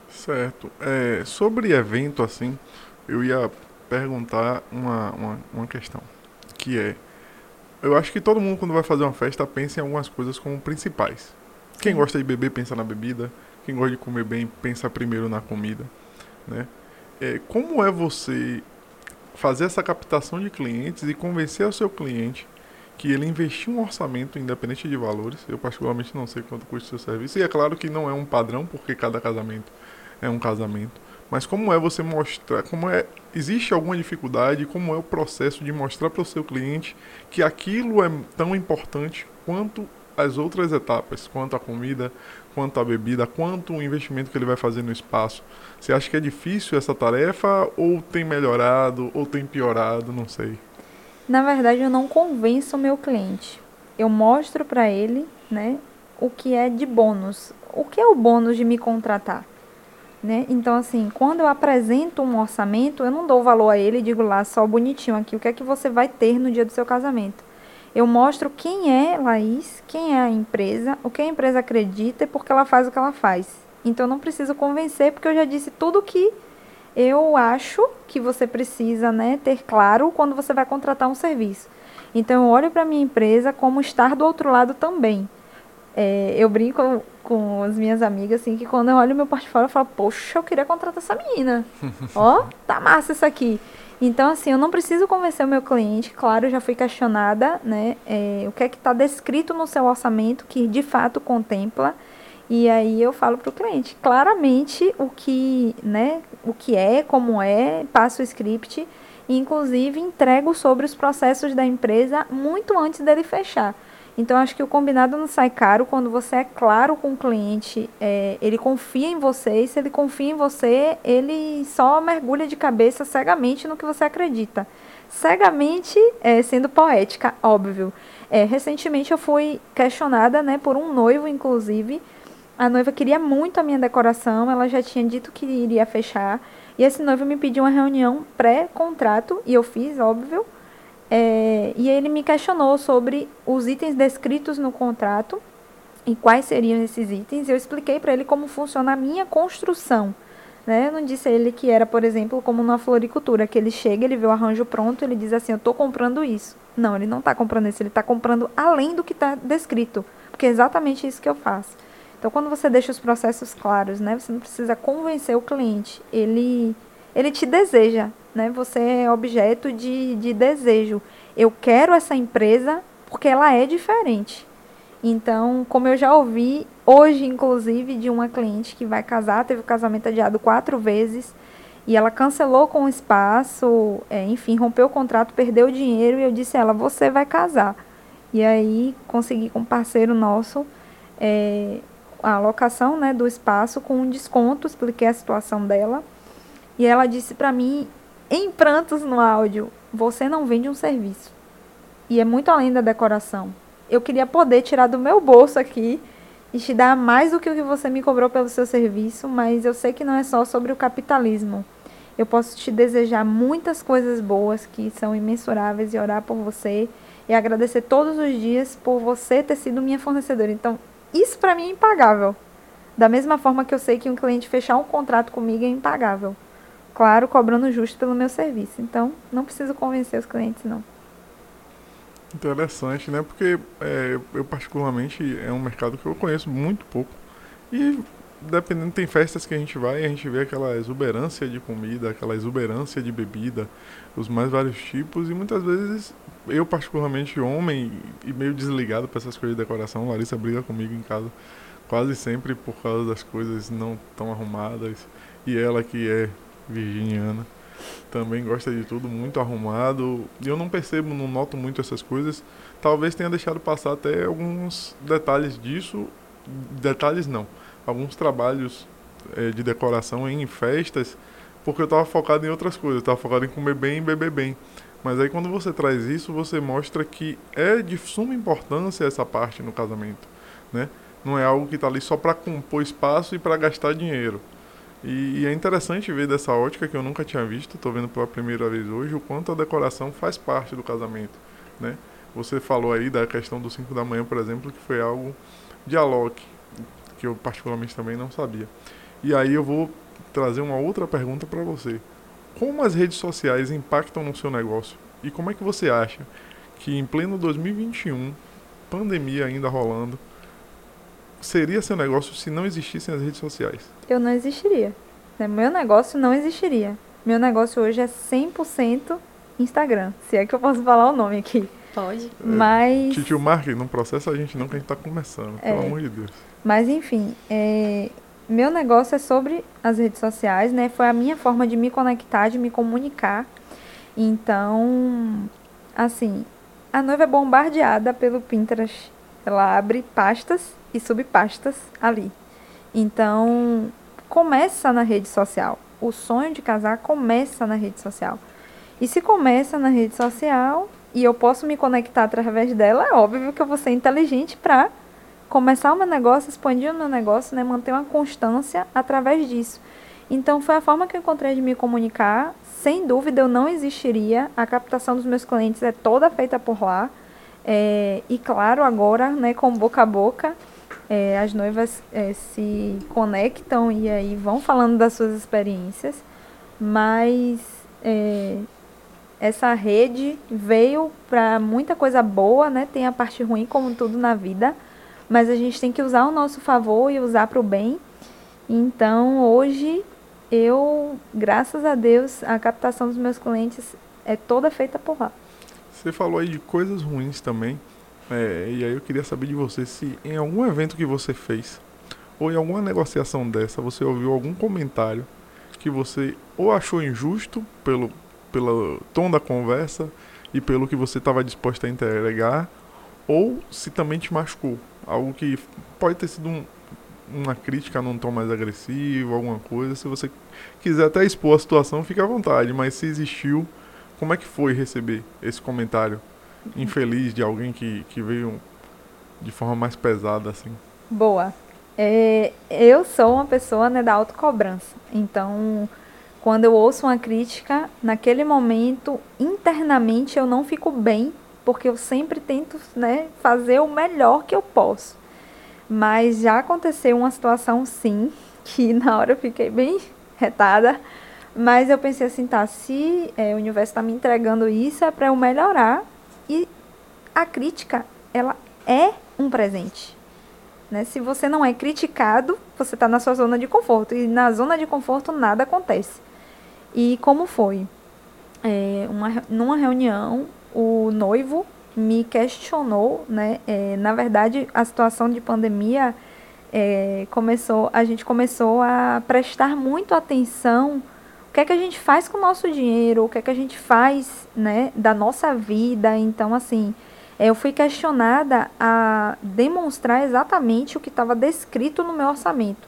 [0.08, 0.72] Certo.
[0.80, 2.60] É, sobre evento, assim,
[3.08, 3.50] eu ia
[3.90, 6.00] perguntar uma, uma, uma questão,
[6.60, 6.96] que é,
[7.82, 10.60] eu acho que todo mundo, quando vai fazer uma festa, pensa em algumas coisas como
[10.60, 11.34] principais.
[11.82, 13.32] Quem gosta de beber, pensa na bebida.
[13.66, 15.86] Quem gosta de comer bem, pensa primeiro na comida.
[16.48, 16.68] Né?
[17.22, 18.62] É, como é você
[19.36, 22.48] fazer essa captação de clientes e convencer o seu cliente
[22.98, 25.40] que ele investiu um orçamento independente de valores.
[25.48, 27.40] Eu particularmente não sei quanto custa o seu serviço.
[27.40, 29.72] E é claro que não é um padrão, porque cada casamento
[30.22, 31.00] é um casamento.
[31.32, 35.72] Mas como é você mostrar, como é, existe alguma dificuldade, como é o processo de
[35.72, 36.94] mostrar para o seu cliente
[37.32, 39.88] que aquilo é tão importante quanto
[40.22, 42.12] as outras etapas, quanto a comida,
[42.54, 45.44] quanto a bebida, quanto o investimento que ele vai fazer no espaço.
[45.80, 50.60] Você acha que é difícil essa tarefa ou tem melhorado ou tem piorado, não sei.
[51.28, 53.62] Na verdade, eu não convenço o meu cliente.
[53.98, 55.78] Eu mostro para ele, né,
[56.20, 57.54] o que é de bônus.
[57.74, 59.46] O que é o bônus de me contratar?
[60.22, 60.46] Né?
[60.50, 64.22] Então, assim, quando eu apresento um orçamento, eu não dou valor a ele e digo
[64.22, 66.86] lá só bonitinho aqui, o que é que você vai ter no dia do seu
[66.86, 67.42] casamento.
[67.94, 72.28] Eu mostro quem é Laís, quem é a empresa, o que a empresa acredita e
[72.28, 73.48] por que ela faz o que ela faz.
[73.84, 76.32] Então, não preciso convencer, porque eu já disse tudo que
[76.96, 81.70] eu acho que você precisa né, ter claro quando você vai contratar um serviço.
[82.14, 85.28] Então, eu olho para a minha empresa como estar do outro lado também.
[85.96, 89.70] É, eu brinco com as minhas amigas, assim, que quando eu olho meu portfólio, eu
[89.70, 91.66] falo, poxa, eu queria contratar essa menina.
[92.16, 93.60] Ó, tá massa isso aqui.
[94.02, 98.46] Então, assim, eu não preciso convencer o meu cliente, claro, já fui questionada, né, é,
[98.48, 101.94] o que é que está descrito no seu orçamento que de fato contempla,
[102.50, 107.42] e aí eu falo para o cliente claramente o que, né, o que é, como
[107.42, 108.88] é, passo o script,
[109.28, 113.76] inclusive entrego sobre os processos da empresa muito antes dele fechar.
[114.20, 117.90] Então, acho que o combinado não sai caro quando você é claro com o cliente,
[118.02, 122.58] é, ele confia em você, e se ele confia em você, ele só mergulha de
[122.58, 124.68] cabeça cegamente no que você acredita.
[125.08, 127.94] Cegamente, é, sendo poética, óbvio.
[128.30, 132.02] É, recentemente eu fui questionada né, por um noivo, inclusive.
[132.58, 136.42] A noiva queria muito a minha decoração, ela já tinha dito que iria fechar.
[136.78, 140.46] E esse noivo me pediu uma reunião pré-contrato, e eu fiz, óbvio.
[141.12, 145.42] É, e ele me questionou sobre os itens descritos no contrato
[146.06, 147.50] e quais seriam esses itens.
[147.50, 150.14] Eu expliquei para ele como funciona a minha construção
[150.68, 150.88] Né?
[150.88, 154.06] Eu não disse a ele que era, por exemplo, como na floricultura, que ele chega,
[154.06, 156.56] ele vê o arranjo pronto, ele diz assim, eu estou comprando isso.
[156.78, 160.46] Não, ele não está comprando isso, ele está comprando além do que está descrito, porque
[160.46, 161.76] é exatamente isso que eu faço.
[162.18, 166.76] Então, quando você deixa os processos claros, né, você não precisa convencer o cliente, ele,
[167.16, 168.50] ele te deseja, né?
[168.50, 171.02] Você é objeto de, de desejo.
[171.36, 174.48] Eu quero essa empresa porque ela é diferente.
[175.04, 179.64] Então, como eu já ouvi hoje, inclusive, de uma cliente que vai casar, teve o
[179.64, 181.34] casamento adiado quatro vezes
[181.88, 186.24] e ela cancelou com o espaço, é, enfim, rompeu o contrato, perdeu o dinheiro e
[186.24, 187.76] eu disse a ela: você vai casar.
[188.32, 190.66] E aí consegui com um parceiro nosso
[191.20, 191.80] é,
[192.22, 196.04] a alocação né, do espaço com um desconto, expliquei a situação dela.
[196.78, 197.88] E ela disse para mim,
[198.30, 201.32] em prantos no áudio: você não vende um serviço.
[202.10, 203.54] E é muito além da decoração
[203.90, 206.00] eu queria poder tirar do meu bolso aqui
[206.54, 209.66] e te dar mais do que o que você me cobrou pelo seu serviço, mas
[209.66, 211.66] eu sei que não é só sobre o capitalismo.
[212.18, 216.88] Eu posso te desejar muitas coisas boas que são imensuráveis e orar por você
[217.28, 220.52] e agradecer todos os dias por você ter sido minha fornecedora.
[220.52, 220.78] Então,
[221.14, 222.36] isso para mim é impagável.
[222.98, 226.36] Da mesma forma que eu sei que um cliente fechar um contrato comigo é impagável.
[227.00, 228.82] Claro, cobrando justo pelo meu serviço.
[228.82, 230.84] Então, não preciso convencer os clientes, não.
[232.36, 233.22] Interessante, né?
[233.22, 237.10] Porque é, eu particularmente é um mercado que eu conheço muito pouco.
[237.72, 238.04] E
[238.42, 242.10] dependendo, tem festas que a gente vai e a gente vê aquela exuberância de comida,
[242.10, 243.70] aquela exuberância de bebida,
[244.18, 246.14] os mais vários tipos, e muitas vezes
[246.50, 247.94] eu, particularmente homem
[248.26, 251.32] e meio desligado para essas coisas de decoração, Larissa briga comigo em casa
[251.88, 255.08] quase sempre por causa das coisas não tão arrumadas,
[255.48, 256.30] e ela que é
[256.70, 257.46] virginiana
[258.12, 260.26] também gosta de tudo muito arrumado.
[260.44, 262.44] Eu não percebo, não noto muito essas coisas.
[262.82, 266.08] Talvez tenha deixado passar até alguns detalhes disso.
[266.82, 267.48] Detalhes não.
[267.86, 268.88] Alguns trabalhos
[269.36, 271.18] é, de decoração em festas,
[271.64, 273.02] porque eu estava focado em outras coisas.
[273.02, 274.58] Estava focado em comer bem e beber bem.
[275.04, 279.64] Mas aí quando você traz isso, você mostra que é de suma importância essa parte
[279.64, 280.28] no casamento,
[280.74, 280.90] né?
[281.24, 284.42] Não é algo que está ali só para compor espaço e para gastar dinheiro.
[285.04, 288.28] E, e, é interessante ver dessa ótica que eu nunca tinha visto, estou vendo pela
[288.28, 291.40] primeira vez hoje, o quanto a decoração faz parte do casamento.
[291.80, 291.98] Né?
[292.36, 295.34] Você falou aí da questão dos 5 da manhã, por exemplo, que foi algo
[295.88, 296.44] de Alok,
[297.18, 298.68] que eu particularmente também não sabia.
[299.24, 299.90] E aí eu vou
[300.34, 302.00] trazer uma outra pergunta para você.
[302.58, 304.98] Como as redes sociais impactam no seu negócio?
[305.24, 306.26] E como é que você acha
[306.78, 308.34] que em pleno 2021,
[308.90, 310.20] pandemia ainda rolando,
[311.42, 313.82] seria seu negócio se não existissem as redes sociais?
[314.10, 314.94] Eu não existiria.
[315.38, 315.48] Né?
[315.48, 316.98] Meu negócio não existiria.
[317.26, 319.18] Meu negócio hoje é 100%
[319.60, 321.68] Instagram, se é que eu posso falar o nome aqui.
[321.94, 322.26] Pode.
[322.26, 323.14] É, Mas.
[323.14, 326.02] Titio Mark, não processa a gente não que a gente tá começando, é, pelo amor
[326.02, 326.32] de Deus.
[326.64, 328.10] Mas enfim, é,
[328.48, 330.90] meu negócio é sobre as redes sociais, né?
[330.90, 333.46] Foi a minha forma de me conectar, de me comunicar.
[334.16, 335.50] Então,
[335.96, 336.46] assim,
[336.92, 339.12] a noiva é bombardeada pelo Pinterest.
[339.46, 342.32] Ela abre pastas e subpastas ali.
[342.94, 343.92] Então,
[344.28, 345.78] começa na rede social.
[346.02, 348.40] O sonho de casar começa na rede social.
[349.02, 353.54] E se começa na rede social e eu posso me conectar através dela, é óbvio
[353.54, 354.90] que eu vou ser inteligente para
[355.50, 359.82] começar o meu negócio, expandir o meu negócio, né, manter uma constância através disso.
[360.30, 362.54] Então foi a forma que eu encontrei de me comunicar.
[362.82, 364.52] Sem dúvida eu não existiria.
[364.56, 367.10] A captação dos meus clientes é toda feita por lá.
[367.66, 370.56] É, e claro, agora, né, com boca a boca,
[371.10, 376.24] é, as noivas é, se conectam e aí vão falando das suas experiências,
[376.80, 377.60] mas
[378.04, 378.60] é,
[379.40, 382.88] essa rede veio para muita coisa boa, né?
[382.94, 384.76] Tem a parte ruim, como tudo na vida,
[385.28, 388.00] mas a gente tem que usar o nosso favor e usar para o bem.
[388.70, 390.04] Então, hoje,
[390.52, 395.32] eu, graças a Deus, a captação dos meus clientes é toda feita por lá.
[395.92, 397.80] Você falou aí de coisas ruins também.
[398.32, 401.82] É, e aí eu queria saber de você se em algum evento que você fez,
[402.40, 405.26] ou em alguma negociação dessa, você ouviu algum comentário
[405.80, 408.12] que você ou achou injusto pelo,
[408.52, 410.10] pelo tom da conversa
[410.54, 412.70] e pelo que você estava disposto a entregar,
[413.28, 414.78] ou se também te machucou.
[415.06, 415.58] Algo que
[415.98, 416.66] pode ter sido um,
[417.34, 419.96] uma crítica num tom mais agressivo, alguma coisa.
[419.96, 420.30] Se você
[420.82, 423.68] quiser até expor a situação, fique à vontade, mas se existiu,
[424.20, 426.20] como é que foi receber esse comentário?
[426.76, 428.60] Infeliz de alguém que, que veio
[429.42, 430.70] de forma mais pesada, assim?
[431.10, 431.54] Boa.
[431.98, 434.96] É, eu sou uma pessoa né, da autocobrança.
[435.14, 435.88] Então,
[436.42, 441.34] quando eu ouço uma crítica, naquele momento, internamente eu não fico bem,
[441.66, 445.18] porque eu sempre tento né, fazer o melhor que eu posso.
[445.90, 448.32] Mas já aconteceu uma situação, sim,
[448.64, 450.00] que na hora eu fiquei bem
[450.38, 451.00] retada.
[451.56, 455.28] Mas eu pensei assim, tá, se é, o universo está me entregando isso, é para
[455.28, 456.04] eu melhorar.
[456.50, 456.68] E
[457.34, 458.56] a crítica, ela
[458.88, 460.18] é um presente.
[460.90, 461.04] Né?
[461.04, 464.16] Se você não é criticado, você está na sua zona de conforto.
[464.16, 466.20] E na zona de conforto nada acontece.
[466.94, 467.88] E como foi?
[468.64, 471.66] É, uma, numa reunião, o noivo
[471.96, 473.60] me questionou, né?
[473.68, 476.16] É, na verdade, a situação de pandemia
[476.74, 481.02] é, começou, a gente começou a prestar muito atenção
[481.60, 483.54] que é que a gente faz com o nosso dinheiro, o que é que a
[483.54, 486.16] gente faz, né, da nossa vida.
[486.18, 486.96] Então, assim,
[487.38, 492.88] eu fui questionada a demonstrar exatamente o que estava descrito no meu orçamento.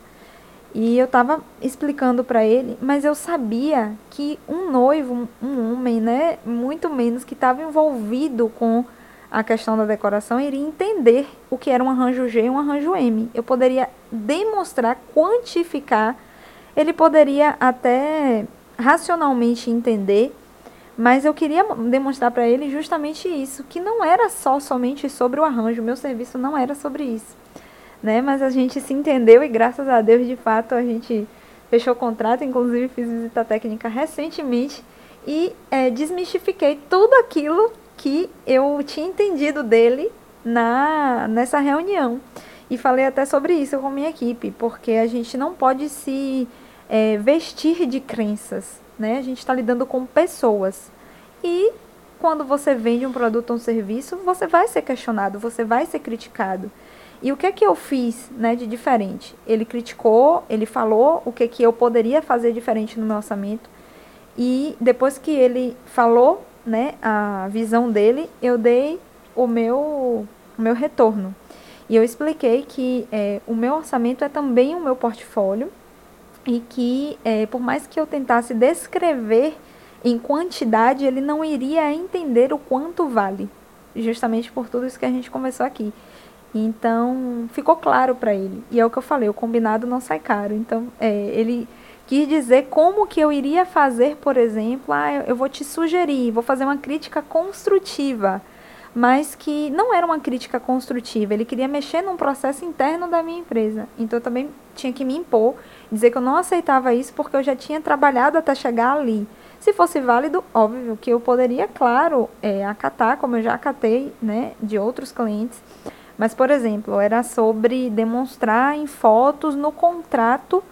[0.73, 6.37] E eu estava explicando para ele, mas eu sabia que um noivo, um homem, né,
[6.45, 8.85] muito menos que estava envolvido com
[9.29, 12.95] a questão da decoração, iria entender o que era um arranjo G e um arranjo
[12.95, 13.29] M.
[13.33, 16.15] Eu poderia demonstrar, quantificar,
[16.73, 18.45] ele poderia até
[18.81, 20.35] racionalmente entender,
[20.97, 25.43] mas eu queria demonstrar para ele justamente isso, que não era só somente sobre o
[25.45, 27.41] arranjo, meu serviço não era sobre isso
[28.01, 28.21] né?
[28.21, 31.27] Mas a gente se entendeu e graças a Deus, de fato, a gente
[31.69, 34.83] fechou o contrato, inclusive fiz visita técnica recentemente
[35.25, 40.11] e é, desmistifiquei tudo aquilo que eu tinha entendido dele
[40.43, 42.19] na nessa reunião.
[42.69, 46.47] E falei até sobre isso com minha equipe, porque a gente não pode se
[46.91, 49.17] é, vestir de crenças, né?
[49.17, 50.91] A gente está lidando com pessoas.
[51.41, 51.71] E
[52.19, 55.99] quando você vende um produto ou um serviço, você vai ser questionado, você vai ser
[55.99, 56.69] criticado.
[57.21, 59.33] E o que é que eu fiz né, de diferente?
[59.47, 63.69] Ele criticou, ele falou o que, que eu poderia fazer diferente no meu orçamento.
[64.37, 68.99] E depois que ele falou né, a visão dele, eu dei
[69.33, 70.27] o meu,
[70.57, 71.33] o meu retorno.
[71.87, 75.71] E eu expliquei que é, o meu orçamento é também o meu portfólio
[76.45, 79.55] e que, é, por mais que eu tentasse descrever
[80.03, 83.49] em quantidade, ele não iria entender o quanto vale,
[83.95, 85.93] justamente por tudo isso que a gente conversou aqui.
[86.53, 88.63] Então, ficou claro para ele.
[88.71, 90.53] E é o que eu falei, o combinado não sai caro.
[90.53, 91.67] Então, é, ele
[92.07, 96.43] quis dizer como que eu iria fazer, por exemplo, ah, eu vou te sugerir, vou
[96.43, 98.41] fazer uma crítica construtiva,
[98.93, 103.39] mas que não era uma crítica construtiva, ele queria mexer num processo interno da minha
[103.39, 103.87] empresa.
[103.97, 105.55] Então, eu também tinha que me impor,
[105.91, 109.27] dizer que eu não aceitava isso porque eu já tinha trabalhado até chegar ali.
[109.59, 114.53] Se fosse válido, óbvio que eu poderia, claro, é, acatar, como eu já acatei, né,
[114.61, 115.61] de outros clientes,
[116.17, 120.63] mas, por exemplo, era sobre demonstrar em fotos no contrato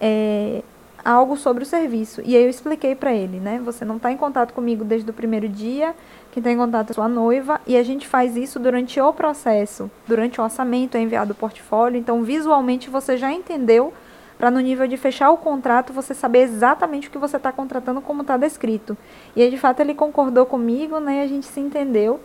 [0.00, 0.62] é,
[1.04, 2.22] algo sobre o serviço.
[2.24, 3.60] E aí eu expliquei para ele, né?
[3.64, 5.94] Você não está em contato comigo desde o primeiro dia,
[6.32, 9.90] quem está em contato é sua noiva, e a gente faz isso durante o processo,
[10.08, 11.98] durante o orçamento, é enviado o portfólio.
[11.98, 13.92] Então, visualmente, você já entendeu
[14.38, 18.00] para no nível de fechar o contrato você saber exatamente o que você está contratando
[18.00, 18.96] como está descrito.
[19.34, 21.22] E aí, de fato, ele concordou comigo, né?
[21.22, 22.20] A gente se entendeu.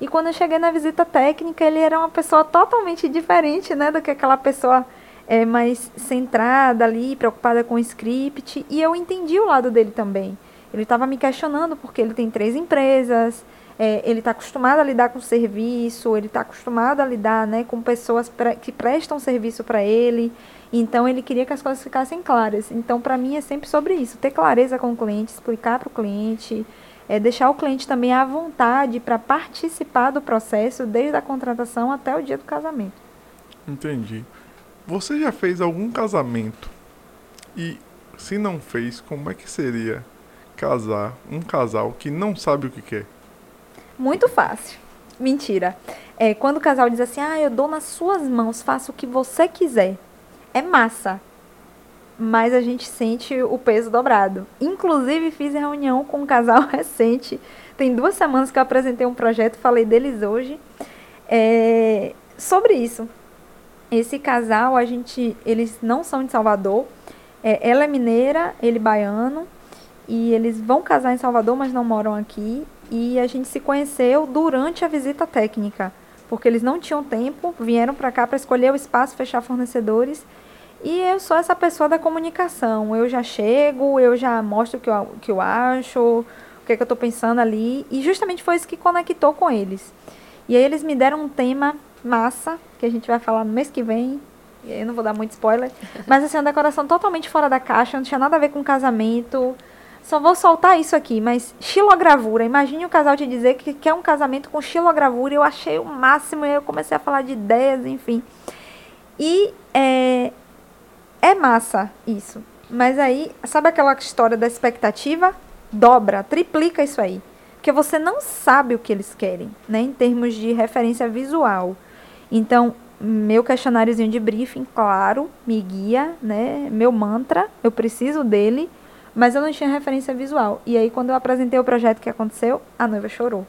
[0.00, 4.02] E quando eu cheguei na visita técnica, ele era uma pessoa totalmente diferente, né, do
[4.02, 4.84] que aquela pessoa
[5.26, 8.66] é, mais centrada ali, preocupada com o script.
[8.68, 10.36] E eu entendi o lado dele também.
[10.72, 13.44] Ele estava me questionando porque ele tem três empresas,
[13.78, 17.80] é, ele está acostumado a lidar com serviço, ele está acostumado a lidar né, com
[17.80, 18.30] pessoas
[18.60, 20.32] que prestam serviço para ele.
[20.76, 22.72] Então, ele queria que as coisas ficassem claras.
[22.72, 25.90] Então, para mim, é sempre sobre isso: ter clareza com o cliente, explicar para o
[25.90, 26.66] cliente,
[27.08, 32.16] é deixar o cliente também à vontade para participar do processo, desde a contratação até
[32.16, 33.00] o dia do casamento.
[33.68, 34.24] Entendi.
[34.84, 36.68] Você já fez algum casamento?
[37.56, 37.78] E
[38.18, 40.04] se não fez, como é que seria
[40.56, 43.06] casar um casal que não sabe o que quer?
[43.96, 44.76] Muito fácil.
[45.20, 45.76] Mentira.
[46.18, 49.06] É, quando o casal diz assim, ah, eu dou nas suas mãos, faça o que
[49.06, 49.96] você quiser.
[50.54, 51.20] É massa
[52.18, 54.46] mas a gente sente o peso dobrado.
[54.60, 57.40] Inclusive, fiz reunião com um casal recente.
[57.76, 60.58] Tem duas semanas que eu apresentei um projeto, falei deles hoje.
[61.28, 63.08] É, sobre isso.
[63.90, 66.86] Esse casal, a gente, eles não são de Salvador.
[67.42, 69.46] É, ela é mineira, ele baiano.
[70.06, 72.64] E eles vão casar em Salvador, mas não moram aqui.
[72.90, 75.90] E a gente se conheceu durante a visita técnica,
[76.28, 80.22] porque eles não tinham tempo, vieram para cá para escolher o espaço, fechar fornecedores
[80.84, 82.94] e eu sou essa pessoa da comunicação.
[82.94, 86.74] Eu já chego, eu já mostro o que eu, o que eu acho, o que,
[86.74, 87.86] é que eu estou pensando ali.
[87.90, 89.92] E justamente foi isso que conectou com eles.
[90.46, 91.74] E aí eles me deram um tema
[92.04, 94.20] massa, que a gente vai falar no mês que vem.
[94.66, 95.72] Eu não vou dar muito spoiler.
[96.06, 99.56] Mas assim, uma decoração totalmente fora da caixa, não tinha nada a ver com casamento.
[100.02, 102.44] Só vou soltar isso aqui, mas xilogravura.
[102.44, 105.32] Imagine o casal te dizer que quer um casamento com xilogravura.
[105.32, 108.22] Eu achei o máximo, e eu comecei a falar de ideias, enfim.
[109.18, 110.30] E é,
[111.24, 112.42] é massa isso.
[112.68, 115.34] Mas aí, sabe aquela história da expectativa?
[115.72, 117.22] Dobra, triplica isso aí.
[117.54, 119.80] Porque você não sabe o que eles querem, né?
[119.80, 121.74] Em termos de referência visual.
[122.30, 126.68] Então, meu questionáriozinho de briefing, claro, me guia, né?
[126.70, 128.68] Meu mantra, eu preciso dele,
[129.14, 130.60] mas eu não tinha referência visual.
[130.66, 133.46] E aí, quando eu apresentei o projeto que aconteceu, a noiva chorou.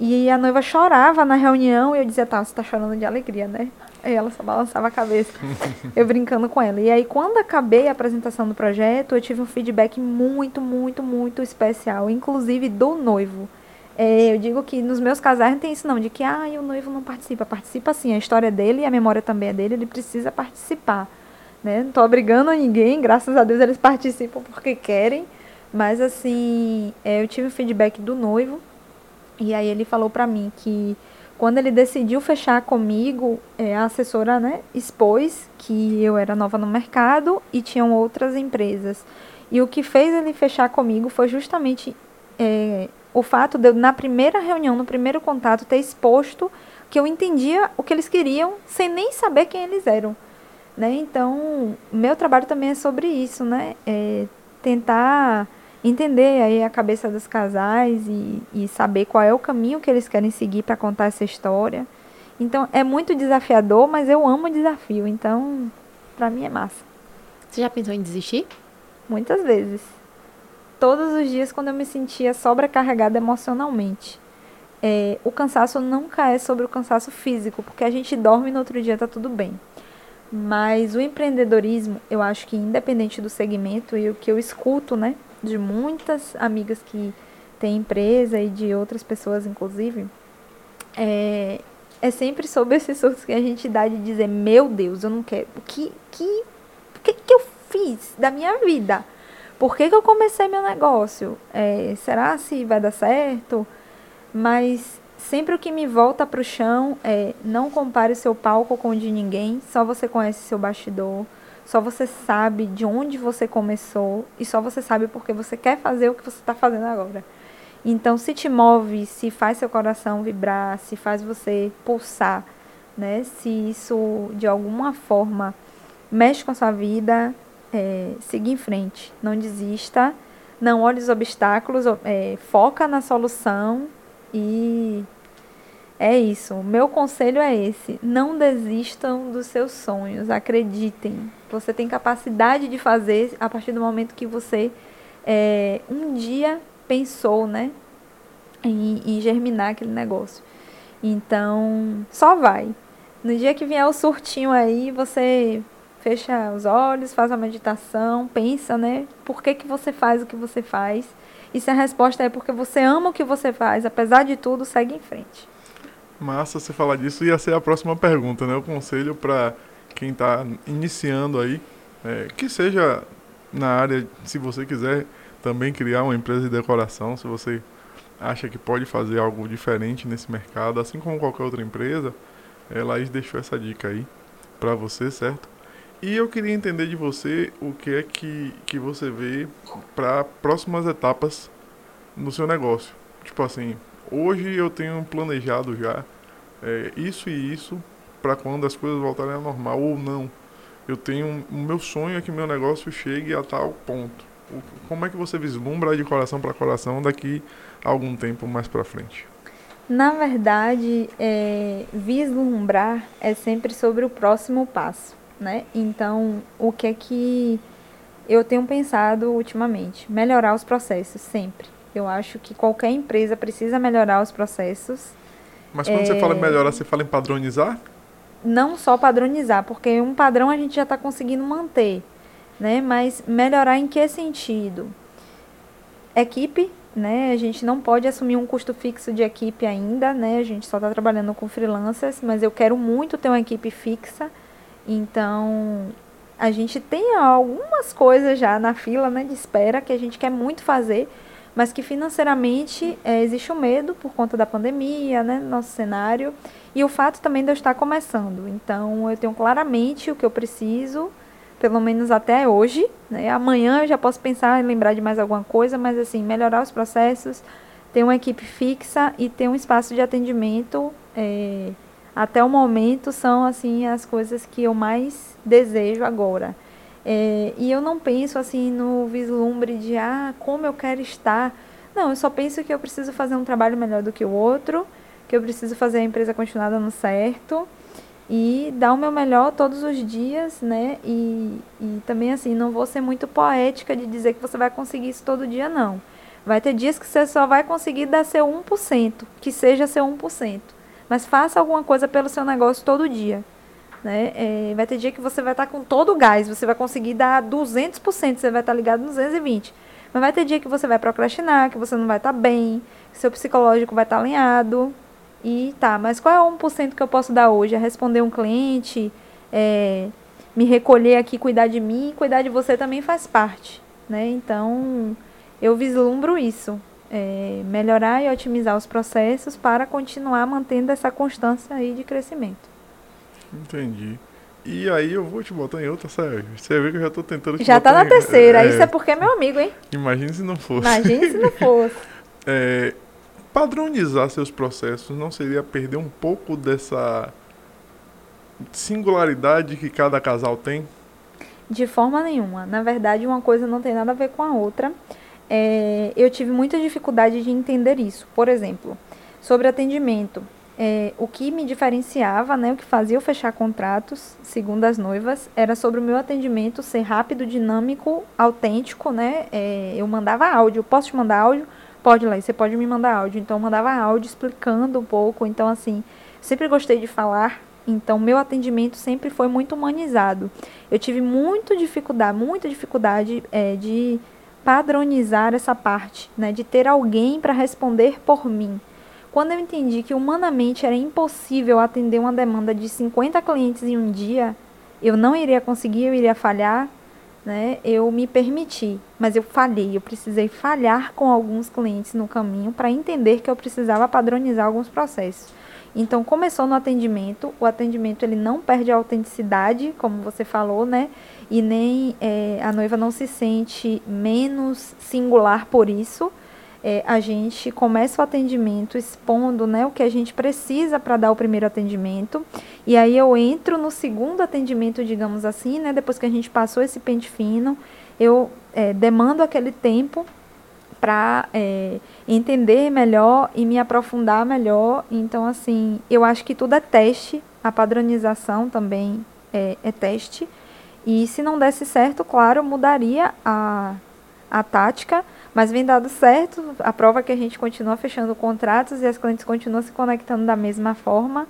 [0.00, 3.46] E a noiva chorava na reunião e eu dizia, tá, você tá chorando de alegria,
[3.46, 3.68] né?
[4.02, 5.30] E ela só balançava a cabeça,
[5.94, 6.80] eu brincando com ela.
[6.80, 11.42] E aí, quando acabei a apresentação do projeto, eu tive um feedback muito, muito, muito
[11.42, 13.46] especial, inclusive do noivo.
[13.98, 16.62] É, eu digo que nos meus casais não tem isso não, de que ah, o
[16.62, 17.44] noivo não participa.
[17.44, 21.06] Participa sim, a história dele e a memória também é dele, ele precisa participar.
[21.62, 21.82] Né?
[21.82, 25.26] Não tô obrigando a ninguém, graças a Deus eles participam porque querem.
[25.70, 28.58] Mas assim, é, eu tive o feedback do noivo,
[29.40, 30.96] e aí ele falou para mim que
[31.38, 36.66] quando ele decidiu fechar comigo, é, a assessora né, expôs que eu era nova no
[36.66, 39.02] mercado e tinham outras empresas.
[39.50, 41.96] E o que fez ele fechar comigo foi justamente
[42.38, 46.52] é, o fato de eu, na primeira reunião, no primeiro contato, ter exposto
[46.90, 50.14] que eu entendia o que eles queriam sem nem saber quem eles eram.
[50.76, 50.92] Né?
[50.92, 53.76] Então, meu trabalho também é sobre isso, né?
[53.86, 54.26] É
[54.62, 55.48] tentar
[55.82, 60.08] entender aí a cabeça dos casais e, e saber qual é o caminho que eles
[60.08, 61.86] querem seguir para contar essa história.
[62.38, 65.06] Então é muito desafiador, mas eu amo desafio.
[65.06, 65.70] Então,
[66.16, 66.84] para mim é massa.
[67.50, 68.46] Você já pensou em desistir?
[69.08, 69.82] Muitas vezes.
[70.78, 74.18] Todos os dias quando eu me sentia sobrecarregada emocionalmente.
[74.82, 78.60] É, o cansaço nunca é sobre o cansaço físico, porque a gente dorme e no
[78.60, 79.58] outro dia tá tudo bem.
[80.32, 85.16] Mas o empreendedorismo, eu acho que independente do segmento e o que eu escuto, né,
[85.42, 87.12] de muitas amigas que
[87.58, 90.06] têm empresa e de outras pessoas, inclusive,
[90.96, 91.60] é,
[92.02, 95.22] é sempre sobre esses surtos que a gente dá de dizer, meu Deus, eu não
[95.22, 95.46] quero.
[95.56, 96.44] O que, que,
[96.96, 99.04] o que, que eu fiz da minha vida?
[99.58, 101.36] Por que, que eu comecei meu negócio?
[101.52, 103.66] É, será se vai dar certo?
[104.32, 108.90] Mas sempre o que me volta para o chão é não compare seu palco com
[108.90, 111.26] o de ninguém, só você conhece seu bastidor.
[111.70, 116.08] Só você sabe de onde você começou e só você sabe porque você quer fazer
[116.08, 117.24] o que você está fazendo agora.
[117.84, 122.44] Então, se te move, se faz seu coração vibrar, se faz você pulsar,
[122.98, 123.22] né?
[123.22, 125.54] Se isso de alguma forma
[126.10, 127.32] mexe com a sua vida,
[127.72, 130.12] é, siga em frente, não desista,
[130.60, 133.86] não olhe os obstáculos, é, foca na solução
[134.34, 135.04] e
[136.00, 136.54] é isso.
[136.54, 141.30] O meu conselho é esse: não desistam dos seus sonhos, acreditem.
[141.50, 144.70] Você tem capacidade de fazer a partir do momento que você
[145.26, 146.58] é, um dia
[146.88, 147.70] pensou, né,
[148.64, 150.42] em, em germinar aquele negócio.
[151.02, 152.74] Então, só vai.
[153.22, 155.62] No dia que vier o surtinho aí, você
[155.98, 159.06] fecha os olhos, faz a meditação, pensa, né?
[159.22, 161.06] Por que, que você faz o que você faz?
[161.52, 164.64] E se a resposta é porque você ama o que você faz, apesar de tudo,
[164.64, 165.49] segue em frente.
[166.20, 167.24] Massa você falar disso.
[167.24, 168.54] Ia ser a próxima pergunta, né?
[168.54, 169.54] O conselho para
[169.94, 171.60] quem está iniciando aí,
[172.04, 173.02] é, que seja
[173.52, 175.06] na área, se você quiser
[175.42, 177.62] também criar uma empresa de decoração, se você
[178.20, 182.14] acha que pode fazer algo diferente nesse mercado, assim como qualquer outra empresa,
[182.70, 184.06] é, Laís deixou essa dica aí
[184.60, 185.48] para você, certo?
[186.02, 189.48] E eu queria entender de você o que é que, que você vê
[189.94, 191.50] para próximas etapas
[192.16, 192.94] no seu negócio.
[193.24, 193.76] Tipo assim,
[194.10, 196.04] Hoje eu tenho planejado já
[196.62, 197.82] é, isso e isso
[198.20, 200.30] para quando as coisas voltarem ao normal ou não.
[200.88, 204.24] Eu tenho o meu sonho é que meu negócio chegue a tal ponto.
[204.50, 207.42] O, como é que você vislumbra de coração para coração daqui
[207.84, 209.26] a algum tempo mais para frente?
[209.88, 215.64] Na verdade, é, vislumbrar é sempre sobre o próximo passo, né?
[215.74, 217.60] Então, o que é que
[218.28, 220.10] eu tenho pensado ultimamente?
[220.10, 221.66] Melhorar os processos sempre.
[221.94, 225.12] Eu acho que qualquer empresa precisa melhorar os processos.
[225.72, 226.04] Mas quando é...
[226.06, 227.78] você fala em melhorar, você fala em padronizar?
[228.44, 232.02] Não só padronizar, porque um padrão a gente já está conseguindo manter,
[232.58, 232.80] né?
[232.80, 234.88] Mas melhorar em que sentido?
[236.14, 237.32] Equipe, né?
[237.32, 240.38] A gente não pode assumir um custo fixo de equipe ainda, né?
[240.38, 244.30] A gente só está trabalhando com freelancers, mas eu quero muito ter uma equipe fixa.
[244.88, 245.88] Então,
[246.38, 250.30] a gente tem algumas coisas já na fila, né, de espera que a gente quer
[250.30, 251.06] muito fazer
[251.54, 256.32] mas que financeiramente é, existe o um medo por conta da pandemia, né, nosso cenário,
[256.74, 258.48] e o fato também de eu estar começando.
[258.48, 261.10] Então, eu tenho claramente o que eu preciso,
[261.58, 262.88] pelo menos até hoje.
[263.10, 263.28] Né?
[263.28, 266.70] Amanhã eu já posso pensar em lembrar de mais alguma coisa, mas assim, melhorar os
[266.70, 267.42] processos,
[267.92, 270.92] ter uma equipe fixa e ter um espaço de atendimento.
[271.16, 271.72] É,
[272.14, 276.54] até o momento são assim as coisas que eu mais desejo agora.
[277.04, 281.54] É, e eu não penso assim no vislumbre de ah, como eu quero estar.
[281.94, 284.86] Não, eu só penso que eu preciso fazer um trabalho melhor do que o outro,
[285.28, 287.66] que eu preciso fazer a empresa continuar dando certo
[288.28, 290.98] e dar o meu melhor todos os dias, né?
[291.04, 295.08] E, e também assim, não vou ser muito poética de dizer que você vai conseguir
[295.08, 296.00] isso todo dia, não.
[296.46, 300.60] Vai ter dias que você só vai conseguir dar seu 1%, que seja seu 1%.
[301.08, 303.42] Mas faça alguma coisa pelo seu negócio todo dia.
[304.02, 304.32] Né?
[304.34, 306.74] É, vai ter dia que você vai estar tá com todo o gás, você vai
[306.74, 309.72] conseguir dar 200%, você vai estar tá ligado nos 220%.
[310.12, 312.82] Mas vai ter dia que você vai procrastinar, que você não vai estar tá bem,
[313.12, 314.92] que seu psicológico vai estar tá alinhado.
[315.44, 317.74] E tá, mas qual é o 1% que eu posso dar hoje?
[317.74, 319.12] É responder um cliente,
[319.52, 320.08] é,
[320.54, 323.80] me recolher aqui, cuidar de mim, cuidar de você também faz parte.
[324.08, 324.28] Né?
[324.28, 325.16] Então,
[325.62, 326.80] eu vislumbro isso.
[327.12, 332.69] É, melhorar e otimizar os processos para continuar mantendo essa constância aí de crescimento.
[333.52, 334.18] Entendi.
[334.64, 336.44] E aí eu vou te botar em outra, sério.
[336.56, 338.08] Você vê que eu já tô tentando te Já tá na em...
[338.08, 338.68] terceira, é...
[338.68, 339.72] isso é porque é meu amigo, hein?
[339.92, 340.86] Imagina se não fosse.
[340.86, 341.96] Imagina se não fosse.
[342.46, 342.94] é,
[343.52, 347.32] padronizar seus processos não seria perder um pouco dessa
[348.70, 350.86] singularidade que cada casal tem?
[351.68, 352.66] De forma nenhuma.
[352.66, 354.92] Na verdade, uma coisa não tem nada a ver com a outra.
[355.48, 358.26] É, eu tive muita dificuldade de entender isso.
[358.34, 358.96] Por exemplo,
[359.40, 360.42] sobre atendimento
[360.82, 365.50] é, o que me diferenciava, né, o que fazia eu fechar contratos, segundo as noivas,
[365.54, 369.44] era sobre o meu atendimento ser rápido, dinâmico, autêntico, né?
[369.52, 370.82] É, eu mandava áudio.
[370.82, 371.66] Posso te mandar áudio?
[372.02, 373.38] Pode, lá, você pode me mandar áudio.
[373.38, 375.44] Então, eu mandava áudio explicando um pouco.
[375.44, 376.02] Então, assim,
[376.40, 377.60] sempre gostei de falar.
[377.86, 380.50] Então, meu atendimento sempre foi muito humanizado.
[380.90, 384.18] Eu tive muita dificuldade, muita dificuldade é, de
[384.64, 386.52] padronizar essa parte, né?
[386.52, 388.80] De ter alguém para responder por mim.
[389.32, 394.10] Quando eu entendi que humanamente era impossível atender uma demanda de 50 clientes em um
[394.10, 394.56] dia,
[395.00, 396.88] eu não iria conseguir, eu iria falhar,
[397.46, 397.78] né?
[397.84, 402.90] Eu me permiti, mas eu falhei, eu precisei falhar com alguns clientes no caminho para
[402.90, 405.52] entender que eu precisava padronizar alguns processos.
[405.94, 411.08] Então começou no atendimento, o atendimento ele não perde a autenticidade, como você falou, né?
[411.48, 416.32] E nem é, a noiva não se sente menos singular por isso
[416.82, 421.30] é, a gente começa o atendimento expondo né, o que a gente precisa para dar
[421.30, 422.44] o primeiro atendimento.
[422.86, 426.82] E aí eu entro no segundo atendimento, digamos assim, né, depois que a gente passou
[426.82, 427.76] esse pente fino,
[428.18, 430.24] eu é, demando aquele tempo
[431.00, 431.98] para é,
[432.28, 435.04] entender melhor e me aprofundar melhor.
[435.10, 440.48] Então, assim, eu acho que tudo é teste, a padronização também é, é teste.
[441.06, 443.94] E se não desse certo, claro, mudaria a,
[444.50, 445.24] a tática
[445.54, 449.18] mas vem dado certo, a prova é que a gente continua fechando contratos e as
[449.18, 451.46] clientes continuam se conectando da mesma forma.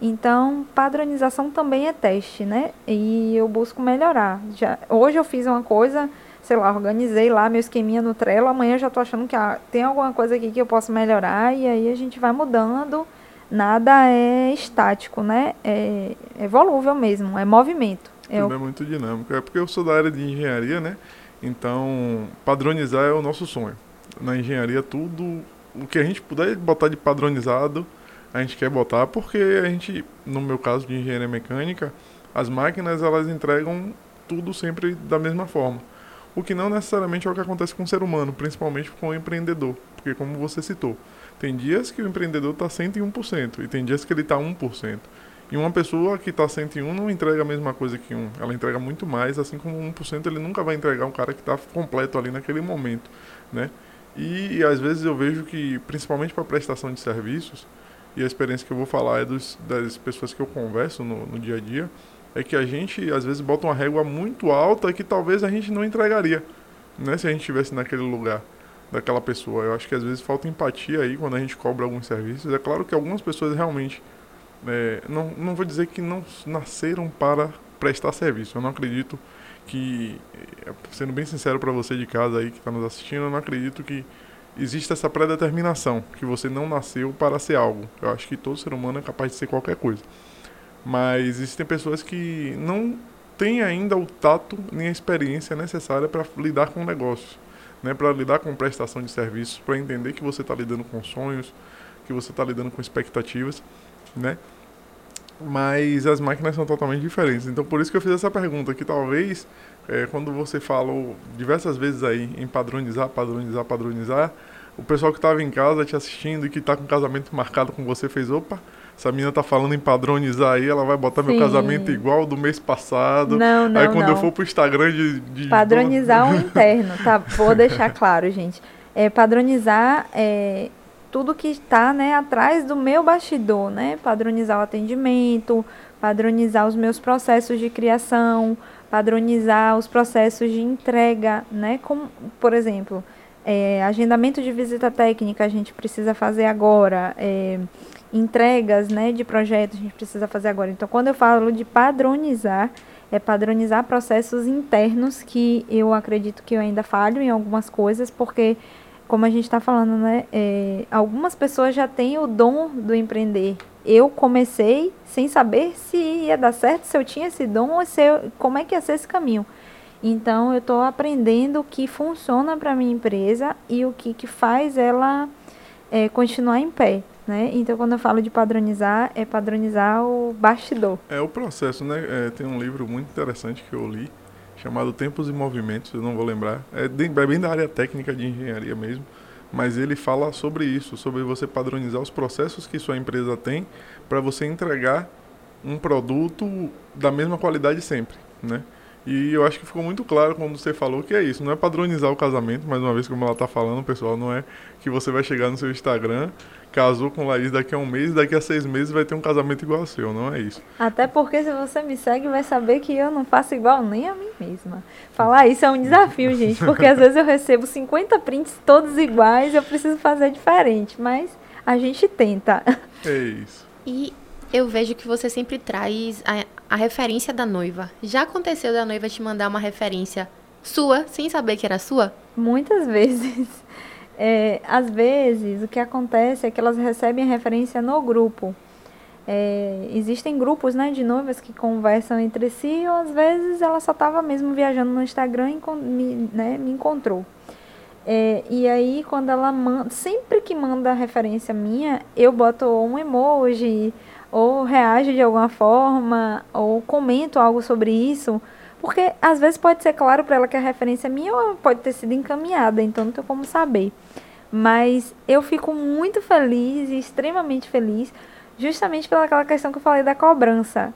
[0.00, 2.70] Então, padronização também é teste, né?
[2.86, 4.40] E eu busco melhorar.
[4.54, 6.08] Já, hoje eu fiz uma coisa,
[6.42, 9.82] sei lá, organizei lá meu esqueminha no Trello, amanhã já estou achando que ah, tem
[9.82, 13.06] alguma coisa aqui que eu posso melhorar e aí a gente vai mudando.
[13.50, 15.54] Nada é estático, né?
[15.64, 18.10] É, é volúvel mesmo, é movimento.
[18.28, 19.34] Tudo é, é muito dinâmico.
[19.34, 20.96] É porque eu sou da área de engenharia, né?
[21.42, 23.76] Então, padronizar é o nosso sonho.
[24.20, 25.42] Na engenharia, tudo
[25.74, 27.86] o que a gente puder botar de padronizado,
[28.32, 31.92] a gente quer botar, porque a gente, no meu caso de engenharia mecânica,
[32.34, 33.92] as máquinas elas entregam
[34.28, 35.80] tudo sempre da mesma forma.
[36.34, 39.14] O que não necessariamente é o que acontece com o ser humano, principalmente com o
[39.14, 39.76] empreendedor.
[39.96, 40.96] Porque, como você citou,
[41.38, 44.98] tem dias que o empreendedor está 101% e tem dias que ele está 1%.
[45.50, 48.30] E uma pessoa que está 101 não entrega a mesma coisa que um.
[48.38, 51.58] Ela entrega muito mais, assim como 1% ele nunca vai entregar um cara que está
[51.74, 53.10] completo ali naquele momento,
[53.52, 53.70] né?
[54.16, 57.66] E, e, às vezes eu vejo que, principalmente para prestação de serviços,
[58.16, 61.26] e a experiência que eu vou falar é dos, das pessoas que eu converso no,
[61.26, 61.88] no dia a dia,
[62.34, 65.72] é que a gente às vezes bota uma régua muito alta que talvez a gente
[65.72, 66.44] não entregaria,
[66.98, 67.16] né?
[67.16, 68.42] Se a gente estivesse naquele lugar
[68.90, 69.64] daquela pessoa.
[69.64, 72.52] Eu acho que às vezes falta empatia aí quando a gente cobra alguns serviços.
[72.52, 74.02] É claro que algumas pessoas realmente
[74.66, 78.58] é, não, não vou dizer que não nasceram para prestar serviço.
[78.58, 79.18] Eu não acredito
[79.66, 80.20] que,
[80.66, 83.38] é, sendo bem sincero para você de casa aí que está nos assistindo, eu não
[83.38, 84.04] acredito que
[84.58, 87.88] exista essa predeterminação, que você não nasceu para ser algo.
[88.02, 90.02] Eu acho que todo ser humano é capaz de ser qualquer coisa.
[90.84, 92.98] Mas existem pessoas que não
[93.38, 97.38] têm ainda o tato nem a experiência necessária para lidar com negócios,
[97.82, 97.94] né?
[97.94, 101.54] para lidar com prestação de serviços, para entender que você está lidando com sonhos,
[102.06, 103.62] que você está lidando com expectativas
[104.16, 104.36] né?
[105.40, 107.46] Mas as máquinas são totalmente diferentes.
[107.46, 109.46] Então, por isso que eu fiz essa pergunta, que talvez,
[109.88, 114.32] é, quando você falou diversas vezes aí em padronizar, padronizar, padronizar,
[114.76, 117.84] o pessoal que estava em casa te assistindo e que está com casamento marcado com
[117.84, 118.58] você fez, opa,
[119.00, 121.30] essa menina tá falando em padronizar aí, ela vai botar Sim.
[121.30, 123.38] meu casamento igual do mês passado.
[123.38, 124.10] Não, não, aí quando não.
[124.10, 125.20] eu for pro Instagram de.
[125.20, 127.16] de Padronizar o interno, tá?
[127.16, 128.60] Vou deixar claro, gente.
[128.94, 130.68] É padronizar é,
[131.10, 133.98] tudo que está né, atrás do meu bastidor, né?
[134.02, 135.64] Padronizar o atendimento,
[136.00, 138.56] padronizar os meus processos de criação,
[138.90, 141.78] padronizar os processos de entrega, né?
[141.82, 142.08] Como,
[142.38, 143.02] por exemplo,
[143.44, 147.58] é, agendamento de visita técnica a gente precisa fazer agora, é,
[148.12, 150.70] entregas né, de projetos a gente precisa fazer agora.
[150.70, 152.70] Então, quando eu falo de padronizar,
[153.12, 158.56] é padronizar processos internos que eu acredito que eu ainda falho em algumas coisas, porque,
[159.10, 163.56] como a gente está falando, né, é, algumas pessoas já têm o dom do empreender.
[163.84, 168.00] Eu comecei sem saber se ia dar certo, se eu tinha esse dom ou se
[168.00, 169.44] eu, como é que ia ser esse caminho.
[170.00, 174.78] Então, eu estou aprendendo o que funciona para minha empresa e o que, que faz
[174.78, 175.28] ela
[175.90, 177.02] é, continuar em pé.
[177.26, 177.50] Né?
[177.52, 181.00] Então, quando eu falo de padronizar, é padronizar o bastidor.
[181.08, 181.96] É o processo, né?
[182.08, 184.08] É, tem um livro muito interessante que eu li,
[184.62, 186.62] chamado Tempos e Movimentos, eu não vou lembrar.
[186.72, 189.04] É, é bem da área técnica de engenharia mesmo,
[189.52, 193.66] mas ele fala sobre isso, sobre você padronizar os processos que sua empresa tem
[194.08, 195.08] para você entregar
[195.64, 198.62] um produto da mesma qualidade sempre, né?
[199.10, 201.56] E eu acho que ficou muito claro quando você falou que é isso, não é
[201.56, 204.44] padronizar o casamento, mais uma vez como ela está falando, pessoal, não é
[204.80, 206.30] que você vai chegar no seu Instagram,
[206.70, 209.64] casou com Laís daqui a um mês, daqui a seis meses vai ter um casamento
[209.64, 210.62] igual ao seu, não é isso.
[210.78, 214.14] Até porque se você me segue, vai saber que eu não faço igual nem a
[214.14, 214.80] mim mesma.
[215.12, 219.52] Falar isso é um desafio, gente, porque às vezes eu recebo 50 prints todos iguais,
[219.56, 222.62] eu preciso fazer diferente, mas a gente tenta.
[223.04, 223.66] É isso.
[223.84, 224.12] E
[224.52, 227.90] eu vejo que você sempre traz a, a referência da noiva.
[228.02, 230.28] Já aconteceu da noiva te mandar uma referência
[230.62, 232.12] sua, sem saber que era sua?
[232.36, 233.48] Muitas vezes.
[234.18, 238.54] É, às vezes, o que acontece é que elas recebem a referência no grupo.
[239.26, 243.92] É, existem grupos né, de noivas que conversam entre si, ou às vezes ela só
[243.92, 247.24] estava mesmo viajando no Instagram e me, né, me encontrou.
[248.06, 253.92] É, e aí, quando ela manda, sempre que manda referência minha, eu boto um emoji,
[254.30, 258.40] ou reajo de alguma forma, ou comento algo sobre isso,
[258.80, 261.80] porque às vezes pode ser claro para ela que a referência é minha ou pode
[261.80, 263.92] ter sido encaminhada, então não tem como saber.
[264.50, 268.12] Mas eu fico muito feliz e extremamente feliz,
[268.58, 270.92] justamente pelaquela questão que eu falei da cobrança.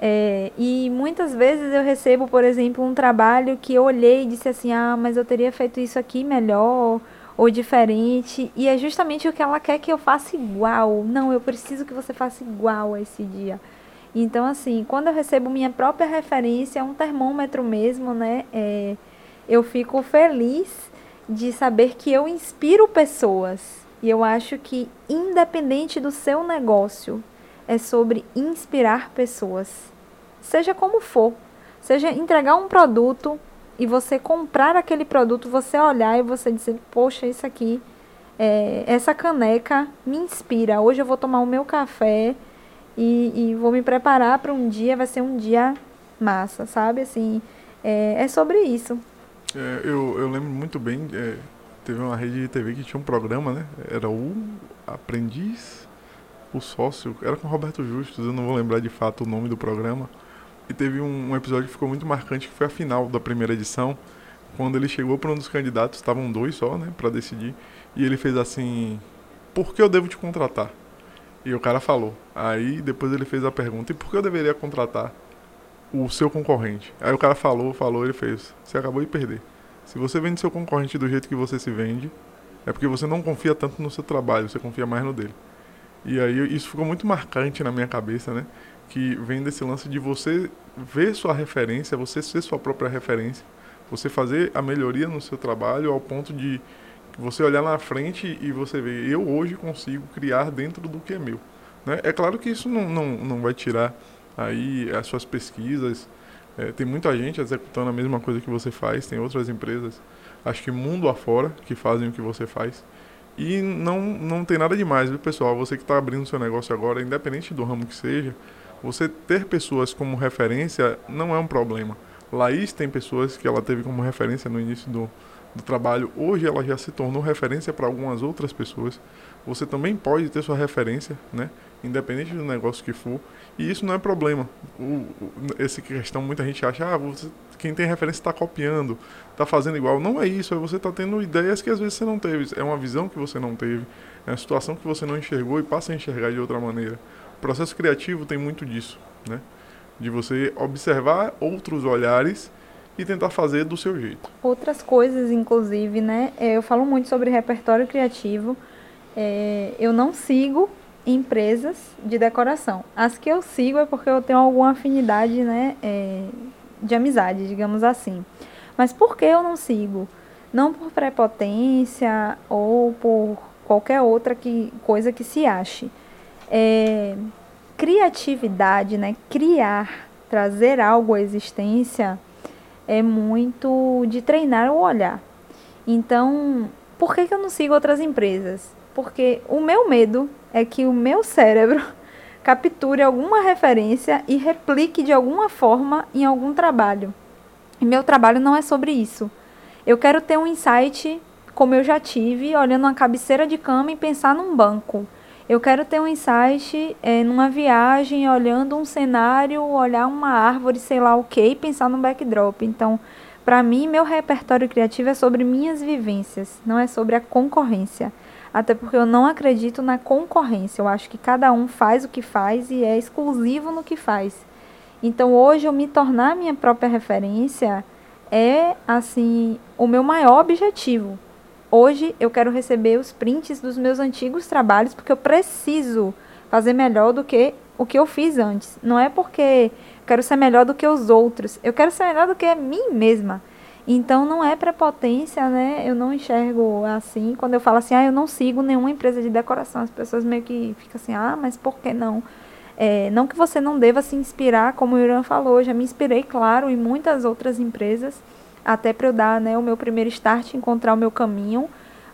[0.00, 4.48] É, e muitas vezes eu recebo, por exemplo, um trabalho que eu olhei e disse
[4.48, 7.00] assim: ah, mas eu teria feito isso aqui melhor
[7.36, 8.50] ou diferente.
[8.56, 11.04] E é justamente o que ela quer que eu faça igual.
[11.04, 13.60] Não, eu preciso que você faça igual a esse dia.
[14.14, 18.44] Então, assim, quando eu recebo minha própria referência, um termômetro mesmo, né?
[18.52, 18.96] É,
[19.48, 20.68] eu fico feliz
[21.28, 23.84] de saber que eu inspiro pessoas.
[24.00, 27.24] E eu acho que, independente do seu negócio,
[27.66, 29.92] é sobre inspirar pessoas.
[30.40, 31.32] Seja como for.
[31.80, 33.40] Seja entregar um produto
[33.78, 37.82] e você comprar aquele produto, você olhar e você dizer, poxa, isso aqui,
[38.38, 40.80] é, essa caneca me inspira.
[40.80, 42.34] Hoje eu vou tomar o meu café
[42.96, 45.74] e, e vou me preparar para um dia, vai ser um dia
[46.20, 47.00] massa, sabe?
[47.00, 47.42] Assim,
[47.82, 48.98] é, é sobre isso.
[49.54, 51.36] É, eu, eu lembro muito bem, é,
[51.84, 53.66] teve uma rede de TV que tinha um programa, né?
[53.90, 54.34] Era o
[54.86, 55.88] Aprendiz,
[56.52, 59.56] o Sócio, era com Roberto Justus, eu não vou lembrar de fato o nome do
[59.56, 60.08] programa.
[60.68, 63.96] E teve um, episódio que ficou muito marcante, que foi a final da primeira edição,
[64.56, 67.54] quando ele chegou para um dos candidatos, estavam dois só, né, para decidir,
[67.94, 68.98] e ele fez assim:
[69.52, 70.70] Por que eu devo te contratar?
[71.44, 72.14] E o cara falou.
[72.34, 75.12] Aí depois ele fez a pergunta: E por que eu deveria contratar
[75.92, 76.94] o seu concorrente?
[77.00, 79.42] Aí o cara falou, falou, ele fez: Você acabou de perder.
[79.84, 82.10] Se você vende seu concorrente do jeito que você se vende,
[82.64, 85.34] é porque você não confia tanto no seu trabalho, você confia mais no dele.
[86.04, 88.46] E aí isso ficou muito marcante na minha cabeça, né?
[88.88, 93.44] Que vem desse lance de você ver sua referência, você ser sua própria referência,
[93.90, 96.60] você fazer a melhoria no seu trabalho ao ponto de
[97.18, 101.18] você olhar na frente e você ver, eu hoje consigo criar dentro do que é
[101.18, 101.38] meu.
[101.86, 102.00] Né?
[102.02, 103.94] É claro que isso não, não, não vai tirar
[104.36, 106.08] aí as suas pesquisas.
[106.56, 110.00] É, tem muita gente executando a mesma coisa que você faz, tem outras empresas,
[110.44, 112.84] acho que mundo afora, que fazem o que você faz.
[113.36, 115.56] E não, não tem nada demais, viu, pessoal?
[115.56, 118.34] Você que está abrindo seu negócio agora, independente do ramo que seja,
[118.84, 121.96] você ter pessoas como referência não é um problema.
[122.30, 125.10] Laís tem pessoas que ela teve como referência no início do,
[125.54, 129.00] do trabalho, hoje ela já se tornou referência para algumas outras pessoas.
[129.46, 131.48] Você também pode ter sua referência, né?
[131.82, 133.18] Independente do negócio que for.
[133.58, 134.46] E isso não é problema.
[134.78, 137.28] O, o, essa questão, muita gente acha, ah, você,
[137.58, 138.98] quem tem referência está copiando,
[139.30, 139.98] está fazendo igual.
[139.98, 142.48] Não é isso, é você está tendo ideias que às vezes você não teve.
[142.54, 143.86] É uma visão que você não teve,
[144.26, 146.98] é uma situação que você não enxergou e passa a enxergar de outra maneira.
[147.44, 148.98] Processo criativo tem muito disso,
[149.28, 149.38] né?
[150.00, 152.50] De você observar outros olhares
[152.96, 154.30] e tentar fazer do seu jeito.
[154.42, 156.32] Outras coisas, inclusive, né?
[156.38, 158.56] É, eu falo muito sobre repertório criativo.
[159.14, 160.70] É, eu não sigo
[161.06, 162.82] empresas de decoração.
[162.96, 165.76] As que eu sigo é porque eu tenho alguma afinidade, né?
[165.82, 166.24] É,
[166.80, 168.24] de amizade, digamos assim.
[168.74, 170.08] Mas por que eu não sigo?
[170.50, 175.90] Não por prepotência ou por qualquer outra que, coisa que se ache.
[176.50, 177.16] É,
[177.76, 179.16] criatividade, né?
[179.28, 182.18] Criar, trazer algo à existência
[182.86, 185.20] é muito de treinar o olhar.
[185.86, 188.72] Então, por que, que eu não sigo outras empresas?
[188.94, 191.82] Porque o meu medo é que o meu cérebro
[192.42, 197.12] capture alguma referência e replique de alguma forma em algum trabalho.
[197.80, 199.30] E meu trabalho não é sobre isso.
[199.86, 201.20] Eu quero ter um insight
[201.54, 205.06] como eu já tive, olhando uma cabeceira de cama e pensar num banco.
[205.46, 210.98] Eu quero ter um insight é, numa viagem, olhando um cenário, olhar uma árvore, sei
[210.98, 212.62] lá o que, e pensar num backdrop.
[212.62, 212.98] Então,
[213.44, 218.10] para mim, meu repertório criativo é sobre minhas vivências, não é sobre a concorrência.
[218.54, 220.80] Até porque eu não acredito na concorrência.
[220.80, 224.34] Eu acho que cada um faz o que faz e é exclusivo no que faz.
[225.02, 227.84] Então, hoje, eu me tornar minha própria referência
[228.30, 231.18] é, assim, o meu maior objetivo.
[231.76, 236.14] Hoje eu quero receber os prints dos meus antigos trabalhos porque eu preciso
[236.48, 238.78] fazer melhor do que o que eu fiz antes.
[238.80, 239.72] Não é porque
[240.06, 243.42] quero ser melhor do que os outros, eu quero ser melhor do que mim mesma.
[243.88, 245.82] Então não é prepotência, né?
[245.84, 247.34] Eu não enxergo assim.
[247.36, 250.42] Quando eu falo assim, ah, eu não sigo nenhuma empresa de decoração, as pessoas meio
[250.42, 252.22] que ficam assim, ah, mas por que não?
[252.76, 256.22] É, não que você não deva se inspirar, como o Irã falou, já me inspirei,
[256.22, 258.14] claro, em muitas outras empresas
[258.64, 261.68] até para eu dar né, o meu primeiro start, encontrar o meu caminho.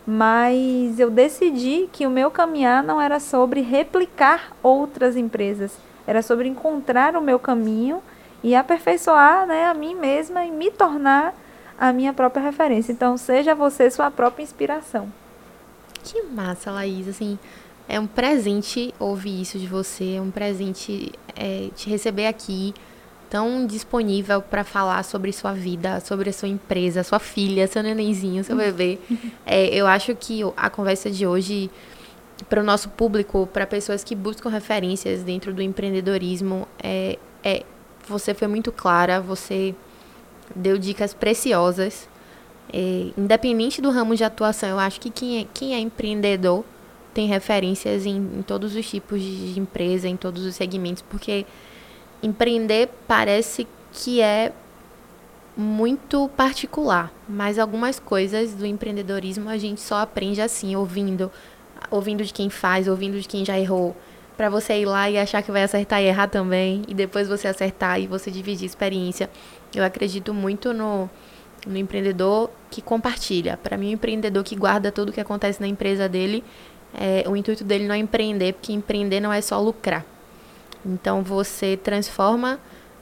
[0.05, 6.47] Mas eu decidi que o meu caminhar não era sobre replicar outras empresas, era sobre
[6.47, 8.01] encontrar o meu caminho
[8.43, 11.35] e aperfeiçoar né, a mim mesma e me tornar
[11.79, 12.91] a minha própria referência.
[12.91, 15.11] Então, seja você sua própria inspiração.
[16.03, 17.07] Que massa, Laís.
[17.07, 17.37] Assim,
[17.87, 22.73] é um presente ouvir isso de você, é um presente é, te receber aqui
[23.31, 28.43] tão disponível para falar sobre sua vida, sobre a sua empresa, sua filha, seu nenenzinho,
[28.43, 28.99] seu bebê.
[29.45, 31.69] É, eu acho que a conversa de hoje,
[32.47, 37.63] para o nosso público, para pessoas que buscam referências dentro do empreendedorismo, é, é,
[38.07, 39.73] você foi muito clara, você
[40.55, 42.07] deu dicas preciosas.
[42.71, 46.63] É, independente do ramo de atuação, eu acho que quem é, quem é empreendedor
[47.13, 51.45] tem referências em, em todos os tipos de empresa, em todos os segmentos, porque
[52.21, 54.53] empreender parece que é
[55.55, 61.31] muito particular, mas algumas coisas do empreendedorismo a gente só aprende assim, ouvindo,
[61.89, 63.95] ouvindo de quem faz, ouvindo de quem já errou,
[64.37, 67.47] para você ir lá e achar que vai acertar e errar também, e depois você
[67.47, 69.29] acertar e você dividir experiência.
[69.75, 71.09] Eu acredito muito no,
[71.67, 73.57] no empreendedor que compartilha.
[73.61, 76.43] Para mim, o empreendedor que guarda tudo o que acontece na empresa dele,
[76.93, 80.05] é, o intuito dele não é empreender, porque empreender não é só lucrar.
[80.85, 82.59] Então você transforma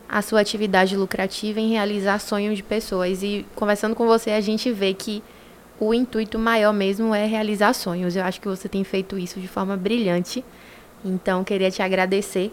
[0.08, 3.22] a sua atividade lucrativa em realizar sonhos de pessoas.
[3.22, 5.24] E conversando com você, a gente vê que
[5.80, 8.16] o intuito maior mesmo é realizar sonhos.
[8.16, 10.44] Eu acho que você tem feito isso de forma brilhante.
[11.06, 12.52] Então, queria te agradecer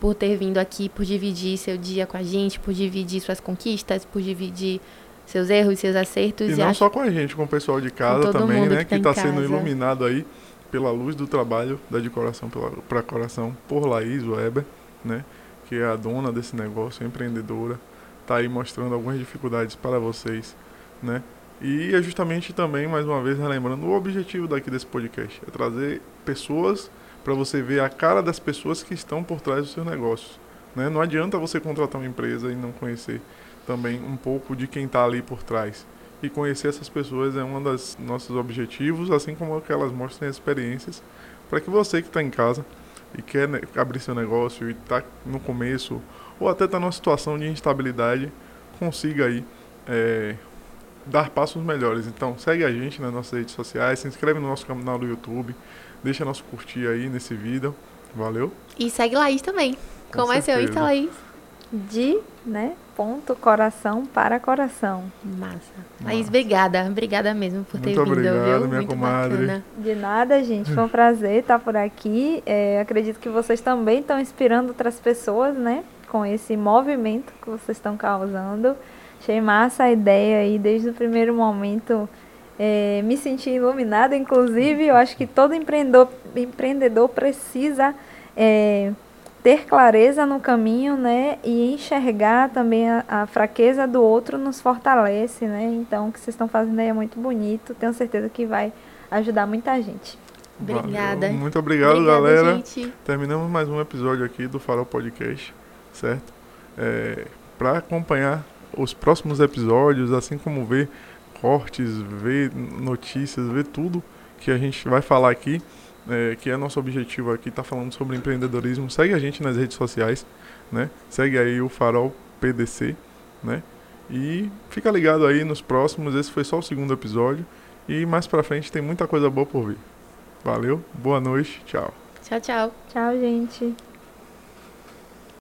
[0.00, 4.04] por ter vindo aqui, por dividir seu dia com a gente, por dividir suas conquistas,
[4.04, 4.80] por dividir
[5.26, 6.48] seus erros, seus acertos.
[6.48, 6.78] E, e não acho...
[6.78, 8.84] só com a gente, com o pessoal de casa também, né?
[8.84, 10.26] Que está tá sendo iluminado aí
[10.74, 12.50] pela luz do trabalho da decoração
[12.88, 14.64] para coração por Laís Weber,
[15.04, 15.24] né,
[15.68, 17.78] que é a dona desse negócio, empreendedora,
[18.20, 20.56] está aí mostrando algumas dificuldades para vocês,
[21.00, 21.22] né?
[21.62, 26.02] E é justamente também, mais uma vez, relembrando, o objetivo daqui desse podcast é trazer
[26.24, 26.90] pessoas
[27.22, 30.40] para você ver a cara das pessoas que estão por trás dos seus negócios.
[30.74, 30.88] Né?
[30.88, 33.20] Não adianta você contratar uma empresa e não conhecer
[33.64, 35.86] também um pouco de quem está ali por trás
[36.24, 41.02] e conhecer essas pessoas é um dos nossos objetivos, assim como que elas mostrem experiências,
[41.50, 42.64] para que você que está em casa
[43.16, 46.00] e quer abrir seu negócio e está no começo,
[46.40, 48.32] ou até está numa situação de instabilidade,
[48.78, 49.44] consiga aí
[49.86, 50.34] é,
[51.06, 52.06] dar passos melhores.
[52.06, 55.54] Então segue a gente nas nossas redes sociais, se inscreve no nosso canal do YouTube,
[56.02, 57.74] deixa nosso curtir aí nesse vídeo.
[58.14, 58.52] Valeu?
[58.78, 59.74] E segue Laís também.
[60.10, 60.52] Com Como certeza.
[60.52, 61.10] é seu Insta, Laís?
[61.72, 62.76] De, né?
[62.96, 65.04] Ponto coração para coração.
[65.22, 65.72] Massa.
[66.04, 66.84] Laís, obrigada.
[66.88, 68.68] Obrigada mesmo por Muito ter vindo, obrigado, viu?
[68.68, 69.36] minha Muito comadre.
[69.38, 69.64] Bacana.
[69.78, 70.72] De nada, gente.
[70.72, 72.42] Foi um prazer estar por aqui.
[72.46, 75.84] É, acredito que vocês também estão inspirando outras pessoas, né?
[76.08, 78.76] Com esse movimento que vocês estão causando.
[79.20, 82.08] Achei massa a ideia aí desde o primeiro momento.
[82.58, 84.86] É, me senti iluminada, inclusive.
[84.86, 87.94] Eu acho que todo empreendedor, empreendedor precisa
[88.36, 88.92] é,
[89.44, 91.38] ter clareza no caminho, né?
[91.44, 95.64] E enxergar também a, a, fraqueza do outro nos fortalece, né?
[95.64, 97.74] Então, o que vocês estão fazendo aí é muito bonito.
[97.74, 98.72] Tenho certeza que vai
[99.10, 100.18] ajudar muita gente.
[100.58, 101.26] Obrigada.
[101.26, 101.34] Valeu.
[101.34, 102.54] Muito obrigado, Obrigada, galera.
[102.54, 102.90] Gente.
[103.04, 105.54] Terminamos mais um episódio aqui do Farol Podcast,
[105.92, 106.32] certo?
[106.78, 107.26] É,
[107.58, 108.42] Para acompanhar
[108.74, 110.88] os próximos episódios, assim como ver
[111.38, 114.02] cortes, ver notícias, ver tudo
[114.38, 115.60] que a gente vai falar aqui,
[116.08, 118.90] é, que é nosso objetivo aqui, tá falando sobre empreendedorismo.
[118.90, 120.26] Segue a gente nas redes sociais,
[120.70, 120.90] né?
[121.08, 122.96] Segue aí o Farol PDC,
[123.42, 123.62] né?
[124.10, 126.14] E fica ligado aí nos próximos.
[126.14, 127.44] Esse foi só o segundo episódio
[127.88, 129.78] e mais para frente tem muita coisa boa por vir.
[130.44, 131.92] Valeu, boa noite, tchau.
[132.22, 132.74] Tchau, tchau.
[132.90, 133.74] Tchau, gente.